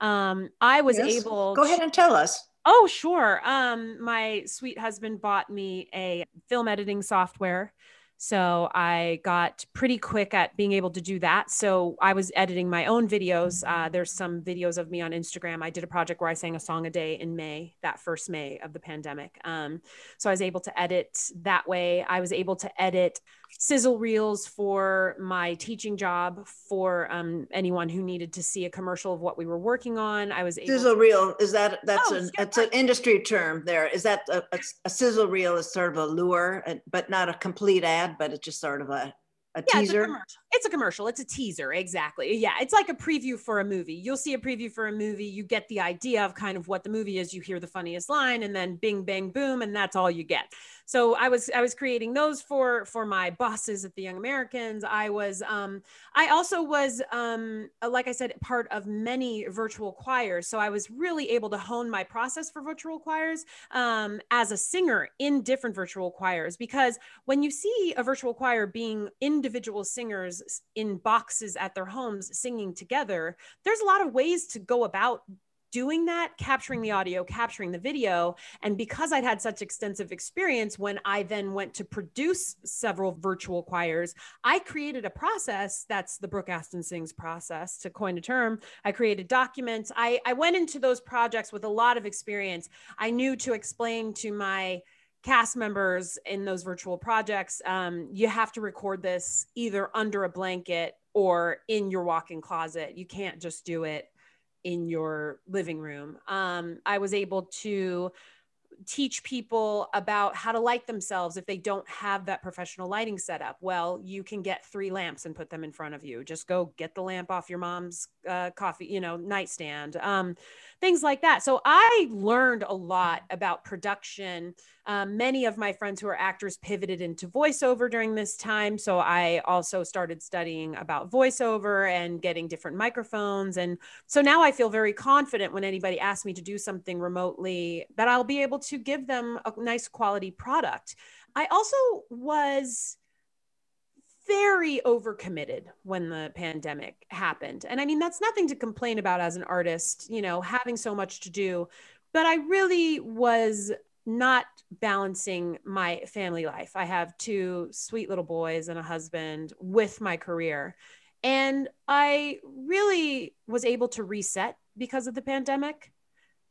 Um, 0.00 0.50
i 0.60 0.80
was 0.80 0.96
yes. 0.96 1.16
able 1.20 1.54
go 1.54 1.64
ahead 1.64 1.80
and 1.80 1.92
tell 1.92 2.14
us. 2.14 2.48
Oh 2.70 2.86
sure. 2.86 3.40
Um, 3.44 4.02
my 4.02 4.42
sweet 4.44 4.78
husband 4.78 5.22
bought 5.22 5.48
me 5.48 5.88
a 5.94 6.24
film 6.48 6.68
editing 6.68 7.00
software 7.00 7.72
so 8.18 8.68
I 8.74 9.20
got 9.24 9.64
pretty 9.72 9.96
quick 9.96 10.34
at 10.34 10.56
being 10.56 10.72
able 10.72 10.90
to 10.90 11.00
do 11.00 11.20
that. 11.20 11.50
So 11.50 11.96
I 12.02 12.12
was 12.12 12.32
editing 12.34 12.68
my 12.68 12.86
own 12.86 13.08
videos. 13.08 13.62
Uh, 13.64 13.88
there's 13.88 14.10
some 14.10 14.42
videos 14.42 14.76
of 14.76 14.90
me 14.90 15.00
on 15.00 15.12
Instagram. 15.12 15.62
I 15.62 15.70
did 15.70 15.84
a 15.84 15.86
project 15.86 16.20
where 16.20 16.28
I 16.28 16.34
sang 16.34 16.56
a 16.56 16.60
song 16.60 16.86
a 16.86 16.90
day 16.90 17.14
in 17.14 17.36
May, 17.36 17.76
that 17.82 18.00
first 18.00 18.28
May 18.28 18.58
of 18.58 18.72
the 18.72 18.80
pandemic. 18.80 19.38
Um, 19.44 19.80
so 20.18 20.28
I 20.28 20.32
was 20.32 20.42
able 20.42 20.60
to 20.60 20.80
edit 20.80 21.16
that 21.42 21.68
way. 21.68 22.02
I 22.02 22.20
was 22.20 22.32
able 22.32 22.56
to 22.56 22.82
edit 22.82 23.20
sizzle 23.58 23.98
reels 23.98 24.46
for 24.46 25.16
my 25.18 25.54
teaching 25.54 25.96
job 25.96 26.46
for 26.46 27.10
um, 27.12 27.46
anyone 27.50 27.88
who 27.88 28.02
needed 28.02 28.32
to 28.34 28.42
see 28.42 28.64
a 28.64 28.70
commercial 28.70 29.14
of 29.14 29.20
what 29.20 29.38
we 29.38 29.46
were 29.46 29.58
working 29.58 29.98
on. 29.98 30.30
I 30.32 30.42
was 30.42 30.58
able 30.58 30.68
sizzle 30.68 30.94
to- 30.94 31.00
reel 31.00 31.34
is 31.40 31.52
that 31.52 31.80
that's 31.84 32.12
oh, 32.12 32.16
an 32.16 32.30
that's 32.36 32.58
an 32.58 32.68
industry 32.72 33.20
term 33.20 33.62
there. 33.64 33.86
Is 33.86 34.02
that 34.04 34.22
a, 34.28 34.42
a, 34.52 34.58
a, 34.84 34.90
sizzle 34.90 35.26
reel 35.26 35.56
is 35.56 35.72
sort 35.72 35.92
of 35.92 35.98
a 35.98 36.06
lure, 36.06 36.64
but 36.90 37.10
not 37.10 37.28
a 37.28 37.34
complete 37.34 37.84
ad, 37.84 38.16
but 38.18 38.32
it's 38.32 38.44
just 38.44 38.60
sort 38.60 38.82
of 38.82 38.90
a 38.90 39.14
a 39.54 39.64
yeah, 39.74 39.80
teaser. 39.80 40.22
It's 40.50 40.66
a, 40.66 40.70
commercial. 40.70 41.08
It's 41.08 41.20
a 41.20 41.24
teaser. 41.24 41.72
Exactly. 41.72 42.36
Yeah. 42.36 42.54
It's 42.60 42.72
like 42.72 42.88
a 42.88 42.94
preview 42.94 43.38
for 43.38 43.60
a 43.60 43.64
movie. 43.64 43.94
You'll 43.94 44.16
see 44.16 44.34
a 44.34 44.38
preview 44.38 44.70
for 44.70 44.88
a 44.88 44.92
movie. 44.92 45.26
You 45.26 45.42
get 45.42 45.68
the 45.68 45.80
idea 45.80 46.24
of 46.24 46.34
kind 46.34 46.56
of 46.56 46.68
what 46.68 46.84
the 46.84 46.90
movie 46.90 47.18
is. 47.18 47.34
You 47.34 47.42
hear 47.42 47.60
the 47.60 47.66
funniest 47.66 48.08
line 48.08 48.42
and 48.42 48.54
then 48.54 48.76
bing, 48.76 49.04
bang, 49.04 49.30
boom. 49.30 49.62
And 49.62 49.74
that's 49.74 49.96
all 49.96 50.10
you 50.10 50.24
get 50.24 50.52
so 50.88 51.14
i 51.16 51.28
was 51.28 51.50
i 51.54 51.60
was 51.60 51.74
creating 51.74 52.14
those 52.14 52.40
for 52.40 52.84
for 52.86 53.04
my 53.04 53.30
bosses 53.30 53.84
at 53.84 53.94
the 53.94 54.02
young 54.02 54.16
americans 54.16 54.82
i 54.84 55.10
was 55.10 55.42
um 55.42 55.82
i 56.16 56.28
also 56.28 56.62
was 56.62 57.02
um 57.12 57.68
like 57.90 58.08
i 58.08 58.12
said 58.12 58.32
part 58.40 58.66
of 58.70 58.86
many 58.86 59.44
virtual 59.50 59.92
choirs 59.92 60.46
so 60.46 60.58
i 60.58 60.70
was 60.70 60.90
really 60.90 61.28
able 61.30 61.50
to 61.50 61.58
hone 61.58 61.90
my 61.90 62.02
process 62.02 62.50
for 62.50 62.62
virtual 62.62 62.98
choirs 62.98 63.44
um 63.72 64.18
as 64.30 64.50
a 64.50 64.56
singer 64.56 65.08
in 65.18 65.42
different 65.42 65.76
virtual 65.76 66.10
choirs 66.10 66.56
because 66.56 66.98
when 67.26 67.42
you 67.42 67.50
see 67.50 67.92
a 67.98 68.02
virtual 68.02 68.32
choir 68.32 68.66
being 68.66 69.10
individual 69.20 69.84
singers 69.84 70.37
in 70.74 70.96
boxes 70.96 71.56
at 71.56 71.74
their 71.74 71.86
homes 71.86 72.36
singing 72.38 72.74
together 72.74 73.36
there's 73.64 73.80
a 73.80 73.86
lot 73.86 74.04
of 74.04 74.12
ways 74.12 74.46
to 74.46 74.58
go 74.58 74.84
about 74.84 75.22
doing 75.70 76.06
that, 76.06 76.32
capturing 76.38 76.80
the 76.80 76.90
audio, 76.90 77.24
capturing 77.24 77.72
the 77.72 77.78
video. 77.78 78.36
And 78.62 78.76
because 78.76 79.12
I'd 79.12 79.24
had 79.24 79.40
such 79.40 79.62
extensive 79.62 80.12
experience, 80.12 80.78
when 80.78 80.98
I 81.04 81.22
then 81.22 81.52
went 81.52 81.74
to 81.74 81.84
produce 81.84 82.56
several 82.64 83.12
virtual 83.12 83.62
choirs, 83.62 84.14
I 84.44 84.60
created 84.60 85.04
a 85.04 85.10
process 85.10 85.84
that's 85.88 86.18
the 86.18 86.28
Brooke 86.28 86.48
Aston 86.48 86.82
Sings 86.82 87.12
process, 87.12 87.78
to 87.78 87.90
coin 87.90 88.16
a 88.18 88.20
term. 88.20 88.60
I 88.84 88.92
created 88.92 89.28
documents. 89.28 89.92
I, 89.94 90.20
I 90.24 90.32
went 90.32 90.56
into 90.56 90.78
those 90.78 91.00
projects 91.00 91.52
with 91.52 91.64
a 91.64 91.68
lot 91.68 91.96
of 91.96 92.06
experience. 92.06 92.68
I 92.98 93.10
knew 93.10 93.36
to 93.36 93.52
explain 93.52 94.14
to 94.14 94.32
my 94.32 94.80
cast 95.28 95.56
members 95.58 96.18
in 96.24 96.46
those 96.46 96.62
virtual 96.62 96.96
projects, 96.96 97.60
um, 97.66 98.08
you 98.10 98.26
have 98.26 98.50
to 98.50 98.62
record 98.62 99.02
this 99.02 99.44
either 99.54 99.90
under 99.94 100.24
a 100.24 100.28
blanket 100.28 100.94
or 101.12 101.58
in 101.68 101.90
your 101.90 102.02
walk-in 102.02 102.40
closet. 102.40 102.96
You 102.96 103.04
can't 103.04 103.38
just 103.38 103.66
do 103.66 103.84
it 103.84 104.06
in 104.64 104.88
your 104.88 105.40
living 105.46 105.78
room. 105.80 106.16
Um, 106.28 106.78
I 106.86 106.96
was 106.96 107.12
able 107.12 107.42
to 107.60 108.10
teach 108.86 109.22
people 109.22 109.88
about 109.94 110.36
how 110.36 110.52
to 110.52 110.60
light 110.60 110.86
themselves 110.86 111.36
if 111.36 111.46
they 111.46 111.56
don't 111.56 111.88
have 111.88 112.26
that 112.26 112.42
professional 112.42 112.88
lighting 112.88 113.18
setup. 113.18 113.56
Well, 113.60 114.00
you 114.04 114.22
can 114.22 114.42
get 114.42 114.64
three 114.66 114.90
lamps 114.90 115.26
and 115.26 115.34
put 115.34 115.50
them 115.50 115.64
in 115.64 115.72
front 115.72 115.94
of 115.94 116.04
you. 116.04 116.24
Just 116.24 116.46
go 116.46 116.72
get 116.76 116.94
the 116.94 117.02
lamp 117.02 117.30
off 117.30 117.50
your 117.50 117.58
mom's 117.58 118.08
uh, 118.28 118.50
coffee, 118.50 118.86
you 118.86 119.00
know, 119.00 119.16
nightstand. 119.16 119.96
Um, 119.96 120.36
things 120.80 121.02
like 121.02 121.22
that. 121.22 121.42
So 121.42 121.60
I 121.64 122.08
learned 122.10 122.64
a 122.66 122.74
lot 122.74 123.22
about 123.30 123.64
production. 123.64 124.54
Um, 124.86 125.16
many 125.16 125.44
of 125.44 125.58
my 125.58 125.72
friends 125.72 126.00
who 126.00 126.08
are 126.08 126.18
actors 126.18 126.56
pivoted 126.58 127.00
into 127.00 127.28
voiceover 127.28 127.90
during 127.90 128.14
this 128.14 128.36
time. 128.36 128.78
So 128.78 128.98
I 128.98 129.42
also 129.44 129.82
started 129.82 130.22
studying 130.22 130.76
about 130.76 131.10
voiceover 131.10 131.90
and 131.90 132.22
getting 132.22 132.48
different 132.48 132.76
microphones. 132.76 133.56
And 133.58 133.76
so 134.06 134.22
now 134.22 134.42
I 134.42 134.52
feel 134.52 134.70
very 134.70 134.92
confident 134.92 135.52
when 135.52 135.64
anybody 135.64 136.00
asks 136.00 136.24
me 136.24 136.32
to 136.32 136.42
do 136.42 136.56
something 136.56 136.98
remotely 136.98 137.86
that 137.96 138.08
I'll 138.08 138.24
be 138.24 138.40
able 138.42 138.57
to 138.58 138.78
give 138.78 139.06
them 139.06 139.38
a 139.44 139.52
nice 139.56 139.88
quality 139.88 140.30
product. 140.30 140.96
I 141.34 141.46
also 141.50 141.76
was 142.10 142.96
very 144.26 144.80
overcommitted 144.84 145.64
when 145.84 146.10
the 146.10 146.30
pandemic 146.34 147.06
happened. 147.08 147.64
And 147.66 147.80
I 147.80 147.86
mean, 147.86 147.98
that's 147.98 148.20
nothing 148.20 148.46
to 148.48 148.56
complain 148.56 148.98
about 148.98 149.20
as 149.20 149.36
an 149.36 149.44
artist, 149.44 150.08
you 150.10 150.22
know, 150.22 150.40
having 150.40 150.76
so 150.76 150.94
much 150.94 151.20
to 151.20 151.30
do. 151.30 151.68
But 152.12 152.26
I 152.26 152.36
really 152.36 153.00
was 153.00 153.72
not 154.04 154.46
balancing 154.70 155.58
my 155.64 156.02
family 156.06 156.46
life. 156.46 156.72
I 156.74 156.84
have 156.84 157.16
two 157.18 157.68
sweet 157.72 158.08
little 158.08 158.24
boys 158.24 158.68
and 158.68 158.78
a 158.78 158.82
husband 158.82 159.52
with 159.60 160.00
my 160.00 160.16
career. 160.16 160.76
And 161.22 161.68
I 161.86 162.38
really 162.44 163.34
was 163.46 163.64
able 163.64 163.88
to 163.88 164.04
reset 164.04 164.56
because 164.76 165.06
of 165.06 165.14
the 165.14 165.22
pandemic 165.22 165.92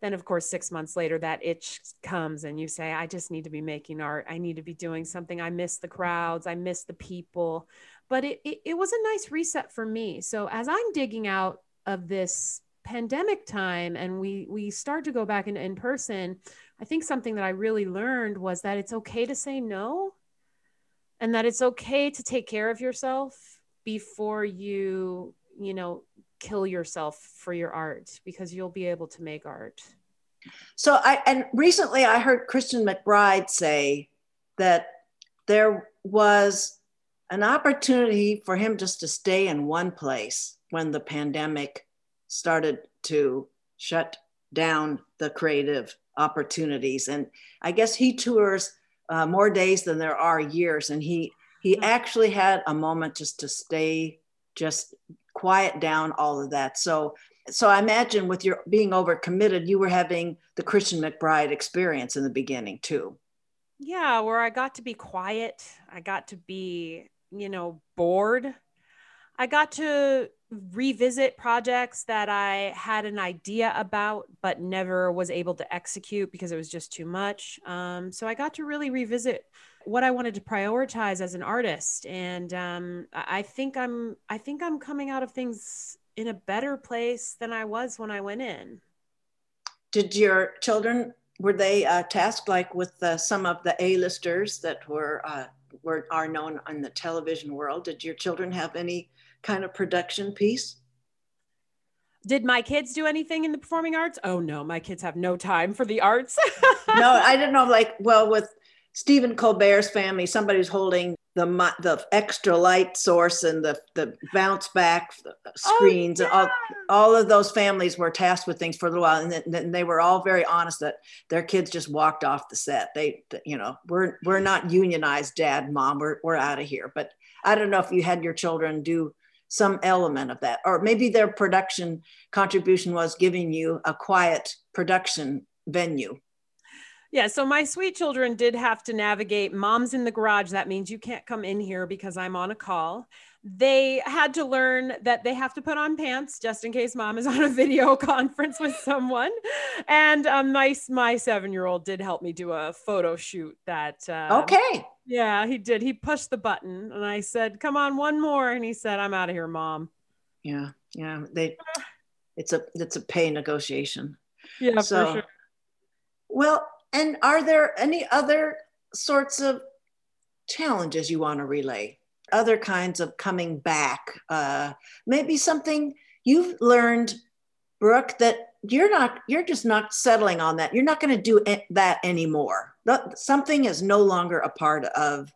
then 0.01 0.13
of 0.13 0.25
course 0.25 0.49
six 0.49 0.71
months 0.71 0.95
later 0.95 1.17
that 1.17 1.43
itch 1.43 1.79
comes 2.03 2.43
and 2.43 2.59
you 2.59 2.67
say 2.67 2.93
i 2.93 3.07
just 3.07 3.31
need 3.31 3.43
to 3.43 3.49
be 3.49 3.61
making 3.61 4.01
art. 4.01 4.25
I 4.29 4.37
need 4.37 4.57
to 4.57 4.61
be 4.61 4.73
doing 4.73 5.05
something. 5.05 5.41
I 5.41 5.49
miss 5.49 5.77
the 5.77 5.87
crowds. 5.87 6.47
I 6.47 6.55
miss 6.55 6.83
the 6.83 6.93
people. 6.93 7.67
But 8.09 8.23
it, 8.23 8.41
it, 8.45 8.61
it 8.65 8.77
was 8.77 8.91
a 8.91 9.03
nice 9.03 9.31
reset 9.31 9.73
for 9.73 9.85
me. 9.85 10.21
So 10.21 10.47
as 10.49 10.67
i'm 10.67 10.93
digging 10.93 11.27
out 11.27 11.59
of 11.85 12.07
this 12.07 12.61
pandemic 12.83 13.45
time 13.45 13.97
and 13.97 14.19
we 14.19 14.47
we 14.49 14.71
start 14.71 15.03
to 15.03 15.11
go 15.11 15.25
back 15.25 15.49
in, 15.49 15.57
in 15.57 15.75
person 15.75 16.37
i 16.79 16.85
think 16.85 17.03
something 17.03 17.35
that 17.35 17.43
i 17.43 17.49
really 17.49 17.85
learned 17.85 18.37
was 18.37 18.61
that 18.61 18.77
it's 18.77 18.93
okay 18.93 19.25
to 19.25 19.35
say 19.35 19.59
no 19.59 20.13
and 21.19 21.35
that 21.35 21.45
it's 21.45 21.61
okay 21.61 22.09
to 22.09 22.23
take 22.23 22.47
care 22.47 22.69
of 22.69 22.79
yourself 22.79 23.59
before 23.83 24.45
you 24.45 25.33
you 25.59 25.73
know 25.73 26.03
kill 26.39 26.65
yourself 26.65 27.17
for 27.38 27.53
your 27.53 27.71
art 27.71 28.19
because 28.25 28.53
you'll 28.53 28.69
be 28.69 28.85
able 28.85 29.07
to 29.07 29.23
make 29.23 29.45
art. 29.45 29.81
So 30.75 30.99
I 31.01 31.21
and 31.25 31.45
recently 31.53 32.05
I 32.05 32.19
heard 32.19 32.47
Christian 32.47 32.85
McBride 32.85 33.49
say 33.49 34.09
that 34.57 34.88
there 35.47 35.89
was 36.03 36.79
an 37.29 37.43
opportunity 37.43 38.41
for 38.45 38.55
him 38.55 38.77
just 38.77 39.01
to 39.01 39.07
stay 39.07 39.47
in 39.47 39.67
one 39.67 39.91
place 39.91 40.57
when 40.69 40.91
the 40.91 40.99
pandemic 40.99 41.85
started 42.27 42.79
to 43.03 43.47
shut 43.77 44.17
down 44.53 44.99
the 45.19 45.29
creative 45.29 45.95
opportunities 46.17 47.07
and 47.09 47.27
i 47.61 47.71
guess 47.71 47.93
he 47.93 48.15
tours 48.15 48.71
uh, 49.09 49.25
more 49.25 49.49
days 49.49 49.83
than 49.83 49.97
there 49.97 50.15
are 50.15 50.39
years 50.39 50.89
and 50.89 51.03
he 51.03 51.31
he 51.61 51.75
hmm. 51.75 51.83
actually 51.83 52.29
had 52.29 52.63
a 52.67 52.73
moment 52.73 53.15
just 53.15 53.39
to 53.39 53.47
stay 53.47 54.19
just 54.55 54.95
quiet 55.38 55.79
down 55.79 56.11
all 56.13 56.41
of 56.41 56.49
that. 56.51 56.77
So 56.77 57.15
so 57.49 57.69
I 57.69 57.79
imagine 57.79 58.27
with 58.27 58.43
your 58.43 58.61
being 58.69 58.89
overcommitted, 58.89 59.67
you 59.67 59.79
were 59.79 59.88
having 59.88 60.38
the 60.55 60.63
Christian 60.63 61.01
McBride 61.01 61.51
experience 61.51 62.15
in 62.15 62.23
the 62.23 62.29
beginning 62.29 62.79
too. 62.81 63.17
Yeah, 63.79 64.21
where 64.21 64.39
I 64.39 64.49
got 64.49 64.75
to 64.75 64.81
be 64.81 64.93
quiet. 64.93 65.63
I 65.89 66.01
got 66.01 66.29
to 66.29 66.38
be, 66.38 67.09
you 67.31 67.49
know, 67.49 67.81
bored. 67.95 68.53
I 69.38 69.45
got 69.45 69.73
to 69.73 70.29
revisit 70.49 71.38
projects 71.38 72.05
that 72.05 72.27
I 72.27 72.73
had 72.75 73.05
an 73.05 73.19
idea 73.19 73.71
about, 73.75 74.25
but 74.41 74.59
never 74.59 75.11
was 75.11 75.29
able 75.29 75.53
to 75.55 75.73
execute 75.73 76.31
because 76.31 76.51
it 76.51 76.55
was 76.55 76.69
just 76.69 76.91
too 76.91 77.05
much. 77.05 77.59
Um, 77.65 78.11
so 78.11 78.27
I 78.27 78.33
got 78.33 78.55
to 78.55 78.65
really 78.65 78.89
revisit 78.89 79.43
what 79.88 80.03
I 80.03 80.11
wanted 80.11 80.35
to 80.35 80.41
prioritize 80.41 81.21
as 81.21 81.33
an 81.33 81.41
artist, 81.41 82.05
and 82.05 82.53
um, 82.53 83.07
I 83.13 83.41
think 83.41 83.77
I'm 83.77 84.17
I 84.29 84.38
think 84.38 84.61
I'm 84.61 84.79
coming 84.79 85.09
out 85.09 85.23
of 85.23 85.31
things 85.31 85.97
in 86.17 86.27
a 86.27 86.33
better 86.33 86.75
place 86.75 87.38
than 87.39 87.53
I 87.53 87.63
was 87.63 87.97
when 87.97 88.11
I 88.11 88.19
went 88.19 88.41
in. 88.41 88.81
Did 89.91 90.13
your 90.13 90.55
children 90.61 91.13
were 91.39 91.53
they 91.53 91.85
uh, 91.85 92.03
tasked 92.03 92.49
like 92.49 92.75
with 92.75 93.01
uh, 93.01 93.17
some 93.17 93.45
of 93.45 93.63
the 93.63 93.75
A-listers 93.79 94.59
that 94.59 94.88
were 94.89 95.21
uh, 95.25 95.45
were 95.83 96.05
are 96.11 96.27
known 96.27 96.59
in 96.69 96.81
the 96.81 96.89
television 96.89 97.53
world? 97.53 97.85
Did 97.85 98.03
your 98.03 98.15
children 98.15 98.51
have 98.51 98.75
any 98.75 99.09
kind 99.41 99.63
of 99.63 99.73
production 99.73 100.33
piece? 100.33 100.75
Did 102.25 102.43
my 102.43 102.61
kids 102.61 102.91
do 102.91 103.05
anything 103.05 103.45
in 103.45 103.53
the 103.53 103.57
performing 103.57 103.95
arts? 103.95 104.19
Oh 104.21 104.41
no, 104.41 104.65
my 104.65 104.81
kids 104.81 105.01
have 105.01 105.15
no 105.15 105.38
time 105.38 105.73
for 105.73 105.85
the 105.85 106.01
arts. 106.01 106.38
no, 106.89 107.21
I 107.23 107.38
didn't 107.38 107.53
know. 107.53 107.65
Like, 107.65 107.95
well, 108.01 108.29
with 108.29 108.53
Stephen 108.97 109.35
Colbert's 109.35 109.91
family, 109.91 110.25
somebody's 110.25 110.69
holding 110.69 111.15
the 111.35 111.45
the 111.81 112.03
extra 112.11 112.57
light 112.57 112.97
source 112.97 113.43
and 113.43 113.63
the 113.63 113.79
the 113.93 114.15
bounce 114.33 114.69
back 114.69 115.13
uh, 115.23 115.33
oh, 115.45 115.51
screens. 115.55 116.19
Oh, 116.19 116.23
yeah. 116.23 116.31
all, 116.31 116.49
all 116.89 117.15
of 117.15 117.29
those 117.29 117.51
families 117.51 117.95
were 117.95 118.09
tasked 118.09 118.47
with 118.47 118.57
things 118.57 118.75
for 118.75 118.87
a 118.87 118.89
little 118.89 119.03
while, 119.03 119.21
and 119.21 119.43
then 119.45 119.71
they 119.71 119.83
were 119.83 120.01
all 120.01 120.23
very 120.23 120.43
honest 120.45 120.79
that 120.79 120.95
their 121.29 121.43
kids 121.43 121.69
just 121.69 121.91
walked 121.91 122.23
off 122.23 122.49
the 122.49 122.55
set. 122.55 122.89
They, 122.95 123.21
you 123.45 123.59
know, 123.59 123.75
we're 123.87 124.17
we're 124.25 124.39
not 124.39 124.71
unionized, 124.71 125.35
Dad, 125.35 125.71
Mom. 125.71 125.99
We're 125.99 126.17
we're 126.23 126.35
out 126.35 126.59
of 126.59 126.65
here. 126.65 126.91
But 126.95 127.11
I 127.45 127.53
don't 127.53 127.69
know 127.69 127.81
if 127.81 127.91
you 127.91 128.01
had 128.01 128.23
your 128.23 128.33
children 128.33 128.81
do 128.81 129.13
some 129.47 129.77
element 129.83 130.31
of 130.31 130.39
that, 130.39 130.61
or 130.65 130.81
maybe 130.81 131.09
their 131.09 131.27
production 131.27 132.01
contribution 132.31 132.95
was 132.95 133.13
giving 133.13 133.53
you 133.53 133.79
a 133.85 133.93
quiet 133.93 134.55
production 134.73 135.45
venue 135.67 136.17
yeah, 137.11 137.27
so 137.27 137.45
my 137.45 137.63
sweet 137.63 137.95
children 137.95 138.35
did 138.35 138.53
have 138.55 138.83
to 138.83 138.93
navigate 138.93 139.53
mom's 139.53 139.93
in 139.93 140.03
the 140.03 140.11
garage. 140.11 140.51
That 140.51 140.67
means 140.67 140.89
you 140.89 140.99
can't 140.99 141.25
come 141.25 141.45
in 141.45 141.59
here 141.59 141.87
because 141.87 142.17
I'm 142.17 142.35
on 142.35 142.51
a 142.51 142.55
call. 142.55 143.07
They 143.43 144.01
had 144.05 144.33
to 144.33 144.43
learn 144.43 144.93
that 145.03 145.23
they 145.23 145.33
have 145.33 145.53
to 145.53 145.61
put 145.61 145.77
on 145.77 145.95
pants 145.95 146.37
just 146.37 146.65
in 146.65 146.73
case 146.73 146.95
mom 146.95 147.17
is 147.17 147.25
on 147.25 147.41
a 147.43 147.49
video 147.49 147.95
conference 147.95 148.59
with 148.59 148.75
someone. 148.75 149.31
And 149.87 150.27
um, 150.27 150.51
my, 150.51 150.75
my 150.89 151.15
seven 151.15 151.53
year 151.53 151.65
old 151.65 151.85
did 151.85 152.01
help 152.01 152.21
me 152.21 152.33
do 152.33 152.51
a 152.51 152.73
photo 152.73 153.15
shoot 153.15 153.57
that. 153.65 154.07
Uh, 154.09 154.43
okay. 154.43 154.85
Yeah, 155.05 155.47
he 155.47 155.57
did. 155.57 155.81
He 155.81 155.93
pushed 155.93 156.29
the 156.29 156.37
button 156.37 156.91
and 156.91 157.05
I 157.05 157.21
said, 157.21 157.61
come 157.61 157.77
on, 157.77 157.95
one 157.95 158.19
more. 158.19 158.51
And 158.51 158.65
he 158.65 158.73
said, 158.73 158.99
I'm 158.99 159.13
out 159.13 159.29
of 159.29 159.35
here, 159.35 159.47
mom. 159.47 159.89
Yeah. 160.43 160.71
Yeah. 160.93 161.23
They, 161.31 161.55
it's 162.35 162.51
a, 162.51 162.63
it's 162.75 162.97
a 162.97 163.01
pay 163.01 163.31
negotiation. 163.31 164.17
Yeah, 164.59 164.81
so, 164.81 165.05
for 165.05 165.11
sure. 165.13 165.23
Well, 166.29 166.67
and 166.93 167.17
are 167.21 167.43
there 167.43 167.79
any 167.79 168.05
other 168.11 168.57
sorts 168.93 169.39
of 169.39 169.61
challenges 170.47 171.09
you 171.09 171.19
want 171.19 171.39
to 171.39 171.45
relay? 171.45 171.99
Other 172.31 172.57
kinds 172.57 172.99
of 172.99 173.17
coming 173.17 173.59
back? 173.59 174.19
Uh, 174.29 174.73
maybe 175.05 175.38
something 175.38 175.93
you've 176.23 176.59
learned, 176.59 177.15
Brooke, 177.79 178.17
that 178.19 178.38
you're 178.63 178.89
not, 178.89 179.19
you're 179.27 179.45
just 179.45 179.65
not 179.65 179.93
settling 179.93 180.41
on 180.41 180.57
that. 180.57 180.73
You're 180.73 180.83
not 180.83 180.99
going 180.99 181.15
to 181.15 181.21
do 181.21 181.41
that 181.69 181.99
anymore. 182.03 182.73
Something 183.15 183.65
is 183.65 183.81
no 183.81 183.99
longer 183.99 184.39
a 184.39 184.49
part 184.49 184.85
of 184.85 185.31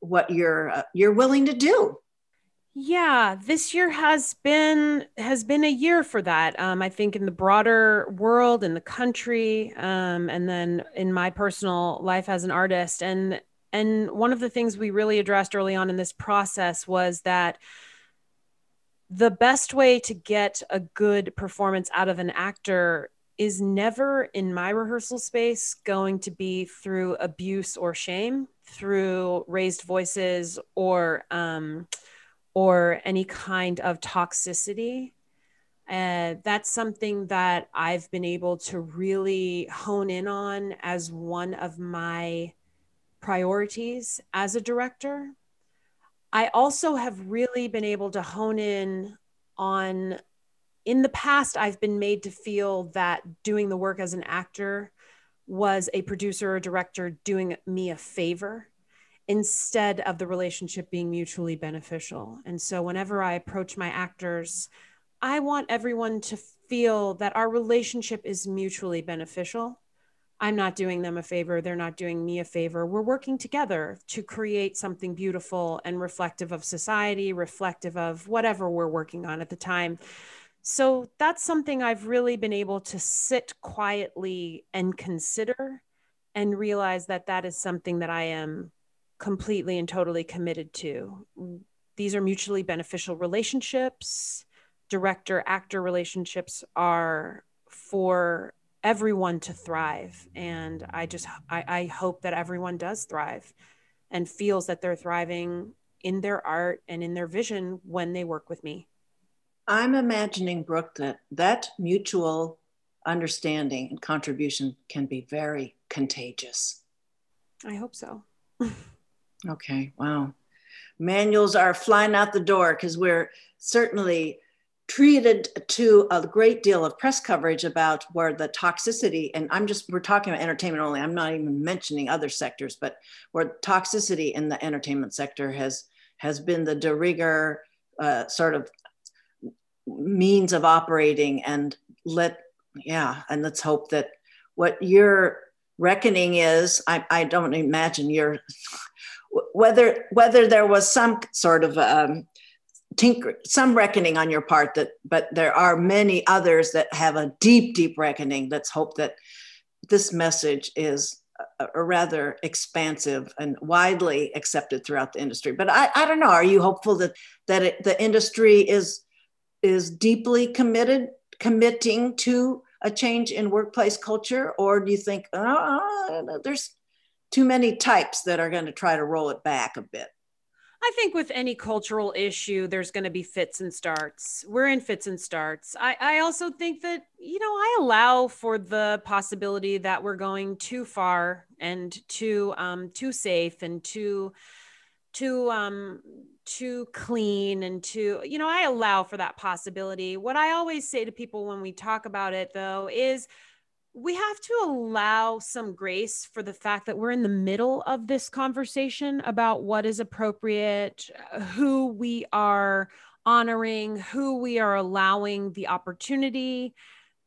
what 0.00 0.30
you're 0.30 0.70
uh, 0.70 0.82
you're 0.94 1.12
willing 1.12 1.46
to 1.46 1.52
do 1.52 1.98
yeah, 2.80 3.36
this 3.44 3.74
year 3.74 3.90
has 3.90 4.34
been 4.44 5.04
has 5.16 5.42
been 5.42 5.64
a 5.64 5.70
year 5.70 6.04
for 6.04 6.22
that. 6.22 6.58
Um, 6.60 6.80
I 6.80 6.88
think 6.88 7.16
in 7.16 7.24
the 7.24 7.32
broader 7.32 8.08
world, 8.16 8.62
in 8.62 8.74
the 8.74 8.80
country, 8.80 9.74
um, 9.76 10.30
and 10.30 10.48
then 10.48 10.84
in 10.94 11.12
my 11.12 11.30
personal 11.30 11.98
life 12.02 12.28
as 12.28 12.44
an 12.44 12.52
artist. 12.52 13.02
And 13.02 13.40
and 13.72 14.12
one 14.12 14.32
of 14.32 14.38
the 14.38 14.48
things 14.48 14.78
we 14.78 14.90
really 14.90 15.18
addressed 15.18 15.56
early 15.56 15.74
on 15.74 15.90
in 15.90 15.96
this 15.96 16.12
process 16.12 16.86
was 16.86 17.22
that 17.22 17.58
the 19.10 19.30
best 19.32 19.74
way 19.74 19.98
to 20.00 20.14
get 20.14 20.62
a 20.70 20.78
good 20.78 21.34
performance 21.34 21.90
out 21.92 22.08
of 22.08 22.20
an 22.20 22.30
actor 22.30 23.10
is 23.38 23.60
never 23.60 24.24
in 24.34 24.54
my 24.54 24.70
rehearsal 24.70 25.18
space 25.18 25.74
going 25.84 26.20
to 26.20 26.30
be 26.30 26.64
through 26.64 27.16
abuse 27.16 27.76
or 27.76 27.92
shame, 27.92 28.46
through 28.66 29.44
raised 29.48 29.82
voices 29.82 30.60
or 30.76 31.24
um, 31.32 31.88
or 32.58 33.00
any 33.04 33.22
kind 33.22 33.78
of 33.78 34.00
toxicity. 34.00 35.12
Uh, 35.88 36.34
that's 36.42 36.68
something 36.68 37.28
that 37.28 37.68
I've 37.72 38.10
been 38.10 38.24
able 38.24 38.56
to 38.56 38.80
really 38.80 39.68
hone 39.72 40.10
in 40.10 40.26
on 40.26 40.74
as 40.82 41.12
one 41.12 41.54
of 41.54 41.78
my 41.78 42.52
priorities 43.20 44.20
as 44.34 44.56
a 44.56 44.60
director. 44.60 45.30
I 46.32 46.48
also 46.48 46.96
have 46.96 47.28
really 47.28 47.68
been 47.68 47.84
able 47.84 48.10
to 48.10 48.22
hone 48.22 48.58
in 48.58 49.16
on 49.56 50.18
in 50.84 51.02
the 51.02 51.10
past, 51.10 51.56
I've 51.56 51.80
been 51.80 52.00
made 52.00 52.24
to 52.24 52.30
feel 52.32 52.90
that 52.94 53.22
doing 53.44 53.68
the 53.68 53.76
work 53.76 54.00
as 54.00 54.14
an 54.14 54.24
actor 54.24 54.90
was 55.46 55.88
a 55.94 56.02
producer 56.02 56.56
or 56.56 56.60
director 56.60 57.10
doing 57.22 57.56
me 57.66 57.90
a 57.90 57.96
favor 57.96 58.66
instead 59.28 60.00
of 60.00 60.18
the 60.18 60.26
relationship 60.26 60.90
being 60.90 61.10
mutually 61.10 61.54
beneficial. 61.54 62.38
And 62.44 62.60
so, 62.60 62.82
whenever 62.82 63.22
I 63.22 63.34
approach 63.34 63.76
my 63.76 63.88
actors, 63.88 64.68
I 65.20 65.40
want 65.40 65.66
everyone 65.68 66.20
to 66.22 66.38
feel 66.68 67.14
that 67.14 67.36
our 67.36 67.48
relationship 67.48 68.22
is 68.24 68.46
mutually 68.46 69.02
beneficial. 69.02 69.78
I'm 70.40 70.54
not 70.54 70.76
doing 70.76 71.02
them 71.02 71.18
a 71.18 71.22
favor. 71.22 71.60
They're 71.60 71.74
not 71.74 71.96
doing 71.96 72.24
me 72.24 72.38
a 72.38 72.44
favor. 72.44 72.86
We're 72.86 73.02
working 73.02 73.38
together 73.38 73.98
to 74.08 74.22
create 74.22 74.76
something 74.76 75.14
beautiful 75.14 75.80
and 75.84 76.00
reflective 76.00 76.52
of 76.52 76.64
society, 76.64 77.32
reflective 77.32 77.96
of 77.96 78.28
whatever 78.28 78.70
we're 78.70 78.88
working 78.88 79.26
on 79.26 79.40
at 79.40 79.50
the 79.50 79.56
time. 79.56 79.98
So 80.62 81.10
that's 81.18 81.42
something 81.42 81.82
I've 81.82 82.06
really 82.06 82.36
been 82.36 82.52
able 82.52 82.80
to 82.82 83.00
sit 83.00 83.52
quietly 83.62 84.64
and 84.72 84.96
consider 84.96 85.82
and 86.34 86.56
realize 86.56 87.06
that 87.06 87.26
that 87.26 87.44
is 87.44 87.60
something 87.60 87.98
that 87.98 88.10
I 88.10 88.24
am 88.24 88.70
completely 89.18 89.78
and 89.78 89.88
totally 89.88 90.24
committed 90.24 90.72
to. 90.72 91.26
Mm, 91.38 91.60
these 91.96 92.14
are 92.14 92.20
mutually 92.20 92.62
beneficial 92.62 93.16
relationships. 93.16 94.44
Director 94.88 95.42
actor 95.46 95.82
relationships 95.82 96.64
are 96.76 97.44
for 97.68 98.54
everyone 98.84 99.40
to 99.40 99.52
thrive. 99.52 100.28
And 100.34 100.86
I 100.90 101.06
just, 101.06 101.26
I, 101.50 101.64
I 101.66 101.86
hope 101.86 102.22
that 102.22 102.32
everyone 102.32 102.78
does 102.78 103.04
thrive 103.04 103.52
and 104.10 104.28
feels 104.28 104.68
that 104.68 104.80
they're 104.80 104.96
thriving 104.96 105.72
in 106.02 106.20
their 106.20 106.46
art 106.46 106.82
and 106.88 107.02
in 107.02 107.14
their 107.14 107.26
vision 107.26 107.80
when 107.84 108.12
they 108.12 108.24
work 108.24 108.48
with 108.48 108.62
me. 108.62 108.86
I'm 109.66 109.94
imagining, 109.94 110.62
Brooke, 110.62 110.94
that 110.94 111.18
that 111.32 111.68
mutual 111.78 112.58
understanding 113.04 113.88
and 113.90 114.00
contribution 114.00 114.76
can 114.88 115.06
be 115.06 115.26
very 115.28 115.74
contagious. 115.90 116.82
I 117.66 117.74
hope 117.74 117.94
so. 117.94 118.24
okay, 119.46 119.92
wow. 119.96 120.32
Manuals 120.98 121.54
are 121.54 121.74
flying 121.74 122.14
out 122.14 122.32
the 122.32 122.40
door 122.40 122.74
because 122.74 122.98
we're 122.98 123.30
certainly 123.58 124.40
treated 124.88 125.48
to 125.68 126.08
a 126.10 126.26
great 126.26 126.62
deal 126.62 126.84
of 126.84 126.98
press 126.98 127.20
coverage 127.20 127.62
about 127.64 128.04
where 128.14 128.32
the 128.32 128.48
toxicity 128.48 129.30
and 129.34 129.46
i'm 129.50 129.66
just 129.66 129.84
we're 129.90 130.00
talking 130.00 130.32
about 130.32 130.42
entertainment 130.42 130.82
only 130.82 130.98
i'm 130.98 131.14
not 131.14 131.34
even 131.34 131.62
mentioning 131.62 132.08
other 132.08 132.30
sectors 132.30 132.76
but 132.80 132.96
where 133.32 133.58
toxicity 133.62 134.32
in 134.32 134.48
the 134.48 134.62
entertainment 134.64 135.12
sector 135.12 135.52
has 135.52 135.84
has 136.16 136.40
been 136.40 136.64
the 136.64 136.74
de 136.74 136.92
rigueur 136.92 137.62
uh, 138.00 138.26
sort 138.28 138.54
of 138.54 138.70
means 139.86 140.52
of 140.54 140.64
operating 140.64 141.42
and 141.44 141.76
let 142.06 142.38
yeah 142.84 143.22
and 143.28 143.42
let's 143.42 143.60
hope 143.60 143.90
that 143.90 144.08
what 144.54 144.82
your 144.82 145.40
reckoning 145.76 146.36
is 146.36 146.82
i, 146.88 147.04
I 147.10 147.24
don't 147.24 147.52
imagine 147.52 148.08
your 148.08 148.38
whether 149.30 150.06
whether 150.12 150.46
there 150.46 150.66
was 150.66 150.90
some 150.90 151.20
sort 151.32 151.64
of 151.64 151.76
um, 151.78 152.26
tinker 152.96 153.38
some 153.44 153.74
reckoning 153.74 154.16
on 154.16 154.30
your 154.30 154.40
part 154.40 154.74
that 154.74 154.90
but 155.04 155.28
there 155.32 155.54
are 155.54 155.76
many 155.76 156.26
others 156.26 156.72
that 156.72 156.92
have 156.92 157.16
a 157.16 157.32
deep 157.40 157.74
deep 157.74 157.96
reckoning 157.98 158.48
let's 158.50 158.70
hope 158.70 158.96
that 158.96 159.14
this 159.88 160.12
message 160.12 160.70
is 160.74 161.20
a, 161.60 161.66
a 161.74 161.82
rather 161.82 162.36
expansive 162.42 163.32
and 163.38 163.56
widely 163.60 164.32
accepted 164.34 164.84
throughout 164.84 165.12
the 165.12 165.20
industry 165.20 165.52
but 165.52 165.70
i, 165.70 165.88
I 165.94 166.06
don't 166.06 166.20
know 166.20 166.26
are 166.26 166.44
you 166.44 166.62
hopeful 166.62 166.96
that 166.96 167.12
that 167.46 167.62
it, 167.62 167.84
the 167.84 168.00
industry 168.02 168.60
is 168.60 169.04
is 169.62 169.90
deeply 169.90 170.48
committed, 170.48 171.08
committing 171.40 172.16
to 172.16 172.62
a 172.82 172.90
change 172.90 173.32
in 173.32 173.50
workplace 173.50 173.96
culture? 173.96 174.52
Or 174.58 174.80
do 174.80 174.90
you 174.92 174.98
think 174.98 175.26
oh, 175.32 176.40
there's 176.44 176.70
too 177.30 177.44
many 177.44 177.76
types 177.76 178.22
that 178.22 178.40
are 178.40 178.50
going 178.50 178.66
to 178.66 178.72
try 178.72 178.96
to 178.96 179.04
roll 179.04 179.30
it 179.30 179.42
back 179.42 179.76
a 179.76 179.82
bit? 179.82 180.08
I 180.80 180.92
think 180.94 181.12
with 181.12 181.32
any 181.34 181.56
cultural 181.56 182.14
issue, 182.16 182.68
there's 182.68 182.92
going 182.92 183.04
to 183.04 183.10
be 183.10 183.24
fits 183.24 183.60
and 183.60 183.74
starts. 183.74 184.44
We're 184.46 184.68
in 184.68 184.80
fits 184.80 185.08
and 185.08 185.20
starts. 185.20 185.74
I, 185.78 185.96
I 186.00 186.18
also 186.20 186.50
think 186.50 186.82
that, 186.82 187.02
you 187.18 187.40
know, 187.40 187.46
I 187.46 187.78
allow 187.80 188.28
for 188.28 188.58
the 188.58 189.02
possibility 189.04 189.78
that 189.78 190.04
we're 190.04 190.16
going 190.16 190.56
too 190.56 190.84
far 190.84 191.46
and 191.58 191.96
too 192.08 192.54
um, 192.56 192.90
too 192.90 193.10
safe 193.10 193.62
and 193.62 193.82
too 193.82 194.32
too 195.12 195.50
um, 195.50 196.00
too 196.44 196.86
clean 196.92 197.64
and 197.64 197.82
too, 197.82 198.20
you 198.24 198.38
know, 198.38 198.48
I 198.48 198.62
allow 198.62 199.02
for 199.02 199.16
that 199.16 199.36
possibility. 199.36 200.16
What 200.16 200.36
I 200.36 200.52
always 200.52 200.88
say 200.88 201.04
to 201.04 201.12
people 201.12 201.46
when 201.46 201.60
we 201.60 201.72
talk 201.72 202.06
about 202.06 202.34
it, 202.34 202.52
though, 202.54 202.88
is 202.90 203.26
we 203.94 204.14
have 204.14 204.40
to 204.40 204.60
allow 204.64 205.38
some 205.38 205.74
grace 205.74 206.28
for 206.32 206.42
the 206.42 206.52
fact 206.52 206.86
that 206.86 206.98
we're 206.98 207.10
in 207.10 207.22
the 207.22 207.28
middle 207.28 207.82
of 207.82 208.06
this 208.06 208.28
conversation 208.28 209.20
about 209.22 209.64
what 209.64 209.86
is 209.86 210.00
appropriate, 210.00 211.10
who 211.54 211.88
we 211.88 212.24
are 212.32 212.88
honoring, 213.26 213.98
who 213.98 214.38
we 214.38 214.58
are 214.58 214.76
allowing 214.76 215.52
the 215.52 215.68
opportunity 215.68 216.74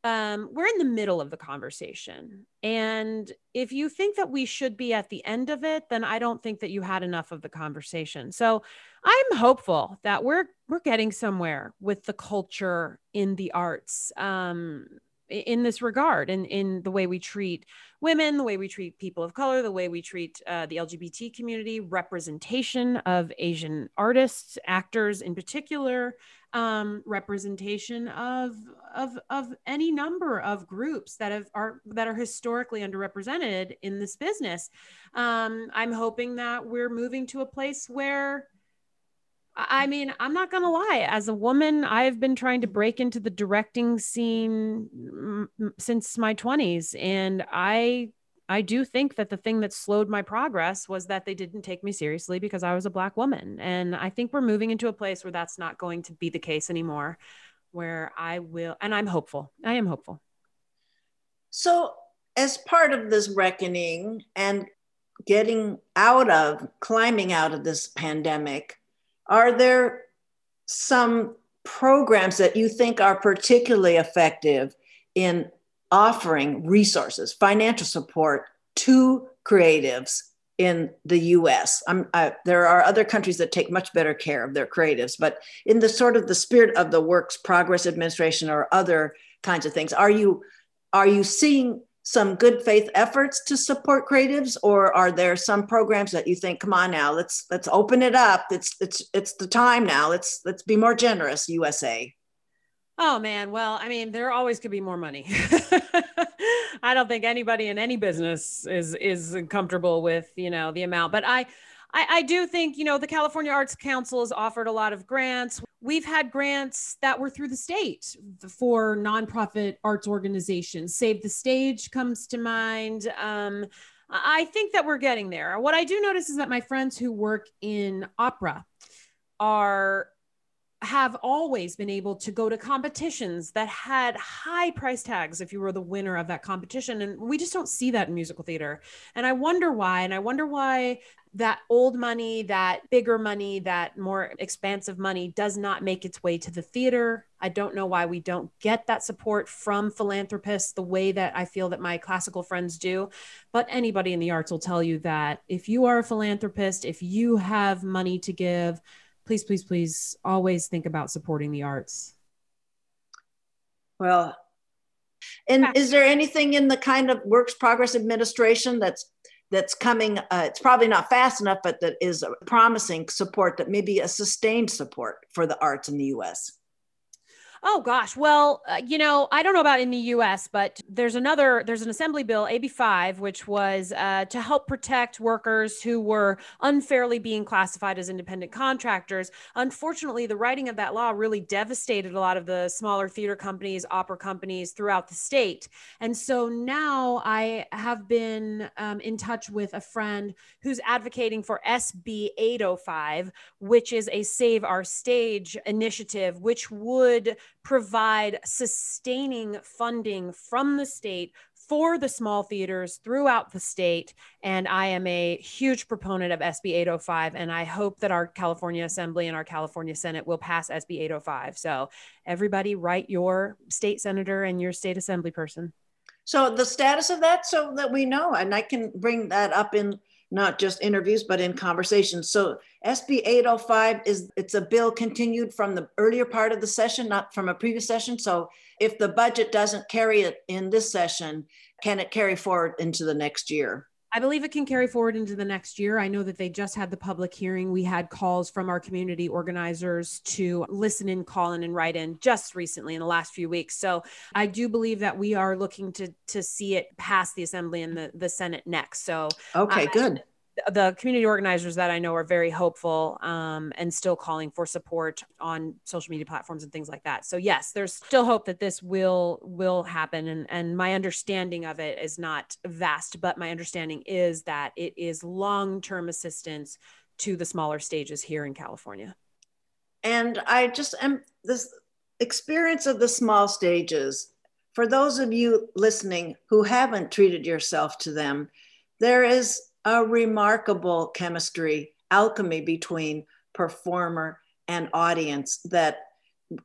um, 0.04 0.48
we're 0.52 0.66
in 0.66 0.78
the 0.78 0.84
middle 0.84 1.20
of 1.20 1.30
the 1.30 1.36
conversation. 1.36 2.46
And 2.62 3.30
if 3.54 3.70
you 3.72 3.88
think 3.88 4.16
that 4.16 4.30
we 4.30 4.46
should 4.46 4.76
be 4.76 4.92
at 4.92 5.10
the 5.10 5.24
end 5.24 5.48
of 5.48 5.62
it, 5.62 5.84
then 5.90 6.02
I 6.02 6.18
don't 6.18 6.42
think 6.42 6.60
that 6.60 6.70
you 6.70 6.82
had 6.82 7.04
enough 7.04 7.30
of 7.30 7.40
the 7.40 7.48
conversation. 7.48 8.32
So 8.32 8.62
I'm 9.04 9.38
hopeful 9.38 9.98
that 10.02 10.24
we're 10.24 10.46
we're 10.68 10.80
getting 10.80 11.12
somewhere 11.12 11.74
with 11.80 12.04
the 12.04 12.12
culture 12.12 12.98
in 13.12 13.36
the 13.36 13.52
arts. 13.52 14.10
Um, 14.16 14.86
in 15.32 15.62
this 15.62 15.82
regard 15.82 16.30
and 16.30 16.46
in, 16.46 16.76
in 16.76 16.82
the 16.82 16.90
way 16.90 17.06
we 17.06 17.18
treat 17.18 17.66
women 18.00 18.36
the 18.36 18.44
way 18.44 18.56
we 18.56 18.68
treat 18.68 18.98
people 18.98 19.24
of 19.24 19.34
color 19.34 19.62
the 19.62 19.72
way 19.72 19.88
we 19.88 20.02
treat 20.02 20.40
uh, 20.46 20.66
the 20.66 20.76
lgbt 20.76 21.34
community 21.34 21.80
representation 21.80 22.98
of 22.98 23.32
asian 23.38 23.88
artists 23.96 24.58
actors 24.66 25.22
in 25.22 25.34
particular 25.34 26.14
um, 26.54 27.02
representation 27.06 28.08
of 28.08 28.54
of 28.94 29.18
of 29.30 29.54
any 29.66 29.90
number 29.90 30.40
of 30.40 30.66
groups 30.66 31.16
that 31.16 31.32
have 31.32 31.46
are 31.54 31.80
that 31.86 32.06
are 32.06 32.14
historically 32.14 32.80
underrepresented 32.82 33.76
in 33.82 33.98
this 33.98 34.16
business. 34.16 34.70
Um, 35.14 35.68
I'm 35.72 35.92
hoping 35.92 36.36
that 36.36 36.66
we're 36.66 36.90
moving 36.90 37.26
to 37.28 37.40
a 37.40 37.46
place 37.46 37.88
where 37.88 38.48
I 39.54 39.86
mean, 39.86 40.14
I'm 40.18 40.32
not 40.32 40.50
going 40.50 40.62
to 40.62 40.70
lie. 40.70 41.06
As 41.08 41.28
a 41.28 41.34
woman, 41.34 41.84
I've 41.84 42.18
been 42.18 42.34
trying 42.34 42.62
to 42.62 42.66
break 42.66 43.00
into 43.00 43.20
the 43.20 43.30
directing 43.30 43.98
scene 43.98 44.88
mm, 44.96 45.46
mm, 45.60 45.70
since 45.78 46.16
my 46.16 46.34
20s. 46.34 46.94
And 46.98 47.44
I 47.52 48.10
I 48.48 48.60
do 48.60 48.84
think 48.84 49.14
that 49.14 49.30
the 49.30 49.36
thing 49.36 49.60
that 49.60 49.72
slowed 49.72 50.08
my 50.10 50.20
progress 50.20 50.88
was 50.88 51.06
that 51.06 51.24
they 51.24 51.34
didn't 51.34 51.62
take 51.62 51.82
me 51.82 51.92
seriously 51.92 52.38
because 52.38 52.62
I 52.62 52.74
was 52.74 52.84
a 52.84 52.90
black 52.90 53.16
woman. 53.16 53.58
And 53.60 53.96
I 53.96 54.10
think 54.10 54.32
we're 54.32 54.42
moving 54.42 54.70
into 54.70 54.88
a 54.88 54.92
place 54.92 55.24
where 55.24 55.30
that's 55.30 55.58
not 55.58 55.78
going 55.78 56.02
to 56.04 56.12
be 56.12 56.28
the 56.28 56.38
case 56.38 56.68
anymore, 56.68 57.18
where 57.70 58.12
I 58.16 58.40
will, 58.40 58.76
and 58.80 58.94
I'm 58.94 59.06
hopeful. 59.06 59.52
I 59.64 59.74
am 59.74 59.86
hopeful. 59.86 60.20
So, 61.48 61.94
as 62.36 62.58
part 62.58 62.92
of 62.92 63.10
this 63.10 63.28
reckoning 63.28 64.24
and 64.36 64.66
getting 65.26 65.78
out 65.96 66.30
of, 66.30 66.66
climbing 66.80 67.32
out 67.32 67.52
of 67.52 67.64
this 67.64 67.86
pandemic, 67.86 68.78
are 69.26 69.52
there 69.52 70.02
some 70.66 71.36
programs 71.64 72.38
that 72.38 72.56
you 72.56 72.68
think 72.68 73.00
are 73.00 73.16
particularly 73.16 73.96
effective 73.96 74.74
in 75.14 75.50
offering 75.90 76.66
resources, 76.66 77.32
financial 77.32 77.86
support 77.86 78.46
to 78.74 79.28
creatives 79.44 80.22
in 80.58 80.90
the 81.04 81.18
US. 81.18 81.82
I, 81.88 82.34
there 82.44 82.66
are 82.66 82.82
other 82.82 83.04
countries 83.04 83.38
that 83.38 83.52
take 83.52 83.70
much 83.70 83.92
better 83.92 84.14
care 84.14 84.44
of 84.44 84.54
their 84.54 84.66
creatives, 84.66 85.16
but 85.18 85.38
in 85.66 85.80
the 85.80 85.88
sort 85.88 86.16
of 86.16 86.26
the 86.26 86.34
spirit 86.34 86.76
of 86.76 86.90
the 86.90 87.00
Works 87.00 87.36
Progress 87.36 87.86
Administration 87.86 88.48
or 88.48 88.68
other 88.72 89.14
kinds 89.42 89.66
of 89.66 89.72
things, 89.72 89.92
are 89.92 90.10
you 90.10 90.42
are 90.92 91.06
you 91.06 91.24
seeing 91.24 91.82
some 92.04 92.34
good 92.34 92.62
faith 92.62 92.90
efforts 92.94 93.44
to 93.44 93.56
support 93.56 94.08
creatives, 94.08 94.56
or 94.62 94.94
are 94.96 95.12
there 95.12 95.36
some 95.36 95.66
programs 95.66 96.10
that 96.12 96.26
you 96.26 96.34
think, 96.34 96.60
come 96.60 96.72
on 96.72 96.90
now, 96.90 97.12
let's 97.12 97.46
let's 97.50 97.68
open 97.68 98.02
it 98.02 98.14
up. 98.14 98.46
It's 98.50 98.74
it's 98.80 99.02
it's 99.14 99.34
the 99.34 99.46
time 99.46 99.86
now. 99.86 100.08
Let's 100.10 100.40
let's 100.44 100.62
be 100.62 100.76
more 100.76 100.94
generous, 100.94 101.48
USA. 101.48 102.12
Oh 102.98 103.18
man, 103.18 103.50
well, 103.50 103.78
I 103.80 103.88
mean, 103.88 104.10
there 104.12 104.30
always 104.30 104.60
could 104.60 104.70
be 104.70 104.80
more 104.80 104.96
money. 104.96 105.26
I 106.82 106.94
don't 106.94 107.08
think 107.08 107.24
anybody 107.24 107.68
in 107.68 107.78
any 107.78 107.96
business 107.96 108.66
is 108.66 108.94
is 108.96 109.36
comfortable 109.48 110.02
with, 110.02 110.30
you 110.36 110.50
know, 110.50 110.72
the 110.72 110.82
amount. 110.82 111.12
But 111.12 111.24
I 111.24 111.46
I, 111.94 112.06
I 112.08 112.22
do 112.22 112.46
think, 112.46 112.78
you 112.78 112.84
know, 112.84 112.98
the 112.98 113.06
California 113.06 113.52
Arts 113.52 113.74
Council 113.74 114.20
has 114.20 114.32
offered 114.32 114.66
a 114.66 114.72
lot 114.72 114.92
of 114.92 115.06
grants. 115.06 115.62
We've 115.82 116.04
had 116.04 116.30
grants 116.30 116.96
that 117.02 117.18
were 117.18 117.28
through 117.28 117.48
the 117.48 117.56
state 117.56 118.16
for 118.48 118.96
nonprofit 118.96 119.76
arts 119.82 120.06
organizations. 120.06 120.94
Save 120.94 121.22
the 121.22 121.28
Stage 121.28 121.90
comes 121.90 122.28
to 122.28 122.38
mind. 122.38 123.12
Um, 123.20 123.66
I 124.08 124.44
think 124.46 124.72
that 124.74 124.86
we're 124.86 124.98
getting 124.98 125.28
there. 125.28 125.58
What 125.58 125.74
I 125.74 125.82
do 125.82 126.00
notice 126.00 126.30
is 126.30 126.36
that 126.36 126.48
my 126.48 126.60
friends 126.60 126.96
who 126.96 127.10
work 127.10 127.48
in 127.60 128.06
opera 128.16 128.64
are 129.40 130.08
have 130.82 131.14
always 131.22 131.76
been 131.76 131.90
able 131.90 132.16
to 132.16 132.32
go 132.32 132.48
to 132.48 132.58
competitions 132.58 133.52
that 133.52 133.68
had 133.68 134.16
high 134.16 134.70
price 134.72 135.02
tags 135.02 135.40
if 135.40 135.52
you 135.52 135.60
were 135.60 135.70
the 135.70 135.80
winner 135.80 136.16
of 136.16 136.26
that 136.26 136.42
competition 136.42 137.02
and 137.02 137.20
we 137.20 137.38
just 137.38 137.52
don't 137.52 137.68
see 137.68 137.92
that 137.92 138.08
in 138.08 138.14
musical 138.14 138.42
theater 138.42 138.82
and 139.14 139.24
i 139.24 139.32
wonder 139.32 139.72
why 139.72 140.00
and 140.00 140.12
i 140.12 140.18
wonder 140.18 140.44
why 140.44 140.98
that 141.34 141.60
old 141.70 141.96
money 141.96 142.42
that 142.42 142.80
bigger 142.90 143.18
money 143.18 143.58
that 143.58 143.96
more 143.96 144.34
expansive 144.38 144.98
money 144.98 145.28
does 145.28 145.56
not 145.56 145.82
make 145.82 146.04
its 146.04 146.22
way 146.22 146.36
to 146.36 146.50
the 146.50 146.60
theater 146.60 147.26
i 147.40 147.48
don't 147.48 147.74
know 147.74 147.86
why 147.86 148.04
we 148.04 148.20
don't 148.20 148.50
get 148.60 148.86
that 148.86 149.02
support 149.02 149.48
from 149.48 149.90
philanthropists 149.90 150.72
the 150.72 150.82
way 150.82 151.10
that 151.10 151.32
i 151.34 151.44
feel 151.44 151.70
that 151.70 151.80
my 151.80 151.96
classical 151.96 152.42
friends 152.42 152.76
do 152.76 153.08
but 153.50 153.66
anybody 153.70 154.12
in 154.12 154.20
the 154.20 154.30
arts 154.30 154.50
will 154.50 154.58
tell 154.58 154.82
you 154.82 154.98
that 154.98 155.40
if 155.48 155.68
you 155.70 155.86
are 155.86 156.00
a 156.00 156.04
philanthropist 156.04 156.84
if 156.84 157.02
you 157.02 157.38
have 157.38 157.82
money 157.82 158.18
to 158.18 158.32
give 158.32 158.80
please, 159.26 159.44
please, 159.44 159.64
please 159.64 160.16
always 160.24 160.66
think 160.66 160.86
about 160.86 161.10
supporting 161.10 161.50
the 161.50 161.62
arts. 161.62 162.14
Well, 163.98 164.36
and 165.48 165.68
is 165.76 165.90
there 165.90 166.04
anything 166.04 166.54
in 166.54 166.68
the 166.68 166.76
kind 166.76 167.10
of 167.10 167.20
works 167.24 167.54
progress 167.54 167.94
administration 167.94 168.80
that's 168.80 169.10
that's 169.52 169.74
coming? 169.74 170.18
Uh, 170.18 170.44
it's 170.46 170.58
probably 170.58 170.88
not 170.88 171.08
fast 171.08 171.40
enough, 171.40 171.58
but 171.62 171.80
that 171.80 171.96
is 172.00 172.24
promising 172.46 173.08
support 173.08 173.56
that 173.58 173.70
maybe 173.70 174.00
a 174.00 174.08
sustained 174.08 174.70
support 174.70 175.18
for 175.30 175.46
the 175.46 175.60
arts 175.60 175.88
in 175.88 175.98
the 175.98 176.06
U.S. 176.06 176.58
Oh 177.64 177.80
gosh. 177.80 178.16
Well, 178.16 178.60
uh, 178.66 178.80
you 178.84 178.98
know, 178.98 179.28
I 179.30 179.44
don't 179.44 179.54
know 179.54 179.60
about 179.60 179.78
in 179.78 179.90
the 179.90 179.96
US, 179.96 180.48
but 180.48 180.80
there's 180.88 181.14
another 181.14 181.62
there's 181.64 181.82
an 181.82 181.90
assembly 181.90 182.24
bill 182.24 182.48
AB5 182.50 183.20
which 183.20 183.46
was 183.46 183.92
uh, 183.92 184.24
to 184.26 184.40
help 184.40 184.66
protect 184.66 185.20
workers 185.20 185.80
who 185.80 186.00
were 186.00 186.38
unfairly 186.60 187.20
being 187.20 187.44
classified 187.44 188.00
as 188.00 188.08
independent 188.08 188.50
contractors. 188.50 189.30
Unfortunately, 189.54 190.26
the 190.26 190.34
writing 190.36 190.68
of 190.68 190.74
that 190.74 190.92
law 190.92 191.10
really 191.10 191.38
devastated 191.38 192.14
a 192.14 192.18
lot 192.18 192.36
of 192.36 192.46
the 192.46 192.68
smaller 192.68 193.08
theater 193.08 193.36
companies, 193.36 193.86
opera 193.92 194.16
companies 194.16 194.72
throughout 194.72 195.06
the 195.06 195.14
state. 195.14 195.68
And 196.00 196.16
so 196.16 196.48
now 196.48 197.22
I 197.24 197.66
have 197.70 198.08
been 198.08 198.70
um, 198.76 198.98
in 198.98 199.16
touch 199.16 199.48
with 199.48 199.74
a 199.74 199.80
friend 199.80 200.34
who's 200.62 200.80
advocating 200.84 201.44
for 201.44 201.60
SB 201.64 202.30
805, 202.36 203.30
which 203.60 203.92
is 203.92 204.10
a 204.12 204.24
Save 204.24 204.64
Our 204.64 204.82
Stage 204.82 205.56
initiative 205.64 206.40
which 206.40 206.68
would 206.68 207.36
provide 207.62 208.40
sustaining 208.44 209.56
funding 209.62 210.32
from 210.32 210.76
the 210.76 210.86
state 210.86 211.32
for 211.68 211.96
the 211.96 212.08
small 212.08 212.42
theaters 212.42 213.00
throughout 213.04 213.52
the 213.52 213.60
state. 213.60 214.14
And 214.42 214.66
I 214.66 214.86
am 214.88 215.06
a 215.06 215.36
huge 215.36 215.88
proponent 215.88 216.32
of 216.32 216.40
SB 216.40 216.72
805. 216.72 217.34
And 217.34 217.52
I 217.52 217.64
hope 217.64 218.00
that 218.00 218.10
our 218.10 218.26
California 218.26 218.84
Assembly 218.84 219.28
and 219.28 219.36
our 219.36 219.44
California 219.44 219.94
Senate 219.94 220.26
will 220.26 220.38
pass 220.38 220.68
SB 220.68 221.00
805. 221.00 221.56
So, 221.56 221.90
everybody, 222.26 222.74
write 222.74 223.08
your 223.08 223.56
state 223.68 224.00
senator 224.00 224.44
and 224.44 224.60
your 224.60 224.72
state 224.72 224.96
assembly 224.96 225.30
person. 225.30 225.72
So, 226.24 226.54
the 226.54 226.66
status 226.66 227.10
of 227.10 227.20
that, 227.20 227.46
so 227.46 227.72
that 227.76 227.92
we 227.92 228.04
know, 228.04 228.34
and 228.34 228.54
I 228.54 228.62
can 228.62 228.92
bring 228.94 229.28
that 229.30 229.52
up 229.52 229.74
in 229.74 229.98
not 230.32 230.58
just 230.58 230.82
interviews, 230.82 231.24
but 231.24 231.40
in 231.40 231.52
conversations. 231.52 232.30
So 232.30 232.58
SB 232.84 233.20
805 233.26 234.00
is 234.06 234.30
it's 234.36 234.54
a 234.54 234.62
bill 234.62 234.90
continued 234.90 235.52
from 235.52 235.74
the 235.74 235.88
earlier 235.98 236.24
part 236.24 236.52
of 236.52 236.60
the 236.60 236.66
session, 236.66 237.08
not 237.08 237.34
from 237.34 237.50
a 237.50 237.54
previous 237.54 237.86
session. 237.86 238.18
So 238.18 238.48
if 238.80 238.98
the 238.98 239.10
budget 239.10 239.52
doesn't 239.52 239.90
carry 239.90 240.22
it 240.22 240.38
in 240.48 240.70
this 240.70 240.90
session, 240.90 241.44
can 241.82 242.00
it 242.00 242.10
carry 242.10 242.34
forward 242.34 242.74
into 242.78 243.04
the 243.04 243.14
next 243.14 243.50
year? 243.50 243.86
I 244.14 244.20
believe 244.20 244.44
it 244.44 244.52
can 244.52 244.66
carry 244.66 244.86
forward 244.86 245.16
into 245.16 245.34
the 245.34 245.44
next 245.44 245.78
year. 245.78 245.98
I 245.98 246.08
know 246.08 246.22
that 246.22 246.36
they 246.36 246.48
just 246.48 246.74
had 246.74 246.90
the 246.90 246.96
public 246.96 247.32
hearing. 247.32 247.72
We 247.72 247.82
had 247.82 248.10
calls 248.10 248.50
from 248.50 248.68
our 248.68 248.78
community 248.78 249.28
organizers 249.28 250.20
to 250.20 250.66
listen 250.68 251.08
in, 251.08 251.24
call 251.24 251.54
in, 251.54 251.62
and 251.62 251.74
write 251.74 251.96
in 251.96 252.18
just 252.20 252.54
recently 252.54 252.94
in 252.94 253.00
the 253.00 253.06
last 253.06 253.32
few 253.32 253.48
weeks. 253.48 253.76
So 253.76 254.02
I 254.34 254.46
do 254.46 254.68
believe 254.68 254.98
that 254.98 255.16
we 255.16 255.34
are 255.34 255.56
looking 255.56 255.92
to 255.94 256.12
to 256.28 256.42
see 256.42 256.76
it 256.76 256.88
pass 256.98 257.32
the 257.32 257.42
assembly 257.42 257.82
and 257.82 257.96
the, 257.96 258.10
the 258.14 258.28
Senate 258.28 258.66
next. 258.66 259.04
So 259.04 259.28
okay, 259.54 259.86
good 259.86 260.22
the 260.70 260.94
community 260.98 261.24
organizers 261.24 261.76
that 261.76 261.90
I 261.90 261.98
know 261.98 262.14
are 262.14 262.24
very 262.24 262.50
hopeful 262.50 263.18
um, 263.22 263.72
and 263.76 263.92
still 263.92 264.16
calling 264.16 264.50
for 264.50 264.66
support 264.66 265.22
on 265.40 265.74
social 265.84 266.10
media 266.10 266.26
platforms 266.26 266.62
and 266.62 266.70
things 266.70 266.88
like 266.88 267.04
that. 267.04 267.24
So 267.24 267.36
yes, 267.36 267.72
there's 267.72 267.94
still 267.94 268.24
hope 268.24 268.44
that 268.46 268.60
this 268.60 268.82
will 268.82 269.38
will 269.42 269.82
happen. 269.82 270.28
And 270.28 270.46
and 270.50 270.76
my 270.76 270.94
understanding 270.94 271.64
of 271.64 271.80
it 271.80 271.98
is 271.98 272.18
not 272.18 272.56
vast, 272.66 273.20
but 273.20 273.38
my 273.38 273.50
understanding 273.50 274.02
is 274.02 274.42
that 274.42 274.72
it 274.76 274.94
is 274.96 275.24
long 275.24 275.80
term 275.80 276.08
assistance 276.08 276.78
to 277.18 277.36
the 277.36 277.44
smaller 277.44 277.78
stages 277.78 278.22
here 278.22 278.44
in 278.44 278.52
California. 278.52 279.14
And 280.02 280.38
I 280.46 280.66
just 280.68 280.94
am 281.00 281.22
this 281.44 281.72
experience 282.20 282.86
of 282.86 282.98
the 282.98 283.08
small 283.08 283.48
stages. 283.48 284.28
For 284.74 284.86
those 284.86 285.18
of 285.18 285.32
you 285.32 285.68
listening 285.76 286.36
who 286.48 286.62
haven't 286.62 287.12
treated 287.12 287.46
yourself 287.46 287.98
to 287.98 288.12
them, 288.12 288.48
there 289.00 289.22
is 289.24 289.60
a 289.84 290.04
remarkable 290.04 291.08
chemistry, 291.08 291.94
alchemy 292.10 292.60
between 292.60 293.26
performer 293.52 294.38
and 294.68 294.88
audience 294.92 295.58
that 295.64 295.98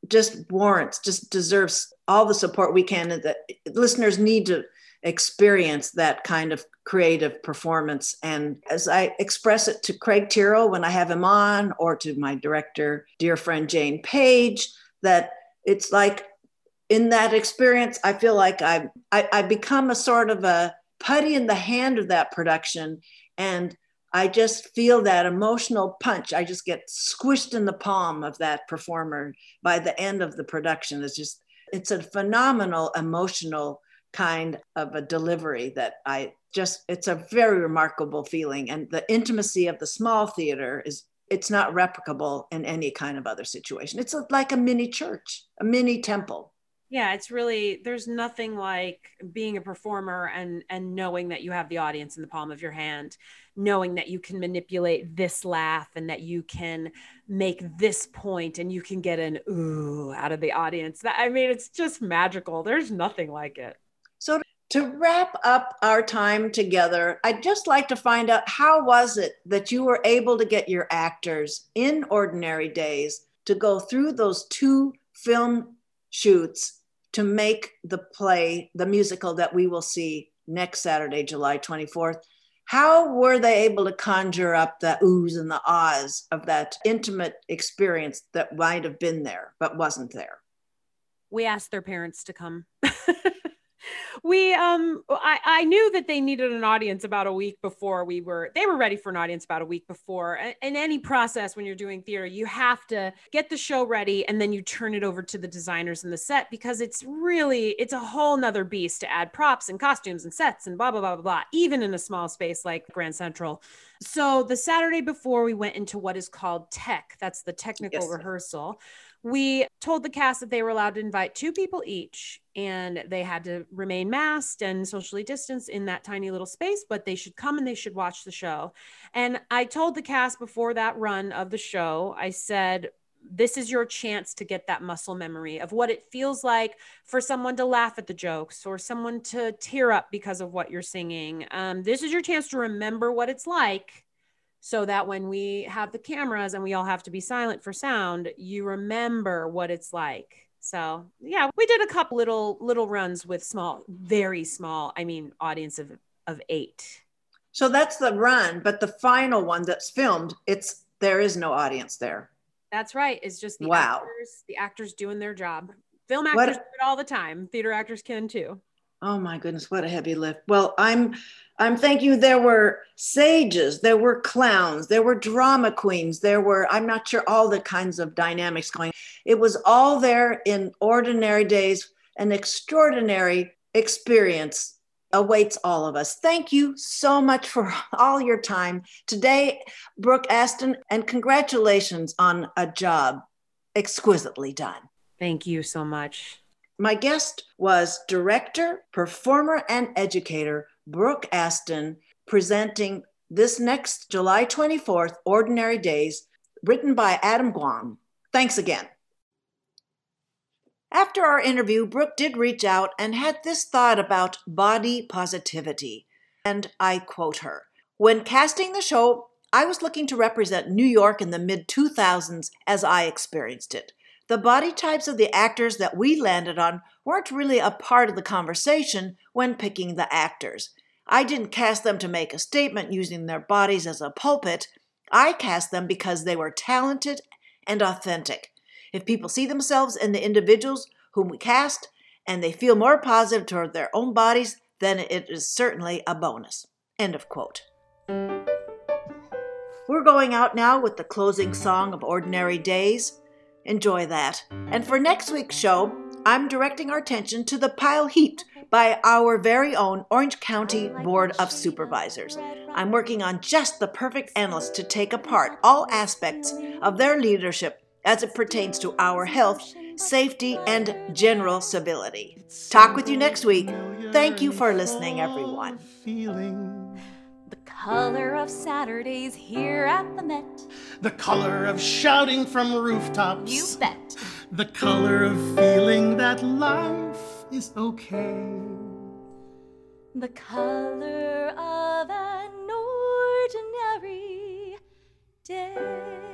just 0.07 0.49
warrants, 0.51 0.99
just 0.99 1.29
deserves 1.29 1.93
all 2.07 2.25
the 2.25 2.33
support 2.33 2.73
we 2.73 2.83
can. 2.83 3.09
That 3.09 3.37
listeners 3.73 4.17
need 4.17 4.45
to 4.47 4.63
experience 5.03 5.91
that 5.91 6.23
kind 6.23 6.51
of 6.51 6.65
creative 6.83 7.41
performance. 7.43 8.15
And 8.23 8.57
as 8.69 8.87
I 8.87 9.15
express 9.19 9.67
it 9.67 9.83
to 9.83 9.97
Craig 9.97 10.29
Tyrrell 10.29 10.69
when 10.69 10.83
I 10.83 10.89
have 10.89 11.09
him 11.09 11.23
on, 11.23 11.73
or 11.79 11.95
to 11.97 12.17
my 12.19 12.35
director, 12.35 13.07
dear 13.19 13.37
friend 13.37 13.69
Jane 13.69 14.01
Page, 14.01 14.69
that 15.03 15.31
it's 15.65 15.91
like 15.91 16.25
in 16.89 17.09
that 17.09 17.33
experience, 17.33 17.99
I 18.03 18.13
feel 18.13 18.35
like 18.35 18.61
I, 18.61 18.89
I, 19.11 19.27
I 19.31 19.41
become 19.41 19.89
a 19.89 19.95
sort 19.95 20.29
of 20.29 20.43
a 20.43 20.75
putty 20.99 21.35
in 21.35 21.47
the 21.47 21.55
hand 21.55 21.99
of 21.99 22.09
that 22.09 22.31
production. 22.31 23.01
And 23.37 23.75
I 24.13 24.27
just 24.27 24.73
feel 24.73 25.01
that 25.03 25.25
emotional 25.25 25.97
punch. 26.01 26.33
I 26.33 26.43
just 26.43 26.65
get 26.65 26.89
squished 26.89 27.53
in 27.53 27.65
the 27.65 27.73
palm 27.73 28.23
of 28.23 28.37
that 28.37 28.67
performer 28.67 29.33
by 29.61 29.79
the 29.79 29.99
end 29.99 30.21
of 30.21 30.35
the 30.35 30.43
production. 30.43 31.03
It's 31.03 31.15
just, 31.15 31.43
it's 31.73 31.91
a 31.91 32.01
phenomenal 32.01 32.91
emotional 32.95 33.81
kind 34.13 34.59
of 34.75 34.95
a 34.95 35.01
delivery 35.01 35.73
that 35.75 35.95
I 36.05 36.33
just, 36.53 36.83
it's 36.87 37.07
a 37.07 37.25
very 37.29 37.59
remarkable 37.59 38.23
feeling. 38.23 38.71
And 38.71 38.89
the 38.89 39.05
intimacy 39.11 39.67
of 39.67 39.77
the 39.79 39.87
small 39.87 40.27
theater 40.27 40.81
is, 40.85 41.03
it's 41.29 41.51
not 41.51 41.73
replicable 41.73 42.45
in 42.51 42.63
any 42.63 42.89
kind 42.89 43.17
of 43.17 43.27
other 43.27 43.43
situation. 43.43 43.99
It's 43.99 44.15
like 44.29 44.53
a 44.53 44.57
mini 44.57 44.87
church, 44.87 45.43
a 45.59 45.65
mini 45.65 46.01
temple 46.01 46.53
yeah 46.89 47.13
it's 47.13 47.31
really 47.31 47.81
there's 47.83 48.07
nothing 48.07 48.55
like 48.55 49.01
being 49.31 49.57
a 49.57 49.61
performer 49.61 50.31
and 50.33 50.63
and 50.69 50.95
knowing 50.95 51.29
that 51.29 51.43
you 51.43 51.51
have 51.51 51.69
the 51.69 51.77
audience 51.77 52.15
in 52.15 52.21
the 52.21 52.27
palm 52.27 52.51
of 52.51 52.61
your 52.61 52.71
hand 52.71 53.17
knowing 53.57 53.95
that 53.95 54.07
you 54.07 54.19
can 54.19 54.39
manipulate 54.39 55.15
this 55.15 55.43
laugh 55.43 55.89
and 55.95 56.09
that 56.09 56.21
you 56.21 56.43
can 56.43 56.91
make 57.27 57.63
this 57.77 58.07
point 58.13 58.59
and 58.59 58.71
you 58.71 58.81
can 58.81 59.01
get 59.01 59.17
an 59.17 59.39
ooh 59.49 60.13
out 60.15 60.31
of 60.31 60.39
the 60.39 60.51
audience. 60.51 61.01
I 61.03 61.27
mean 61.29 61.49
it's 61.49 61.69
just 61.69 62.01
magical. 62.01 62.61
There's 62.61 62.91
nothing 62.91 63.31
like 63.31 63.57
it. 63.57 63.75
So 64.19 64.41
to 64.69 64.91
wrap 64.97 65.33
up 65.45 65.77
our 65.81 66.01
time 66.01 66.51
together 66.51 67.21
i'd 67.23 67.41
just 67.41 67.67
like 67.67 67.87
to 67.87 67.95
find 67.95 68.29
out 68.29 68.43
how 68.49 68.83
was 68.83 69.15
it 69.17 69.35
that 69.45 69.71
you 69.71 69.85
were 69.85 70.01
able 70.03 70.37
to 70.37 70.43
get 70.43 70.67
your 70.67 70.85
actors 70.91 71.69
in 71.73 72.03
ordinary 72.09 72.67
days 72.67 73.27
to 73.45 73.55
go 73.55 73.79
through 73.79 74.11
those 74.11 74.45
two 74.47 74.91
film 75.13 75.76
shoots 76.17 76.81
to 77.13 77.23
make 77.23 77.73
the 77.83 77.99
play, 77.99 78.71
the 78.73 78.87
musical 78.87 79.35
that 79.35 79.53
we 79.53 79.67
will 79.67 79.83
see 79.83 80.31
next 80.47 80.81
Saturday, 80.81 81.23
July 81.23 81.59
24th. 81.59 82.17
How 82.65 83.13
were 83.13 83.37
they 83.37 83.65
able 83.65 83.85
to 83.85 83.93
conjure 83.93 84.55
up 84.55 84.79
the 84.79 84.97
oohs 85.03 85.39
and 85.39 85.49
the 85.49 85.61
ahs 85.65 86.25
of 86.31 86.47
that 86.47 86.75
intimate 86.83 87.35
experience 87.47 88.23
that 88.33 88.57
might 88.57 88.83
have 88.83 88.99
been 88.99 89.23
there 89.23 89.53
but 89.59 89.77
wasn't 89.77 90.11
there? 90.11 90.39
We 91.29 91.45
asked 91.45 91.69
their 91.71 91.83
parents 91.83 92.23
to 92.25 92.33
come. 92.33 92.65
we 94.23 94.53
um 94.53 95.03
I, 95.09 95.39
I 95.43 95.63
knew 95.63 95.91
that 95.91 96.07
they 96.07 96.21
needed 96.21 96.51
an 96.51 96.63
audience 96.63 97.03
about 97.03 97.27
a 97.27 97.33
week 97.33 97.61
before 97.61 98.05
we 98.05 98.21
were 98.21 98.51
they 98.55 98.65
were 98.65 98.77
ready 98.77 98.95
for 98.95 99.09
an 99.09 99.17
audience 99.17 99.45
about 99.45 99.61
a 99.61 99.65
week 99.65 99.87
before. 99.87 100.39
In 100.61 100.75
any 100.75 100.99
process 100.99 101.55
when 101.55 101.65
you're 101.65 101.75
doing 101.75 102.01
theater 102.01 102.25
you 102.25 102.45
have 102.45 102.85
to 102.87 103.13
get 103.31 103.49
the 103.49 103.57
show 103.57 103.85
ready 103.85 104.27
and 104.27 104.39
then 104.41 104.51
you 104.53 104.61
turn 104.61 104.93
it 104.93 105.03
over 105.03 105.21
to 105.23 105.37
the 105.37 105.47
designers 105.47 106.03
in 106.03 106.11
the 106.11 106.17
set 106.17 106.49
because 106.51 106.81
it's 106.81 107.03
really 107.03 107.69
it's 107.79 107.93
a 107.93 107.99
whole 107.99 108.37
nother 108.37 108.63
beast 108.63 109.01
to 109.01 109.11
add 109.11 109.33
props 109.33 109.69
and 109.69 109.79
costumes 109.79 110.23
and 110.23 110.33
sets 110.33 110.67
and 110.67 110.77
blah 110.77 110.91
blah 110.91 111.01
blah 111.01 111.15
blah 111.15 111.23
blah 111.23 111.41
even 111.53 111.81
in 111.81 111.93
a 111.93 111.99
small 111.99 112.27
space 112.27 112.65
like 112.65 112.85
grand 112.91 113.15
central. 113.15 113.61
So 114.01 114.43
the 114.43 114.57
saturday 114.57 115.01
before 115.01 115.43
we 115.43 115.53
went 115.53 115.75
into 115.75 115.97
what 115.97 116.17
is 116.17 116.29
called 116.29 116.69
tech. 116.71 117.17
That's 117.19 117.43
the 117.43 117.53
technical 117.53 118.01
yes. 118.01 118.09
rehearsal 118.09 118.79
we 119.27 119.67
told 119.81 120.03
the 120.03 120.09
cast 120.09 120.39
that 120.39 120.49
they 120.49 120.63
were 120.63 120.69
allowed 120.69 120.95
to 120.95 121.01
invite 121.01 121.35
two 121.35 121.51
people 121.51 121.83
each 121.85 122.41
and 122.55 123.03
they 123.07 123.23
had 123.23 123.43
to 123.43 123.65
remain 123.73 124.09
masked 124.09 124.61
and 124.61 124.87
socially 124.87 125.23
distanced 125.23 125.69
in 125.69 125.85
that 125.85 126.03
tiny 126.03 126.31
little 126.31 126.45
space 126.45 126.85
but 126.87 127.05
they 127.05 127.15
should 127.15 127.35
come 127.35 127.57
and 127.57 127.67
they 127.67 127.75
should 127.75 127.93
watch 127.95 128.23
the 128.23 128.31
show. 128.31 128.73
And 129.13 129.39
i 129.51 129.65
told 129.65 129.95
the 129.95 130.01
cast 130.01 130.39
before 130.39 130.73
that 130.73 130.97
run 130.97 131.31
of 131.31 131.49
the 131.49 131.57
show 131.57 132.15
i 132.17 132.29
said 132.29 132.89
this 133.29 133.57
is 133.57 133.69
your 133.69 133.85
chance 133.85 134.33
to 134.35 134.45
get 134.45 134.67
that 134.67 134.81
muscle 134.81 135.15
memory 135.15 135.59
of 135.59 135.71
what 135.71 135.89
it 135.89 136.05
feels 136.11 136.43
like 136.43 136.77
for 137.03 137.19
someone 137.19 137.55
to 137.57 137.65
laugh 137.65 137.97
at 137.97 138.07
the 138.07 138.13
jokes 138.13 138.65
or 138.65 138.77
someone 138.77 139.21
to 139.21 139.51
tear 139.53 139.91
up 139.91 140.07
because 140.11 140.39
of 140.39 140.53
what 140.53 140.71
you're 140.71 140.81
singing. 140.81 141.45
Um, 141.51 141.83
this 141.83 142.03
is 142.03 142.13
your 142.13 142.21
chance 142.21 142.47
to 142.49 142.57
remember 142.57 143.11
what 143.11 143.29
it's 143.29 143.45
like 143.45 144.05
so 144.59 144.85
that 144.85 145.07
when 145.07 145.27
we 145.29 145.63
have 145.63 145.91
the 145.91 145.99
cameras 145.99 146.53
and 146.53 146.63
we 146.63 146.73
all 146.73 146.85
have 146.85 147.03
to 147.03 147.11
be 147.11 147.19
silent 147.19 147.63
for 147.63 147.73
sound, 147.73 148.29
you 148.37 148.65
remember 148.65 149.47
what 149.47 149.71
it's 149.71 149.93
like. 149.93 150.47
So 150.59 151.05
yeah, 151.21 151.49
we 151.55 151.65
did 151.65 151.81
a 151.81 151.87
couple 151.87 152.17
little 152.17 152.57
little 152.59 152.87
runs 152.87 153.25
with 153.25 153.43
small, 153.43 153.83
very 153.87 154.43
small, 154.43 154.93
I 154.97 155.05
mean, 155.05 155.31
audience 155.39 155.79
of 155.79 155.91
of 156.25 156.41
eight. 156.49 157.03
So 157.51 157.69
that's 157.69 157.97
the 157.97 158.13
run, 158.13 158.59
but 158.59 158.79
the 158.79 158.87
final 158.87 159.43
one 159.43 159.63
that's 159.63 159.89
filmed, 159.89 160.33
it's 160.45 160.83
there 160.99 161.19
is 161.21 161.37
no 161.37 161.53
audience 161.53 161.97
there. 161.97 162.29
That's 162.71 162.93
right. 162.93 163.19
It's 163.23 163.39
just 163.39 163.59
the 163.59 163.67
wow. 163.67 164.01
actors, 164.03 164.43
the 164.47 164.57
actors 164.57 164.93
doing 164.93 165.19
their 165.19 165.33
job. 165.33 165.71
Film 166.07 166.27
actors 166.27 166.35
what? 166.35 166.53
do 166.53 166.59
it 166.59 166.85
all 166.85 166.95
the 166.95 167.03
time. 167.03 167.47
Theater 167.51 167.71
actors 167.71 168.01
can 168.01 168.27
too. 168.27 168.59
Oh 169.01 169.19
my 169.19 169.37
goodness, 169.37 169.69
what 169.69 169.83
a 169.83 169.89
heavy 169.89 170.15
lift. 170.15 170.41
Well, 170.47 170.73
I'm 170.77 171.15
I'm 171.59 171.77
thanking 171.77 172.09
you. 172.09 172.15
There 172.17 172.41
were 172.41 172.81
sages, 172.95 173.81
there 173.81 173.97
were 173.97 174.21
clowns, 174.21 174.87
there 174.87 175.01
were 175.01 175.15
drama 175.15 175.71
queens, 175.71 176.19
there 176.19 176.41
were, 176.41 176.67
I'm 176.71 176.85
not 176.85 177.07
sure 177.07 177.23
all 177.27 177.49
the 177.49 177.59
kinds 177.59 177.97
of 177.99 178.13
dynamics 178.13 178.69
going. 178.69 178.91
It 179.25 179.39
was 179.39 179.57
all 179.65 179.99
there 179.99 180.41
in 180.45 180.71
ordinary 180.79 181.45
days. 181.45 181.91
An 182.17 182.31
extraordinary 182.31 183.53
experience 183.73 184.75
awaits 185.13 185.57
all 185.63 185.87
of 185.87 185.95
us. 185.95 186.15
Thank 186.15 186.51
you 186.51 186.77
so 186.77 187.21
much 187.21 187.47
for 187.47 187.73
all 187.93 188.21
your 188.21 188.39
time 188.39 188.83
today, 189.07 189.61
Brooke 189.97 190.27
Aston, 190.29 190.77
and 190.89 191.07
congratulations 191.07 192.13
on 192.19 192.49
a 192.55 192.67
job 192.67 193.21
exquisitely 193.75 194.53
done. 194.53 194.81
Thank 195.19 195.47
you 195.47 195.63
so 195.63 195.85
much. 195.85 196.39
My 196.79 196.93
guest 196.93 197.43
was 197.57 197.99
director, 198.07 198.83
performer, 198.93 199.63
and 199.67 199.89
educator 199.95 200.67
Brooke 200.85 201.27
Aston 201.31 201.97
presenting 202.27 203.03
this 203.29 203.59
next 203.59 204.11
July 204.11 204.45
24th, 204.45 205.15
Ordinary 205.25 205.79
Days, 205.79 206.27
written 206.63 206.93
by 206.93 207.19
Adam 207.23 207.51
Gwon. 207.51 207.97
Thanks 208.31 208.57
again. 208.57 208.87
After 210.91 211.25
our 211.25 211.39
interview, 211.39 211.85
Brooke 211.85 212.15
did 212.15 212.37
reach 212.37 212.63
out 212.63 212.91
and 212.97 213.15
had 213.15 213.39
this 213.43 213.65
thought 213.65 213.99
about 213.99 214.37
body 214.47 215.05
positivity. 215.07 216.05
And 216.45 216.71
I 216.79 216.99
quote 216.99 217.37
her 217.37 217.63
When 217.97 218.23
casting 218.23 218.71
the 218.71 218.81
show, 218.81 219.27
I 219.51 219.65
was 219.65 219.81
looking 219.81 220.07
to 220.07 220.15
represent 220.15 220.69
New 220.69 220.85
York 220.85 221.21
in 221.21 221.31
the 221.31 221.39
mid 221.39 221.67
2000s 221.67 222.49
as 222.65 222.83
I 222.83 223.03
experienced 223.03 223.73
it. 223.73 223.91
The 224.27 224.37
body 224.37 224.73
types 224.73 225.07
of 225.07 225.17
the 225.17 225.33
actors 225.33 225.77
that 225.77 225.95
we 225.95 226.19
landed 226.19 226.59
on 226.59 226.81
weren't 227.05 227.31
really 227.31 227.59
a 227.59 227.71
part 227.71 228.09
of 228.09 228.15
the 228.15 228.21
conversation 228.21 229.15
when 229.31 229.55
picking 229.55 229.95
the 229.95 230.13
actors. 230.13 230.71
I 231.07 231.23
didn't 231.23 231.47
cast 231.47 231.85
them 231.85 231.97
to 231.99 232.09
make 232.09 232.33
a 232.33 232.39
statement 232.39 232.91
using 232.91 233.25
their 233.25 233.39
bodies 233.39 233.87
as 233.87 234.01
a 234.01 234.09
pulpit. 234.09 234.67
I 235.11 235.31
cast 235.31 235.71
them 235.71 235.87
because 235.87 236.25
they 236.25 236.35
were 236.35 236.51
talented 236.51 237.21
and 237.65 237.81
authentic. 237.81 238.51
If 238.91 239.05
people 239.05 239.29
see 239.29 239.45
themselves 239.45 239.95
in 239.95 240.11
the 240.11 240.23
individuals 240.23 240.87
whom 241.13 241.29
we 241.29 241.37
cast 241.37 241.87
and 242.25 242.43
they 242.43 242.51
feel 242.51 242.75
more 242.75 242.97
positive 242.97 243.45
toward 243.45 243.71
their 243.71 243.89
own 243.95 244.13
bodies, 244.13 244.57
then 244.79 244.99
it 244.99 245.29
is 245.29 245.49
certainly 245.49 246.03
a 246.05 246.13
bonus. 246.13 246.67
End 246.99 247.15
of 247.15 247.29
quote. 247.29 247.61
We're 249.87 250.03
going 250.03 250.33
out 250.33 250.53
now 250.53 250.81
with 250.81 250.97
the 250.97 251.05
closing 251.05 251.53
song 251.53 251.93
of 251.93 252.03
Ordinary 252.03 252.57
Days. 252.57 253.21
Enjoy 253.67 254.05
that. 254.07 254.43
And 254.49 254.85
for 254.85 254.99
next 254.99 255.31
week's 255.31 255.55
show, 255.55 255.95
I'm 256.25 256.47
directing 256.47 256.89
our 256.89 256.97
attention 256.97 257.45
to 257.45 257.57
the 257.57 257.69
pile 257.69 258.07
heaped 258.07 258.43
by 258.69 258.99
our 259.03 259.37
very 259.37 259.75
own 259.75 260.05
Orange 260.09 260.39
County 260.39 260.89
Board 260.89 261.33
of 261.39 261.51
Supervisors. 261.51 262.37
I'm 262.73 262.91
working 262.91 263.21
on 263.21 263.39
just 263.39 263.79
the 263.79 263.87
perfect 263.87 264.31
analyst 264.35 264.75
to 264.75 264.83
take 264.83 265.13
apart 265.13 265.59
all 265.63 265.87
aspects 265.89 266.53
of 266.81 266.97
their 266.97 267.19
leadership 267.19 267.81
as 268.03 268.23
it 268.23 268.35
pertains 268.35 268.79
to 268.79 268.95
our 268.99 269.25
health, 269.25 269.73
safety, 269.95 270.57
and 270.67 270.95
general 271.13 271.61
civility. 271.61 272.37
Talk 272.69 272.95
with 272.95 273.09
you 273.09 273.17
next 273.17 273.45
week. 273.45 273.69
Thank 274.11 274.41
you 274.41 274.51
for 274.51 274.73
listening, 274.73 275.19
everyone 275.19 275.79
color 277.83 278.35
of 278.35 278.49
Saturdays 278.49 279.35
here 279.35 279.85
at 279.85 280.15
the 280.17 280.23
Met. 280.23 280.61
The 281.01 281.11
color 281.11 281.65
of 281.65 281.79
shouting 281.79 282.45
from 282.45 282.73
rooftops. 282.73 283.51
You 283.51 283.65
bet. 283.79 284.15
The 284.51 284.65
color 284.65 285.23
of 285.23 285.37
feeling 285.55 286.17
that 286.17 286.41
life 286.43 287.45
is 287.51 287.71
okay. 287.77 288.43
The 290.15 290.29
color 290.29 291.49
of 291.55 292.09
an 292.09 292.67
ordinary 293.93 294.77
day. 295.45 296.26